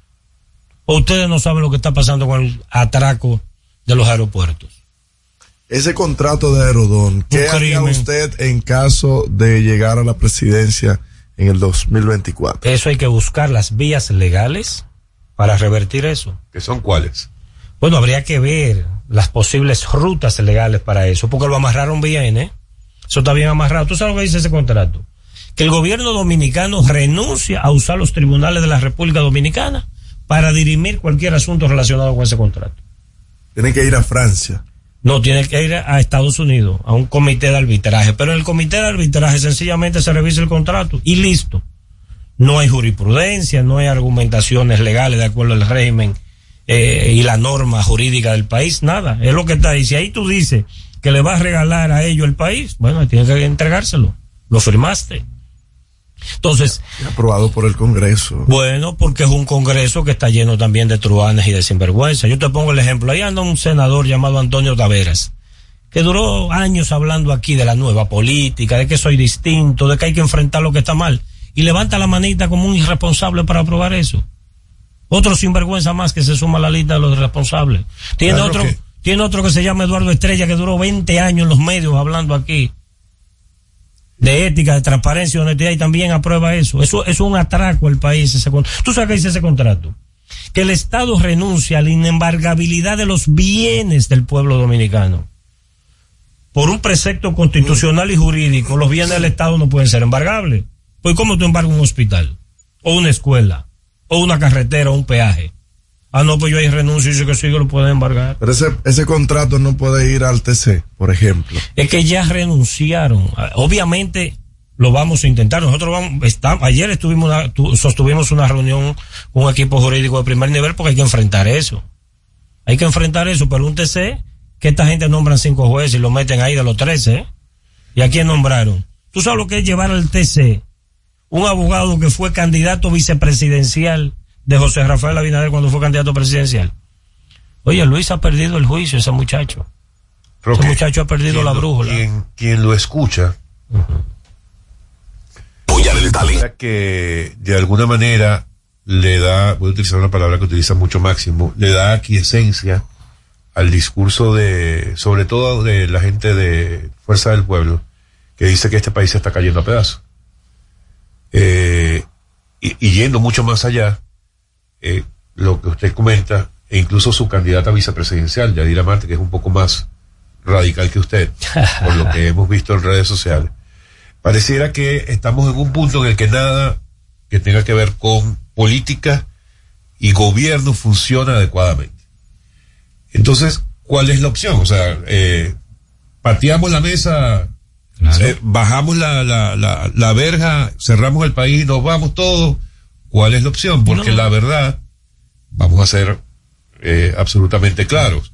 O 0.85 0.97
ustedes 0.97 1.29
no 1.29 1.39
saben 1.39 1.61
lo 1.61 1.69
que 1.69 1.77
está 1.77 1.93
pasando 1.93 2.27
con 2.27 2.41
el 2.43 2.61
atraco 2.69 3.39
de 3.85 3.95
los 3.95 4.07
aeropuertos. 4.09 4.69
Ese 5.69 5.93
contrato 5.93 6.53
de 6.53 6.65
Aerodón, 6.65 7.25
¿qué 7.29 7.47
haría 7.47 7.81
usted 7.81 8.39
en 8.41 8.59
caso 8.59 9.25
de 9.29 9.61
llegar 9.63 9.97
a 9.99 10.03
la 10.03 10.15
presidencia 10.17 10.99
en 11.41 11.47
el 11.47 11.59
2024? 11.59 12.69
Eso 12.69 12.89
hay 12.89 12.97
que 12.97 13.07
buscar 13.07 13.49
las 13.49 13.75
vías 13.75 14.11
legales 14.11 14.85
para 15.35 15.57
revertir 15.57 16.05
eso. 16.05 16.39
¿Que 16.51 16.61
son 16.61 16.81
cuáles? 16.81 17.31
Bueno, 17.79 17.97
habría 17.97 18.23
que 18.23 18.39
ver 18.39 18.85
las 19.09 19.29
posibles 19.29 19.91
rutas 19.91 20.39
legales 20.39 20.81
para 20.81 21.07
eso, 21.07 21.29
porque 21.29 21.47
lo 21.47 21.55
amarraron 21.55 21.99
bien, 21.99 22.37
¿eh? 22.37 22.51
Eso 23.09 23.19
está 23.19 23.33
bien 23.33 23.49
amarrado. 23.49 23.87
¿Tú 23.87 23.95
sabes 23.95 24.13
lo 24.13 24.19
que 24.19 24.25
dice 24.25 24.37
ese 24.37 24.51
contrato? 24.51 25.03
Que 25.55 25.63
el 25.63 25.71
gobierno 25.71 26.13
dominicano 26.13 26.83
renuncia 26.87 27.59
a 27.59 27.71
usar 27.71 27.97
los 27.97 28.13
tribunales 28.13 28.61
de 28.61 28.67
la 28.67 28.79
República 28.79 29.19
Dominicana 29.19 29.89
para 30.27 30.53
dirimir 30.53 30.99
cualquier 30.99 31.33
asunto 31.33 31.67
relacionado 31.67 32.13
con 32.13 32.23
ese 32.23 32.37
contrato. 32.37 32.81
Tienen 33.55 33.73
que 33.73 33.83
ir 33.83 33.95
a 33.95 34.03
Francia. 34.03 34.63
No, 35.03 35.21
tiene 35.21 35.47
que 35.47 35.63
ir 35.63 35.73
a 35.73 35.99
Estados 35.99 36.37
Unidos, 36.37 36.79
a 36.85 36.93
un 36.93 37.05
comité 37.05 37.49
de 37.49 37.57
arbitraje. 37.57 38.13
Pero 38.13 38.33
en 38.33 38.37
el 38.37 38.43
comité 38.43 38.77
de 38.77 38.87
arbitraje 38.87 39.39
sencillamente 39.39 40.01
se 40.01 40.13
revisa 40.13 40.41
el 40.41 40.47
contrato 40.47 41.01
y 41.03 41.15
listo. 41.15 41.63
No 42.37 42.59
hay 42.59 42.67
jurisprudencia, 42.67 43.63
no 43.63 43.77
hay 43.77 43.87
argumentaciones 43.87 44.79
legales 44.79 45.19
de 45.19 45.25
acuerdo 45.25 45.53
al 45.53 45.67
régimen 45.67 46.13
eh, 46.67 47.13
y 47.15 47.23
la 47.23 47.37
norma 47.37 47.83
jurídica 47.83 48.31
del 48.31 48.45
país, 48.45 48.83
nada. 48.83 49.17
Es 49.21 49.33
lo 49.33 49.45
que 49.45 49.53
está 49.53 49.69
ahí. 49.69 49.85
Si 49.85 49.95
ahí 49.95 50.09
tú 50.09 50.27
dices 50.27 50.65
que 51.01 51.11
le 51.11 51.21
vas 51.21 51.39
a 51.39 51.43
regalar 51.43 51.91
a 51.91 52.03
ellos 52.03 52.27
el 52.27 52.35
país, 52.35 52.75
bueno, 52.77 53.07
tienes 53.07 53.27
que 53.27 53.43
entregárselo. 53.43 54.15
Lo 54.49 54.59
firmaste. 54.59 55.25
Entonces. 56.35 56.81
Aprobado 57.07 57.51
por 57.51 57.65
el 57.65 57.75
Congreso. 57.75 58.45
Bueno, 58.47 58.95
porque 58.97 59.23
es 59.23 59.29
un 59.29 59.45
Congreso 59.45 60.03
que 60.03 60.11
está 60.11 60.29
lleno 60.29 60.57
también 60.57 60.87
de 60.87 60.97
truanes 60.97 61.47
y 61.47 61.51
de 61.51 61.63
sinvergüenza. 61.63 62.27
Yo 62.27 62.37
te 62.39 62.49
pongo 62.49 62.71
el 62.71 62.79
ejemplo. 62.79 63.11
Ahí 63.11 63.21
anda 63.21 63.41
un 63.41 63.57
senador 63.57 64.05
llamado 64.05 64.39
Antonio 64.39 64.75
Taveras, 64.75 65.33
que 65.89 66.03
duró 66.03 66.51
años 66.51 66.91
hablando 66.91 67.31
aquí 67.33 67.55
de 67.55 67.65
la 67.65 67.75
nueva 67.75 68.07
política, 68.09 68.77
de 68.77 68.87
que 68.87 68.97
soy 68.97 69.17
distinto, 69.17 69.87
de 69.87 69.97
que 69.97 70.05
hay 70.05 70.13
que 70.13 70.21
enfrentar 70.21 70.61
lo 70.61 70.71
que 70.71 70.79
está 70.79 70.93
mal. 70.93 71.21
Y 71.53 71.63
levanta 71.63 71.97
la 71.99 72.07
manita 72.07 72.47
como 72.47 72.65
un 72.65 72.75
irresponsable 72.75 73.43
para 73.43 73.61
aprobar 73.61 73.93
eso. 73.93 74.23
Otro 75.09 75.35
sinvergüenza 75.35 75.91
más 75.93 76.13
que 76.13 76.23
se 76.23 76.37
suma 76.37 76.57
a 76.57 76.61
la 76.61 76.69
lista 76.69 76.93
de 76.93 77.01
los 77.01 77.17
responsables. 77.17 77.81
Tiene 78.17 78.35
Claro 78.35 78.47
otro, 78.49 78.63
que- 78.63 78.77
tiene 79.01 79.21
otro 79.23 79.43
que 79.43 79.49
se 79.49 79.61
llama 79.63 79.83
Eduardo 79.83 80.11
Estrella, 80.11 80.47
que 80.47 80.55
duró 80.55 80.77
20 80.77 81.19
años 81.19 81.43
en 81.43 81.49
los 81.49 81.59
medios 81.59 81.95
hablando 81.95 82.33
aquí 82.35 82.71
de 84.21 84.45
ética, 84.45 84.75
de 84.75 84.81
transparencia, 84.81 85.39
de 85.39 85.45
honestidad 85.47 85.71
y 85.71 85.77
también 85.77 86.11
aprueba 86.11 86.55
eso. 86.55 86.81
Eso 86.81 87.03
es 87.05 87.19
un 87.19 87.35
atraco 87.35 87.87
al 87.87 87.97
país. 87.97 88.33
Ese 88.33 88.51
¿Tú 88.83 88.93
sabes 88.93 89.07
qué 89.07 89.13
dice 89.15 89.29
ese 89.29 89.41
contrato? 89.41 89.95
Que 90.53 90.61
el 90.61 90.69
Estado 90.69 91.19
renuncia 91.19 91.79
a 91.79 91.81
la 91.81 91.89
inembargabilidad 91.89 92.97
de 92.97 93.07
los 93.07 93.33
bienes 93.33 94.09
del 94.09 94.23
pueblo 94.23 94.57
dominicano. 94.57 95.27
Por 96.53 96.69
un 96.69 96.79
precepto 96.79 97.33
constitucional 97.33 98.11
y 98.11 98.15
jurídico, 98.15 98.77
los 98.77 98.89
bienes 98.89 99.09
del 99.09 99.25
Estado 99.25 99.57
no 99.57 99.69
pueden 99.69 99.89
ser 99.89 100.03
embargables. 100.03 100.65
Pues 101.01 101.15
¿cómo 101.15 101.37
tú 101.37 101.45
embargas 101.45 101.73
un 101.73 101.81
hospital? 101.81 102.37
O 102.83 102.95
una 102.95 103.09
escuela? 103.09 103.67
O 104.07 104.19
una 104.19 104.37
carretera, 104.37 104.91
o 104.91 104.93
un 104.93 105.05
peaje. 105.05 105.51
Ah, 106.13 106.23
no, 106.25 106.37
pues 106.37 106.51
yo 106.51 106.59
ahí 106.59 106.67
renuncio 106.67 107.09
y 107.09 107.13
dice 107.13 107.25
que 107.25 107.35
sí 107.35 107.43
que 107.43 107.57
lo 107.57 107.67
pueden 107.67 107.91
embargar. 107.91 108.35
Pero 108.39 108.51
ese, 108.51 108.65
ese 108.83 109.05
contrato 109.05 109.59
no 109.59 109.77
puede 109.77 110.11
ir 110.11 110.23
al 110.25 110.41
TC, 110.41 110.83
por 110.97 111.09
ejemplo. 111.11 111.57
Es 111.77 111.89
que 111.89 112.03
ya 112.03 112.23
renunciaron. 112.23 113.29
Ah, 113.37 113.51
Obviamente 113.55 114.35
lo 114.75 114.91
vamos 114.91 115.23
a 115.23 115.27
intentar. 115.27 115.61
Nosotros 115.61 115.89
vamos, 115.91 116.23
está- 116.23 116.57
ayer 116.61 116.89
estuvimos 116.89 117.27
una- 117.29 117.53
tu- 117.53 117.77
sostuvimos 117.77 118.31
una 118.31 118.47
reunión 118.47 118.95
con 119.31 119.43
un 119.45 119.49
equipo 119.51 119.79
jurídico 119.79 120.17
de 120.17 120.23
primer 120.25 120.49
nivel 120.51 120.75
porque 120.75 120.89
hay 120.89 120.95
que 120.95 121.01
enfrentar 121.01 121.47
eso. 121.47 121.81
Hay 122.65 122.75
que 122.77 122.85
enfrentar 122.85 123.27
eso, 123.29 123.47
pero 123.47 123.65
un 123.65 123.75
TC, 123.75 124.21
que 124.59 124.67
esta 124.67 124.85
gente 124.85 125.07
nombran 125.07 125.37
cinco 125.37 125.67
jueces 125.69 125.95
y 125.95 125.99
lo 125.99 126.09
meten 126.11 126.41
ahí 126.41 126.55
de 126.55 126.63
los 126.63 126.75
13, 126.77 127.13
¿eh? 127.15 127.25
¿Y 127.95 128.01
a 128.01 128.09
quién 128.09 128.27
nombraron? 128.27 128.85
¿Tú 129.11 129.21
sabes 129.21 129.37
lo 129.37 129.47
que 129.47 129.59
es 129.59 129.65
llevar 129.65 129.91
al 129.91 130.09
TC? 130.09 130.61
Un 131.29 131.45
abogado 131.47 131.97
que 131.99 132.09
fue 132.09 132.31
candidato 132.33 132.91
vicepresidencial 132.91 134.13
de 134.45 134.57
José 134.57 134.83
Rafael 134.85 135.17
Abinader 135.17 135.49
cuando 135.51 135.69
fue 135.69 135.79
candidato 135.79 136.13
presidencial. 136.13 136.71
Oye, 137.63 137.85
Luis 137.85 138.09
ha 138.11 138.19
perdido 138.19 138.57
el 138.57 138.65
juicio, 138.65 138.97
ese 138.99 139.11
muchacho. 139.11 139.65
Ese 140.45 140.63
muchacho 140.67 141.01
ha 141.01 141.05
perdido 141.05 141.33
quien 141.33 141.45
la 141.45 141.53
lo- 141.53 141.59
brújula. 141.59 141.91
Quien, 141.93 142.25
quien 142.35 142.63
lo 142.63 142.73
escucha. 142.73 143.35
que 146.57 147.33
de 147.37 147.55
alguna 147.57 147.85
manera 147.85 148.47
le 148.85 149.19
da, 149.19 149.53
voy 149.53 149.69
a 149.69 149.71
utilizar 149.73 149.99
una 149.99 150.09
palabra 150.11 150.37
que 150.37 150.45
utiliza 150.45 150.73
mucho 150.73 150.99
Máximo, 150.99 151.53
le 151.57 151.69
da 151.71 151.93
aquiescencia 151.93 152.83
al 153.53 153.69
discurso 153.69 154.33
de, 154.33 154.93
sobre 154.95 155.25
todo 155.25 155.63
de 155.63 155.87
la 155.87 155.99
gente 155.99 156.33
de 156.33 156.89
Fuerza 157.05 157.31
del 157.31 157.43
Pueblo, 157.43 157.81
que 158.37 158.45
dice 158.45 158.69
que 158.69 158.77
este 158.77 158.91
país 158.91 159.11
se 159.11 159.17
está 159.17 159.31
cayendo 159.31 159.59
a 159.59 159.65
pedazos. 159.65 160.01
Eh, 161.31 162.03
y, 162.59 162.75
y 162.79 162.91
yendo 162.91 163.19
mucho 163.19 163.43
más 163.43 163.65
allá, 163.65 163.99
eh, 164.81 165.03
lo 165.35 165.61
que 165.61 165.69
usted 165.69 165.93
comenta, 165.93 166.49
e 166.69 166.79
incluso 166.79 167.11
su 167.11 167.27
candidata 167.27 167.69
a 167.69 167.73
vicepresidencial, 167.73 168.53
Yadira 168.53 168.83
Marte, 168.83 169.07
que 169.07 169.13
es 169.13 169.19
un 169.19 169.29
poco 169.29 169.49
más 169.49 169.87
radical 170.43 170.89
que 170.89 170.99
usted, 170.99 171.31
por 171.83 171.95
lo 171.95 172.09
que 172.09 172.27
hemos 172.27 172.49
visto 172.49 172.73
en 172.73 172.83
redes 172.83 173.07
sociales. 173.07 173.51
Pareciera 174.21 174.71
que 174.71 175.05
estamos 175.07 175.51
en 175.51 175.59
un 175.59 175.71
punto 175.71 176.03
en 176.03 176.11
el 176.11 176.17
que 176.17 176.27
nada 176.27 176.77
que 177.29 177.39
tenga 177.39 177.63
que 177.63 177.73
ver 177.73 177.93
con 177.93 178.37
política 178.53 179.25
y 179.99 180.11
gobierno 180.11 180.73
funciona 180.73 181.33
adecuadamente. 181.33 182.03
Entonces, 183.13 183.63
¿cuál 183.83 184.09
es 184.09 184.21
la 184.21 184.27
opción? 184.27 184.59
O 184.59 184.65
sea, 184.65 184.97
eh, 185.07 185.55
pateamos 186.21 186.71
la 186.71 186.81
mesa, 186.81 187.47
eh, 188.19 188.37
bajamos 188.41 188.97
la, 188.97 189.23
la, 189.23 189.55
la, 189.55 189.91
la 189.93 190.13
verja, 190.13 190.71
cerramos 190.79 191.25
el 191.25 191.33
país 191.33 191.63
y 191.63 191.65
nos 191.65 191.83
vamos 191.83 192.13
todos. 192.13 192.57
¿Cuál 193.11 193.33
es 193.33 193.43
la 193.43 193.49
opción? 193.49 193.83
Porque 193.83 194.13
la 194.13 194.29
verdad, 194.29 194.79
vamos 195.49 195.81
a 195.81 195.85
ser 195.85 196.19
eh, 196.81 197.13
absolutamente 197.17 197.85
claros. 197.85 198.31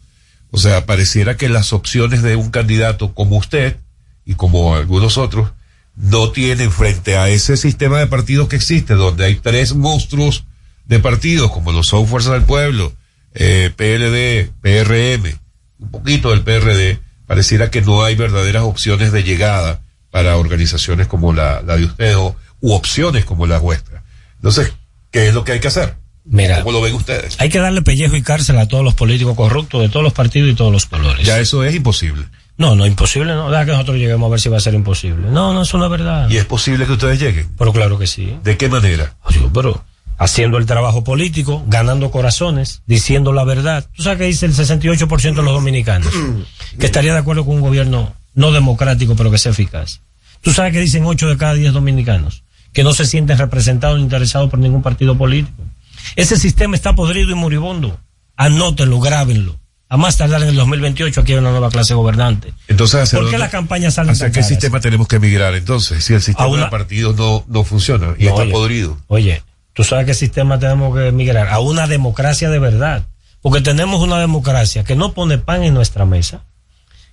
O 0.52 0.60
sea, 0.60 0.86
pareciera 0.86 1.36
que 1.36 1.50
las 1.50 1.74
opciones 1.74 2.22
de 2.22 2.36
un 2.36 2.52
candidato 2.52 3.14
como 3.16 3.38
usted 3.38 3.78
y 4.24 4.36
como 4.36 4.76
algunos 4.76 5.18
otros 5.18 5.52
no 5.96 6.32
tienen 6.32 6.72
frente 6.72 7.18
a 7.18 7.28
ese 7.28 7.58
sistema 7.58 7.98
de 7.98 8.06
partidos 8.06 8.50
que 8.50 8.56
existe, 8.56 8.94
donde 8.94 9.26
hay 9.26 9.36
tres 9.38 9.74
monstruos 9.74 10.46
de 10.86 11.00
partidos, 11.00 11.52
como 11.52 11.72
los 11.72 11.88
son 11.88 12.08
Fuerza 12.08 12.34
del 12.34 12.44
Pueblo, 12.44 12.94
eh, 13.34 13.72
PLD, 13.76 14.54
PRM, 14.62 15.40
un 15.80 15.92
poquito 15.92 16.30
del 16.30 16.44
PRD, 16.44 17.00
pareciera 17.26 17.72
que 17.72 17.82
no 17.82 18.04
hay 18.04 18.16
verdaderas 18.16 18.62
opciones 18.62 19.12
de 19.12 19.24
llegada 19.24 19.82
para 20.12 20.38
organizaciones 20.38 21.08
como 21.08 21.34
la, 21.34 21.64
la 21.64 21.78
de 21.78 21.86
usted 21.86 22.16
o, 22.16 22.36
u 22.62 22.74
opciones 22.74 23.26
como 23.26 23.48
la 23.48 23.58
vuestra. 23.58 23.97
Entonces, 24.38 24.74
¿qué 25.12 25.28
es 25.28 25.34
lo 25.34 25.44
que 25.44 25.54
hay 25.54 25.60
que 25.60 25.68
hacer? 25.68 25.96
Mira, 26.30 26.60
¿Cómo 26.60 26.74
lo 26.74 26.82
ven 26.82 26.94
ustedes? 26.94 27.40
Hay 27.40 27.50
que 27.50 27.60
darle 27.60 27.82
pellejo 27.82 28.16
y 28.16 28.22
cárcel 28.22 28.58
a 28.58 28.68
todos 28.68 28.84
los 28.84 28.94
políticos 28.94 29.36
corruptos 29.36 29.82
de 29.82 29.90
todos 29.90 30.04
los 30.04 30.14
partidos 30.14 30.50
y 30.50 30.56
todos 30.56 30.72
los 30.74 30.86
colores. 30.86 31.26
Ya 31.26 31.40
eso 31.40 31.64
es 31.64 31.74
imposible. 31.74 32.26
No, 32.58 32.76
no, 32.76 32.86
imposible, 32.86 33.34
no. 33.34 33.50
Deja 33.50 33.66
que 33.66 33.72
nosotros 33.72 33.98
lleguemos 33.98 34.28
a 34.28 34.32
ver 34.32 34.42
si 34.42 34.50
va 34.50 34.58
a 34.58 34.62
ser 34.62 34.74
imposible. 34.74 35.30
No, 35.30 35.54
no, 35.54 35.62
es 35.62 35.74
una 35.74 35.88
verdad. 35.88 36.30
¿Y 36.30 36.38
es 36.38 36.46
posible 36.46 36.86
que 36.86 36.94
ustedes 36.94 37.20
lleguen? 37.20 37.48
Pero 37.58 37.72
claro 37.72 37.98
que 37.98 38.08
sí. 38.08 38.36
¿De 38.44 38.58
qué 38.58 38.68
manera? 38.68 39.16
Oye, 39.24 39.40
pero 39.54 39.84
haciendo 40.18 40.58
el 40.58 40.66
trabajo 40.66 41.04
político, 41.04 41.64
ganando 41.68 42.12
corazones, 42.12 42.82
diciendo 42.88 43.32
la 43.32 43.44
verdad. 43.44 43.86
¿Tú 43.96 44.04
sabes 44.04 44.20
qué 44.20 44.26
dice 44.26 44.48
el 44.48 44.54
68% 44.54 45.36
de 45.36 45.44
los 45.44 45.54
dominicanos? 45.54 46.12
que 46.80 46.86
estaría 46.86 47.14
de 47.14 47.20
acuerdo 47.20 47.46
con 47.46 47.56
un 47.56 47.62
gobierno 47.62 48.14
no 48.34 48.52
democrático, 48.52 49.16
pero 49.16 49.32
que 49.32 49.38
sea 49.38 49.52
eficaz. 49.52 50.02
¿Tú 50.42 50.52
sabes 50.52 50.74
qué 50.74 50.80
dicen 50.80 51.06
8 51.06 51.30
de 51.30 51.38
cada 51.38 51.54
10 51.54 51.74
dominicanos? 51.74 52.44
Que 52.78 52.84
no 52.84 52.94
se 52.94 53.08
sienten 53.08 53.40
representados 53.40 53.98
ni 53.98 54.04
interesados 54.04 54.52
por 54.52 54.60
ningún 54.60 54.84
partido 54.84 55.18
político. 55.18 55.64
Ese 56.16 56.38
sistema 56.38 56.76
está 56.76 56.94
podrido 56.94 57.32
y 57.32 57.34
moribundo. 57.34 58.00
Anótenlo, 58.36 59.00
grábenlo. 59.00 59.56
A 59.90 59.98
más 59.98 60.16
tardar 60.18 60.44
en 60.44 60.50
el 60.50 60.56
2028 60.58 61.22
aquí 61.22 61.32
hay 61.32 61.40
una 61.40 61.50
nueva 61.50 61.72
clase 61.72 61.96
gobernante. 61.96 62.54
Entonces, 62.68 63.02
¿hacia 63.02 63.18
¿Por 63.18 63.26
qué 63.30 63.32
dónde- 63.32 63.38
las 63.40 63.50
campañas 63.50 63.96
salen 63.96 64.12
¿Hacia 64.12 64.26
tan 64.28 64.32
qué 64.32 64.42
caras? 64.42 64.48
sistema 64.50 64.80
tenemos 64.80 65.08
que 65.08 65.18
migrar 65.20 65.56
entonces? 65.56 66.04
Si 66.04 66.14
el 66.14 66.22
sistema 66.22 66.50
una- 66.50 66.66
de 66.66 66.70
partidos 66.70 67.16
no, 67.16 67.44
no 67.48 67.64
funciona 67.64 68.14
y 68.20 68.26
No, 68.26 68.30
está 68.30 68.44
oye, 68.44 68.52
podrido. 68.52 68.98
Oye, 69.08 69.42
tú 69.74 69.84
sabes 69.84 70.06
qué 70.06 70.14
sistema 70.14 70.60
tenemos 70.60 70.96
que 70.96 71.12
migrar 71.12 71.48
a 71.48 71.58
una 71.60 71.88
democracia 71.88 72.52
de 72.52 72.60
verdad. 72.60 73.08
Porque 73.42 73.62
tenemos 73.62 74.02
una 74.04 74.20
democracia 74.20 74.84
que 74.84 74.96
no 74.96 75.14
pone 75.14 75.40
pan 75.40 75.64
en 75.64 75.74
nuestra 75.74 76.06
mesa, 76.06 76.44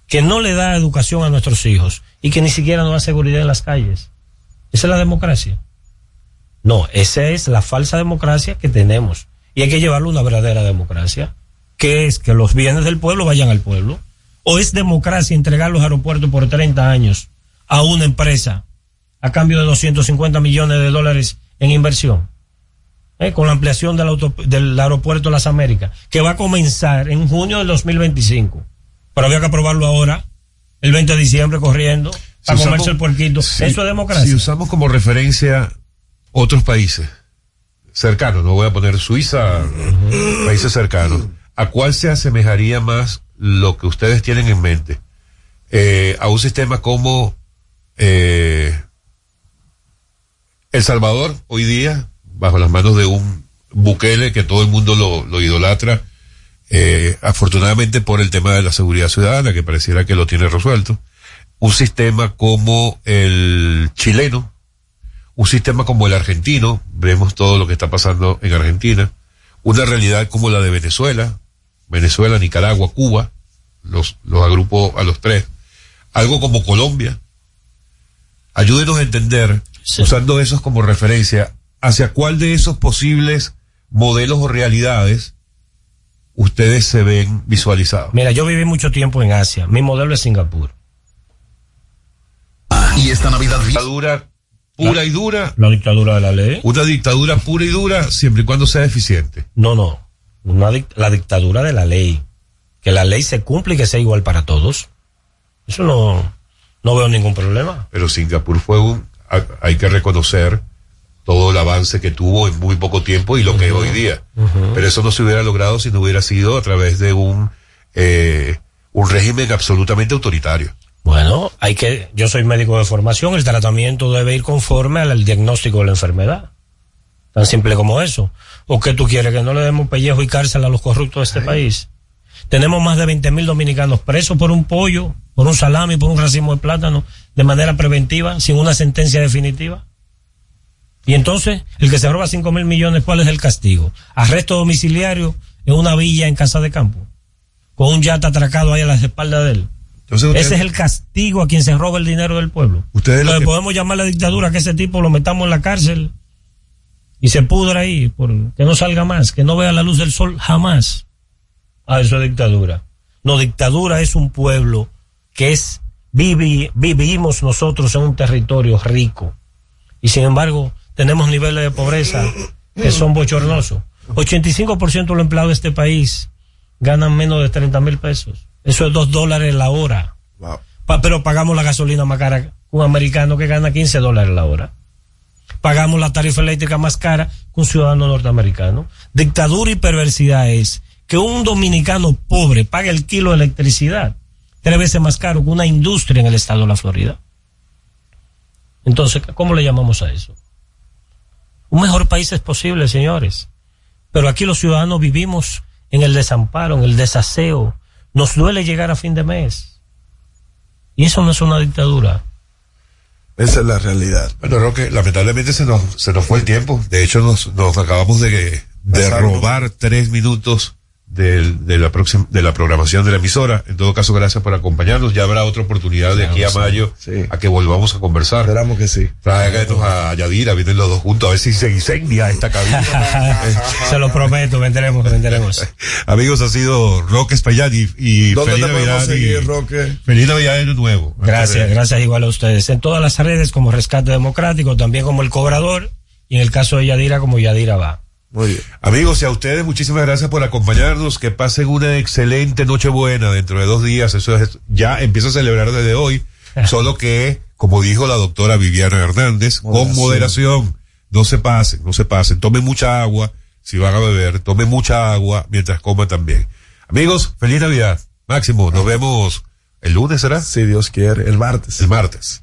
que 0.08 0.20
no 0.20 0.40
le 0.40 0.52
da 0.52 0.76
educación 0.76 1.24
a 1.24 1.30
nuestros 1.30 1.64
hijos 1.64 2.02
y 2.20 2.28
que 2.28 2.42
ni 2.42 2.50
siquiera 2.50 2.82
nos 2.82 2.92
da 2.92 3.00
seguridad 3.00 3.40
en 3.40 3.46
las 3.46 3.62
calles. 3.62 4.10
Esa 4.74 4.88
es 4.88 4.90
la 4.90 4.96
democracia. 4.98 5.58
No, 6.64 6.88
esa 6.92 7.28
es 7.28 7.46
la 7.46 7.62
falsa 7.62 7.96
democracia 7.96 8.56
que 8.56 8.68
tenemos. 8.68 9.28
Y 9.54 9.62
hay 9.62 9.68
que 9.70 9.78
llevarlo 9.80 10.08
a 10.08 10.10
una 10.12 10.22
verdadera 10.22 10.64
democracia, 10.64 11.34
que 11.76 12.06
es 12.06 12.18
que 12.18 12.34
los 12.34 12.54
bienes 12.54 12.84
del 12.84 12.98
pueblo 12.98 13.24
vayan 13.24 13.50
al 13.50 13.60
pueblo. 13.60 14.00
O 14.42 14.58
es 14.58 14.72
democracia 14.72 15.36
entregar 15.36 15.70
los 15.70 15.82
aeropuertos 15.82 16.28
por 16.28 16.48
30 16.48 16.90
años 16.90 17.28
a 17.68 17.82
una 17.82 18.04
empresa 18.04 18.64
a 19.20 19.30
cambio 19.30 19.58
de 19.60 19.64
250 19.64 20.40
millones 20.40 20.78
de 20.80 20.90
dólares 20.90 21.38
en 21.60 21.70
inversión. 21.70 22.28
Eh, 23.20 23.32
con 23.32 23.46
la 23.46 23.52
ampliación 23.52 23.96
del, 23.96 24.08
auto- 24.08 24.34
del 24.44 24.78
aeropuerto 24.78 25.30
las 25.30 25.46
Américas, 25.46 25.92
que 26.10 26.20
va 26.20 26.30
a 26.30 26.36
comenzar 26.36 27.08
en 27.08 27.28
junio 27.28 27.58
del 27.58 27.68
2025. 27.68 28.66
Pero 29.14 29.26
había 29.28 29.38
que 29.38 29.46
aprobarlo 29.46 29.86
ahora, 29.86 30.24
el 30.80 30.90
20 30.92 31.12
de 31.14 31.18
diciembre, 31.20 31.60
corriendo, 31.60 32.10
para 32.46 32.58
Si 32.58 32.64
comerse 32.64 32.82
usamos- 32.82 32.88
el 32.88 32.96
puerquito. 32.96 33.42
si- 33.42 33.64
Eso 33.64 33.80
es 33.82 33.86
democracia. 33.86 34.26
Si 34.26 34.34
usamos 34.34 34.68
como 34.68 34.88
referencia 34.88 35.72
otros 36.32 36.62
países 36.62 37.08
cercanos, 37.92 38.44
no 38.44 38.52
voy 38.54 38.66
a 38.66 38.72
poner 38.72 38.98
Suiza, 38.98 39.62
países 40.46 40.72
cercanos, 40.72 41.26
¿a 41.56 41.66
cuál 41.70 41.94
se 41.94 42.10
asemejaría 42.10 42.80
más 42.80 43.22
lo 43.38 43.76
que 43.76 43.86
ustedes 43.86 44.22
tienen 44.22 44.48
en 44.48 44.60
mente? 44.60 45.00
Eh, 45.70 46.16
a 46.20 46.28
un 46.28 46.38
sistema 46.38 46.80
como 46.82 47.34
Eh, 47.96 48.76
el 50.72 50.82
Salvador, 50.82 51.36
hoy 51.46 51.62
día, 51.64 52.08
bajo 52.24 52.58
las 52.58 52.70
manos 52.70 52.96
de 52.96 53.06
un 53.06 53.44
Bukele 53.70 54.32
que 54.32 54.42
todo 54.42 54.62
el 54.62 54.68
mundo 54.68 54.96
lo, 54.96 55.24
lo 55.26 55.40
idolatra, 55.40 56.02
eh, 56.70 57.16
afortunadamente 57.22 58.00
por 58.00 58.20
el 58.20 58.30
tema 58.30 58.52
de 58.54 58.62
la 58.62 58.72
seguridad 58.72 59.08
ciudadana, 59.08 59.52
que 59.52 59.62
pareciera 59.62 60.04
que 60.04 60.16
lo 60.16 60.26
tiene 60.26 60.48
resuelto. 60.48 60.98
Un 61.64 61.72
sistema 61.72 62.36
como 62.36 63.00
el 63.06 63.88
chileno, 63.94 64.52
un 65.34 65.46
sistema 65.46 65.86
como 65.86 66.06
el 66.06 66.12
argentino, 66.12 66.82
vemos 66.92 67.34
todo 67.34 67.56
lo 67.56 67.66
que 67.66 67.72
está 67.72 67.88
pasando 67.88 68.38
en 68.42 68.52
Argentina, 68.52 69.12
una 69.62 69.86
realidad 69.86 70.28
como 70.28 70.50
la 70.50 70.60
de 70.60 70.68
Venezuela, 70.68 71.40
Venezuela, 71.88 72.38
Nicaragua, 72.38 72.92
Cuba, 72.92 73.32
los, 73.82 74.18
los 74.24 74.42
agrupo 74.42 74.92
a 74.98 75.04
los 75.04 75.22
tres, 75.22 75.46
algo 76.12 76.38
como 76.38 76.62
Colombia. 76.66 77.18
Ayúdenos 78.52 78.98
a 78.98 79.02
entender, 79.02 79.62
usando 79.98 80.40
esos 80.40 80.60
como 80.60 80.82
referencia, 80.82 81.54
hacia 81.80 82.12
cuál 82.12 82.38
de 82.38 82.52
esos 82.52 82.76
posibles 82.76 83.54
modelos 83.88 84.38
o 84.38 84.48
realidades 84.48 85.34
ustedes 86.34 86.84
se 86.84 87.02
ven 87.04 87.42
visualizados. 87.46 88.12
Mira, 88.12 88.32
yo 88.32 88.44
viví 88.44 88.66
mucho 88.66 88.90
tiempo 88.90 89.22
en 89.22 89.32
Asia. 89.32 89.66
Mi 89.66 89.80
modelo 89.80 90.12
es 90.12 90.20
Singapur. 90.20 90.74
Y 92.96 93.10
esta 93.10 93.30
Navidad 93.30 93.60
dictadura 93.60 94.28
pura 94.76 95.04
y 95.04 95.10
dura. 95.10 95.52
La 95.56 95.68
dictadura 95.68 96.14
de 96.16 96.20
la 96.20 96.32
ley. 96.32 96.60
Una 96.62 96.84
dictadura 96.84 97.36
pura 97.36 97.64
y 97.64 97.68
dura 97.68 98.10
siempre 98.10 98.42
y 98.42 98.46
cuando 98.46 98.66
sea 98.66 98.84
eficiente. 98.84 99.44
No, 99.54 99.74
no. 99.74 100.00
Una 100.44 100.70
dic- 100.70 100.86
la 100.96 101.10
dictadura 101.10 101.62
de 101.62 101.72
la 101.72 101.84
ley. 101.86 102.22
Que 102.80 102.92
la 102.92 103.04
ley 103.04 103.22
se 103.22 103.40
cumpla 103.42 103.74
y 103.74 103.76
que 103.76 103.86
sea 103.86 104.00
igual 104.00 104.22
para 104.22 104.44
todos. 104.44 104.88
Eso 105.66 105.82
no, 105.84 106.34
no 106.82 106.96
veo 106.96 107.08
ningún 107.08 107.34
problema. 107.34 107.88
Pero 107.90 108.08
Singapur 108.08 108.58
fue 108.60 108.78
un, 108.80 109.06
ha- 109.30 109.44
hay 109.60 109.76
que 109.76 109.88
reconocer 109.88 110.60
todo 111.24 111.50
el 111.52 111.56
avance 111.56 112.00
que 112.00 112.10
tuvo 112.10 112.48
en 112.48 112.58
muy 112.60 112.76
poco 112.76 113.02
tiempo 113.02 113.38
y 113.38 113.42
lo 113.42 113.56
que 113.56 113.66
es 113.66 113.72
hoy 113.72 113.88
día. 113.90 114.22
Pero 114.74 114.86
eso 114.86 115.02
no 115.02 115.10
se 115.10 115.22
hubiera 115.22 115.42
logrado 115.42 115.78
si 115.78 115.90
no 115.90 116.00
hubiera 116.00 116.20
sido 116.20 116.58
a 116.58 116.62
través 116.62 116.98
de 116.98 117.12
un, 117.14 117.50
eh, 117.94 118.58
un 118.92 119.08
régimen 119.08 119.50
absolutamente 119.52 120.14
autoritario. 120.14 120.74
Bueno, 121.04 121.52
hay 121.60 121.74
que, 121.74 122.08
yo 122.14 122.28
soy 122.28 122.44
médico 122.44 122.78
de 122.78 122.86
formación, 122.86 123.34
el 123.34 123.44
tratamiento 123.44 124.10
debe 124.10 124.34
ir 124.34 124.42
conforme 124.42 125.00
al, 125.00 125.24
diagnóstico 125.24 125.80
de 125.80 125.84
la 125.84 125.92
enfermedad. 125.92 126.50
Tan 127.32 127.46
simple 127.46 127.74
como 127.74 128.00
eso. 128.00 128.30
¿O 128.66 128.80
qué 128.80 128.94
tú 128.94 129.06
quieres? 129.06 129.32
Que 129.32 129.42
no 129.42 129.52
le 129.52 129.60
demos 129.60 129.88
pellejo 129.88 130.22
y 130.22 130.26
cárcel 130.26 130.64
a 130.64 130.68
los 130.68 130.80
corruptos 130.80 131.20
de 131.20 131.24
este 131.24 131.40
país. 131.46 131.90
Tenemos 132.48 132.82
más 132.82 132.96
de 132.96 133.06
20 133.06 133.30
mil 133.32 133.44
dominicanos 133.44 134.00
presos 134.00 134.38
por 134.38 134.50
un 134.50 134.64
pollo, 134.64 135.14
por 135.34 135.46
un 135.46 135.54
salami, 135.54 135.96
por 135.96 136.10
un 136.10 136.18
racimo 136.18 136.54
de 136.54 136.60
plátano, 136.60 137.04
de 137.34 137.44
manera 137.44 137.76
preventiva, 137.76 138.40
sin 138.40 138.56
una 138.56 138.72
sentencia 138.74 139.20
definitiva. 139.20 139.84
Y 141.06 141.14
entonces, 141.14 141.64
el 141.80 141.90
que 141.90 141.98
se 141.98 142.10
roba 142.10 142.26
5 142.26 142.50
mil 142.50 142.64
millones, 142.64 143.02
¿cuál 143.04 143.20
es 143.20 143.26
el 143.26 143.40
castigo? 143.40 143.92
Arresto 144.14 144.56
domiciliario 144.56 145.34
en 145.66 145.74
una 145.74 145.96
villa 145.96 146.28
en 146.28 146.34
casa 146.34 146.60
de 146.60 146.70
campo, 146.70 147.06
con 147.74 147.92
un 147.92 148.02
yate 148.02 148.26
atracado 148.26 148.72
ahí 148.72 148.82
a 148.82 148.86
las 148.86 149.02
espaldas 149.02 149.44
de 149.44 149.50
él. 149.50 149.68
Entonces 150.10 150.34
Ese 150.36 150.54
es 150.56 150.60
el 150.60 150.72
castigo 150.72 151.40
a 151.42 151.48
quien 151.48 151.62
se 151.64 151.76
roba 151.76 151.98
el 151.98 152.04
dinero 152.04 152.36
del 152.36 152.50
pueblo. 152.50 152.84
Ustedes 152.92 153.18
lo 153.24 153.30
Entonces 153.32 153.40
que- 153.40 153.46
podemos 153.46 153.74
llamar 153.74 153.96
la 153.96 154.04
dictadura 154.04 154.50
que 154.50 154.58
ese 154.58 154.74
tipo 154.74 155.00
lo 155.00 155.08
metamos 155.10 155.44
en 155.44 155.50
la 155.50 155.62
cárcel 155.62 156.12
y 157.20 157.28
se 157.28 157.42
pudra 157.42 157.80
ahí, 157.80 158.08
por, 158.10 158.30
que 158.54 158.64
no 158.64 158.74
salga 158.74 159.04
más, 159.04 159.32
que 159.32 159.44
no 159.44 159.56
vea 159.56 159.72
la 159.72 159.82
luz 159.82 159.98
del 159.98 160.12
sol 160.12 160.36
jamás. 160.38 161.06
Ah, 161.86 162.00
eso 162.00 162.16
es 162.20 162.28
dictadura. 162.28 162.82
No, 163.22 163.38
dictadura 163.38 164.00
es 164.02 164.14
un 164.14 164.28
pueblo 164.30 164.90
que 165.32 165.52
es, 165.52 165.80
vivi- 166.12 166.70
vivimos 166.74 167.42
nosotros 167.42 167.94
en 167.94 168.02
un 168.02 168.16
territorio 168.16 168.78
rico. 168.78 169.34
Y 170.02 170.08
sin 170.08 170.24
embargo, 170.24 170.72
tenemos 170.94 171.28
niveles 171.30 171.64
de 171.64 171.70
pobreza 171.70 172.24
que 172.74 172.90
son 172.90 173.14
bochornosos. 173.14 173.80
85% 174.14 175.06
de 175.06 175.14
los 175.14 175.20
empleados 175.24 175.48
de 175.48 175.54
este 175.54 175.72
país 175.72 176.28
ganan 176.78 177.16
menos 177.16 177.40
de 177.40 177.48
30 177.48 177.80
mil 177.80 177.96
pesos. 177.96 178.46
Eso 178.64 178.86
es 178.88 178.92
dos 178.92 179.10
dólares 179.10 179.54
la 179.54 179.70
hora. 179.70 180.16
Pa- 180.86 181.00
pero 181.00 181.22
pagamos 181.22 181.54
la 181.56 181.62
gasolina 181.62 182.04
más 182.04 182.18
cara 182.18 182.42
que 182.42 182.52
un 182.70 182.82
americano 182.82 183.36
que 183.36 183.46
gana 183.46 183.72
15 183.72 183.98
dólares 184.00 184.34
la 184.34 184.44
hora. 184.44 184.72
Pagamos 185.60 186.00
la 186.00 186.12
tarifa 186.12 186.40
eléctrica 186.40 186.76
más 186.78 186.96
cara 186.96 187.26
que 187.28 187.60
un 187.60 187.66
ciudadano 187.66 188.06
norteamericano. 188.08 188.86
Dictadura 189.12 189.70
y 189.70 189.76
perversidad 189.76 190.50
es 190.50 190.82
que 191.06 191.16
un 191.18 191.44
dominicano 191.44 192.14
pobre 192.14 192.64
pague 192.64 192.90
el 192.90 193.06
kilo 193.06 193.30
de 193.30 193.36
electricidad 193.36 194.16
tres 194.62 194.78
veces 194.78 195.00
más 195.00 195.18
caro 195.18 195.44
que 195.44 195.50
una 195.50 195.66
industria 195.66 196.20
en 196.20 196.26
el 196.26 196.34
estado 196.34 196.60
de 196.62 196.66
la 196.66 196.76
Florida. 196.76 197.20
Entonces, 198.84 199.22
¿cómo 199.34 199.54
le 199.54 199.62
llamamos 199.64 200.02
a 200.02 200.10
eso? 200.12 200.34
Un 201.70 201.82
mejor 201.82 202.06
país 202.08 202.32
es 202.32 202.40
posible, 202.40 202.88
señores. 202.88 203.48
Pero 204.10 204.28
aquí 204.28 204.44
los 204.46 204.58
ciudadanos 204.58 205.00
vivimos 205.00 205.62
en 205.90 206.02
el 206.02 206.14
desamparo, 206.14 206.78
en 206.78 206.84
el 206.84 206.96
desaseo. 206.96 207.74
Nos 208.14 208.36
duele 208.36 208.64
llegar 208.64 208.90
a 208.90 208.96
fin 208.96 209.14
de 209.14 209.24
mes. 209.24 209.80
Y 210.96 211.04
eso 211.04 211.22
no 211.22 211.32
es 211.32 211.40
una 211.40 211.58
dictadura. 211.58 212.24
Esa 213.36 213.60
es 213.60 213.66
la 213.66 213.78
realidad. 213.80 214.32
Bueno, 214.40 214.60
Roque, 214.60 214.90
lamentablemente 214.90 215.52
se 215.52 215.66
nos, 215.66 215.82
se 215.96 216.12
nos 216.12 216.24
fue 216.24 216.38
el 216.38 216.44
tiempo. 216.44 216.82
De 216.88 217.02
hecho, 217.02 217.20
nos, 217.20 217.52
nos 217.54 217.76
acabamos 217.76 218.20
de, 218.20 218.62
de 218.84 219.10
robar 219.10 219.70
tres 219.70 220.10
minutos 220.10 220.76
del- 221.14 221.64
de, 221.66 221.78
la 221.78 221.90
próxima, 221.92 222.26
de 222.30 222.42
la 222.42 222.52
programación 222.52 223.04
de 223.04 223.12
la 223.12 223.18
emisora. 223.18 223.62
En 223.68 223.76
todo 223.76 223.94
caso, 223.94 224.12
gracias 224.12 224.42
por 224.42 224.52
acompañarnos. 224.54 225.14
Ya 225.14 225.22
habrá 225.22 225.44
otra 225.44 225.62
oportunidad 225.62 226.16
de 226.16 226.26
aquí 226.26 226.42
a 226.42 226.50
mayo 226.50 226.92
a 227.30 227.38
que 227.38 227.48
volvamos 227.48 227.94
a 227.94 228.00
conversar. 228.00 228.40
Esperamos 228.42 228.76
que 228.78 228.88
sí. 228.88 229.08
Tráiganos 229.22 229.80
a 229.82 230.14
Yadira, 230.14 230.54
vienen 230.54 230.76
los 230.76 230.88
dos 230.88 231.00
juntos, 231.00 231.28
a 231.28 231.30
ver 231.30 231.38
si 231.38 231.52
se 231.52 231.70
incendia 231.70 232.30
esta 232.30 232.50
cabina. 232.50 232.82
Se 233.88 233.98
lo 233.98 234.12
prometo, 234.12 234.58
vendremos, 234.58 235.04
vendremos. 235.04 235.66
Amigos, 236.06 236.40
ha 236.40 236.48
sido 236.48 237.02
Roque 237.02 237.34
Espaillat 237.34 237.72
y, 237.72 237.88
y 237.98 238.32
¿Dónde 238.32 238.52
feliz 238.52 238.66
te 238.66 238.72
podemos 238.72 238.88
Navidad. 238.88 239.02
y- 239.02 239.06
seguir, 239.20 239.46
Roque? 239.46 239.92
Feliz 240.04 240.28
Navidad 240.28 240.56
de 240.56 240.66
nuevo. 240.74 241.14
Gracias, 241.18 241.70
gracias 241.70 242.00
igual 242.00 242.24
a 242.24 242.28
ustedes. 242.28 242.68
En 242.70 242.80
todas 242.80 243.00
las 243.00 243.18
redes 243.18 243.52
como 243.52 243.70
Rescate 243.70 244.10
Democrático, 244.10 244.76
también 244.76 245.04
como 245.04 245.22
El 245.22 245.30
Cobrador, 245.30 245.90
y 246.28 246.36
en 246.36 246.40
el 246.42 246.50
caso 246.50 246.78
de 246.78 246.86
Yadira 246.86 247.20
como 247.20 247.38
Yadira 247.38 247.76
va. 247.76 248.00
Muy 248.34 248.48
bien. 248.48 248.60
Amigos, 248.82 249.22
y 249.22 249.26
a 249.26 249.30
ustedes 249.30 249.64
muchísimas 249.64 250.02
gracias 250.02 250.28
por 250.28 250.42
acompañarnos. 250.42 251.20
Que 251.20 251.30
pasen 251.30 251.68
una 251.68 251.98
excelente 251.98 252.66
Nochebuena 252.66 253.30
dentro 253.30 253.60
de 253.60 253.64
dos 253.64 253.84
días. 253.84 254.12
Eso 254.14 254.36
es, 254.36 254.58
ya 254.66 255.00
empieza 255.00 255.28
a 255.28 255.30
celebrar 255.30 255.70
desde 255.70 255.94
hoy. 255.94 256.20
Solo 256.66 256.98
que, 256.98 257.40
como 257.56 257.80
dijo 257.80 258.08
la 258.08 258.16
doctora 258.16 258.56
Viviana 258.56 258.98
Hernández, 258.98 259.60
con 259.60 259.72
Moderación. 259.72 259.96
moderación. 259.96 260.76
No 261.10 261.24
se 261.24 261.38
pasen, 261.38 261.82
no 261.84 261.92
se 261.92 262.04
pasen. 262.04 262.40
Tomen 262.40 262.64
mucha 262.64 263.02
agua. 263.02 263.32
Si 263.62 263.78
van 263.78 263.94
a 263.94 264.00
beber, 264.00 264.40
tomen 264.40 264.68
mucha 264.68 265.12
agua 265.12 265.46
mientras 265.48 265.80
coman 265.80 266.08
también. 266.08 266.48
Amigos, 266.88 267.36
feliz 267.38 267.60
Navidad. 267.60 268.00
Máximo, 268.26 268.72
nos 268.72 268.84
vemos 268.84 269.44
el 269.80 269.92
lunes, 269.92 270.20
¿será? 270.20 270.40
Si 270.40 270.64
Dios 270.64 270.90
quiere, 270.90 271.28
el 271.28 271.38
martes. 271.38 271.80
El 271.80 271.86
martes. 271.86 272.42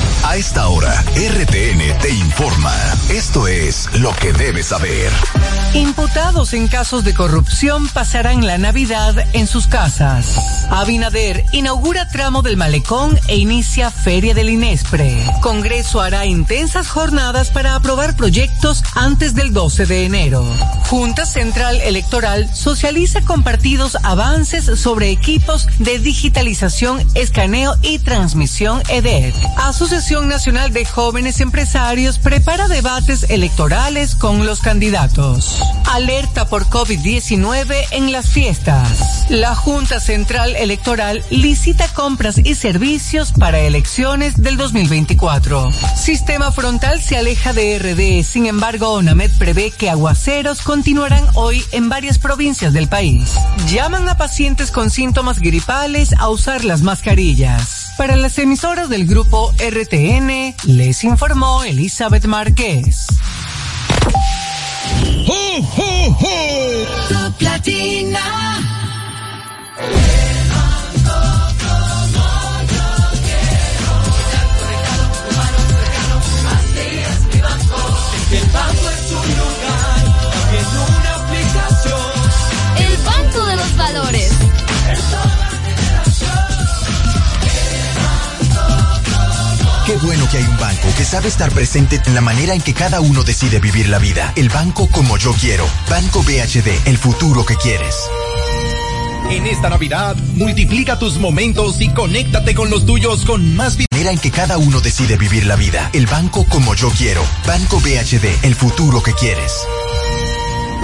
A 0.31 0.37
esta 0.37 0.69
hora, 0.69 1.03
RTN 1.13 1.99
te 1.99 2.09
informa. 2.09 2.73
Esto 3.09 3.49
es 3.49 3.89
lo 3.99 4.15
que 4.15 4.31
debes 4.31 4.67
saber. 4.67 5.11
Imputados 5.73 6.53
en 6.53 6.69
casos 6.69 7.03
de 7.03 7.13
corrupción 7.13 7.89
pasarán 7.89 8.47
la 8.47 8.57
Navidad 8.57 9.13
en 9.33 9.45
sus 9.45 9.67
casas. 9.67 10.37
Abinader 10.69 11.43
inaugura 11.51 12.07
tramo 12.07 12.43
del 12.43 12.55
malecón 12.55 13.19
e 13.27 13.35
inicia 13.35 13.91
Feria 13.91 14.33
del 14.33 14.49
Inespre. 14.49 15.21
Congreso 15.41 15.99
hará 15.99 16.25
intensas 16.25 16.87
jornadas 16.87 17.49
para 17.49 17.75
aprobar 17.75 18.15
proyectos 18.15 18.83
antes 18.95 19.35
del 19.35 19.51
12 19.51 19.85
de 19.85 20.05
enero. 20.05 20.45
Junta 20.89 21.25
Central 21.25 21.79
Electoral 21.81 22.49
socializa 22.53 23.21
con 23.21 23.43
partidos 23.43 23.97
avances 24.03 24.79
sobre 24.79 25.09
equipos 25.09 25.67
de 25.79 25.99
digitalización, 25.99 27.05
escaneo 27.15 27.75
y 27.81 27.99
transmisión 27.99 28.81
EDET. 28.89 29.35
Asociación 29.57 30.20
Nacional 30.27 30.73
de 30.73 30.85
Jóvenes 30.85 31.39
Empresarios 31.41 32.19
prepara 32.19 32.67
debates 32.67 33.29
electorales 33.29 34.15
con 34.15 34.45
los 34.45 34.59
candidatos. 34.59 35.61
Alerta 35.91 36.47
por 36.47 36.65
COVID-19 36.65 37.75
en 37.91 38.11
las 38.11 38.29
fiestas. 38.29 39.25
La 39.29 39.55
Junta 39.55 39.99
Central 39.99 40.55
Electoral 40.55 41.23
licita 41.29 41.87
compras 41.89 42.37
y 42.37 42.55
servicios 42.55 43.31
para 43.31 43.59
elecciones 43.59 44.41
del 44.41 44.57
2024. 44.57 45.71
Sistema 45.95 46.51
frontal 46.51 47.01
se 47.01 47.17
aleja 47.17 47.53
de 47.53 47.79
RD, 47.79 48.23
sin 48.25 48.45
embargo, 48.45 48.93
ONAMED 48.93 49.31
prevé 49.37 49.71
que 49.71 49.89
aguaceros 49.89 50.61
continuarán 50.61 51.25
hoy 51.35 51.63
en 51.71 51.89
varias 51.89 52.17
provincias 52.17 52.73
del 52.73 52.87
país. 52.87 53.31
Llaman 53.67 54.07
a 54.09 54.17
pacientes 54.17 54.71
con 54.71 54.89
síntomas 54.89 55.39
gripales 55.39 56.13
a 56.17 56.29
usar 56.29 56.63
las 56.63 56.81
mascarillas. 56.81 57.93
Para 57.97 58.15
las 58.15 58.37
emisoras 58.39 58.89
del 58.89 59.05
grupo 59.05 59.53
RTN, 60.11 60.55
les 60.65 61.03
informó 61.05 61.63
Elizabeth 61.63 62.25
Márquez. 62.25 63.07
¡Ho, 65.27 65.57
ho, 65.77 66.17
ho! 66.19 67.07
Top 67.07 67.41
Latina. 67.41 68.19
El 78.31 78.47
banco 78.51 78.89
es 78.89 79.11
un 79.11 79.27
lugar, 79.27 79.90
Qué 89.91 89.97
bueno 89.97 90.25
que 90.29 90.37
hay 90.37 90.43
un 90.45 90.57
banco 90.57 90.87
que 90.95 91.03
sabe 91.03 91.27
estar 91.27 91.51
presente 91.51 92.01
en 92.05 92.15
la 92.15 92.21
manera 92.21 92.53
en 92.53 92.61
que 92.61 92.73
cada 92.73 93.01
uno 93.01 93.25
decide 93.25 93.59
vivir 93.59 93.89
la 93.89 93.99
vida. 93.99 94.31
El 94.37 94.47
banco 94.47 94.87
como 94.87 95.17
yo 95.17 95.33
quiero. 95.33 95.67
Banco 95.89 96.23
BHD, 96.23 96.87
el 96.87 96.97
futuro 96.97 97.45
que 97.45 97.57
quieres. 97.57 97.93
En 99.29 99.45
esta 99.47 99.69
Navidad, 99.69 100.15
multiplica 100.35 100.97
tus 100.97 101.17
momentos 101.17 101.81
y 101.81 101.89
conéctate 101.89 102.55
con 102.55 102.69
los 102.69 102.85
tuyos 102.85 103.25
con 103.25 103.53
más 103.57 103.75
vida. 103.75 103.87
Manera 103.91 104.11
en 104.11 104.19
que 104.19 104.31
cada 104.31 104.57
uno 104.57 104.79
decide 104.79 105.17
vivir 105.17 105.45
la 105.45 105.57
vida. 105.57 105.89
El 105.91 106.05
banco 106.05 106.45
como 106.45 106.73
yo 106.73 106.89
quiero. 106.91 107.21
Banco 107.45 107.81
BHD, 107.81 108.45
el 108.45 108.55
futuro 108.55 109.03
que 109.03 109.11
quieres. 109.11 109.51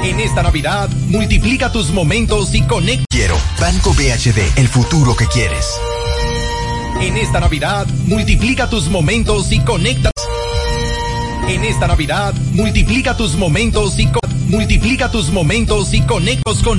En 0.04 0.20
esta 0.20 0.44
Navidad, 0.44 0.90
multiplica 1.08 1.72
tus 1.72 1.92
momentos 1.92 2.54
y 2.54 2.62
conecta. 2.64 3.06
Quiero. 3.10 3.38
Banco 3.58 3.94
BHD, 3.94 4.58
el 4.58 4.68
futuro 4.68 5.16
que 5.16 5.28
quieres. 5.28 5.66
En 7.00 7.16
esta 7.16 7.40
Navidad, 7.40 7.86
multiplica 8.08 8.70
tus 8.70 8.90
momentos 8.90 9.52
y 9.52 9.60
conecta. 9.60 10.10
En 11.48 11.64
esta 11.64 11.88
Navidad, 11.88 12.34
multiplica 12.54 13.16
tus 13.16 13.36
momentos 13.36 14.00
y 14.00 14.10
multiplica 14.48 15.12
tus 15.12 15.30
momentos 15.30 15.94
y 15.94 16.02
conectos 16.02 16.64
con 16.64 16.76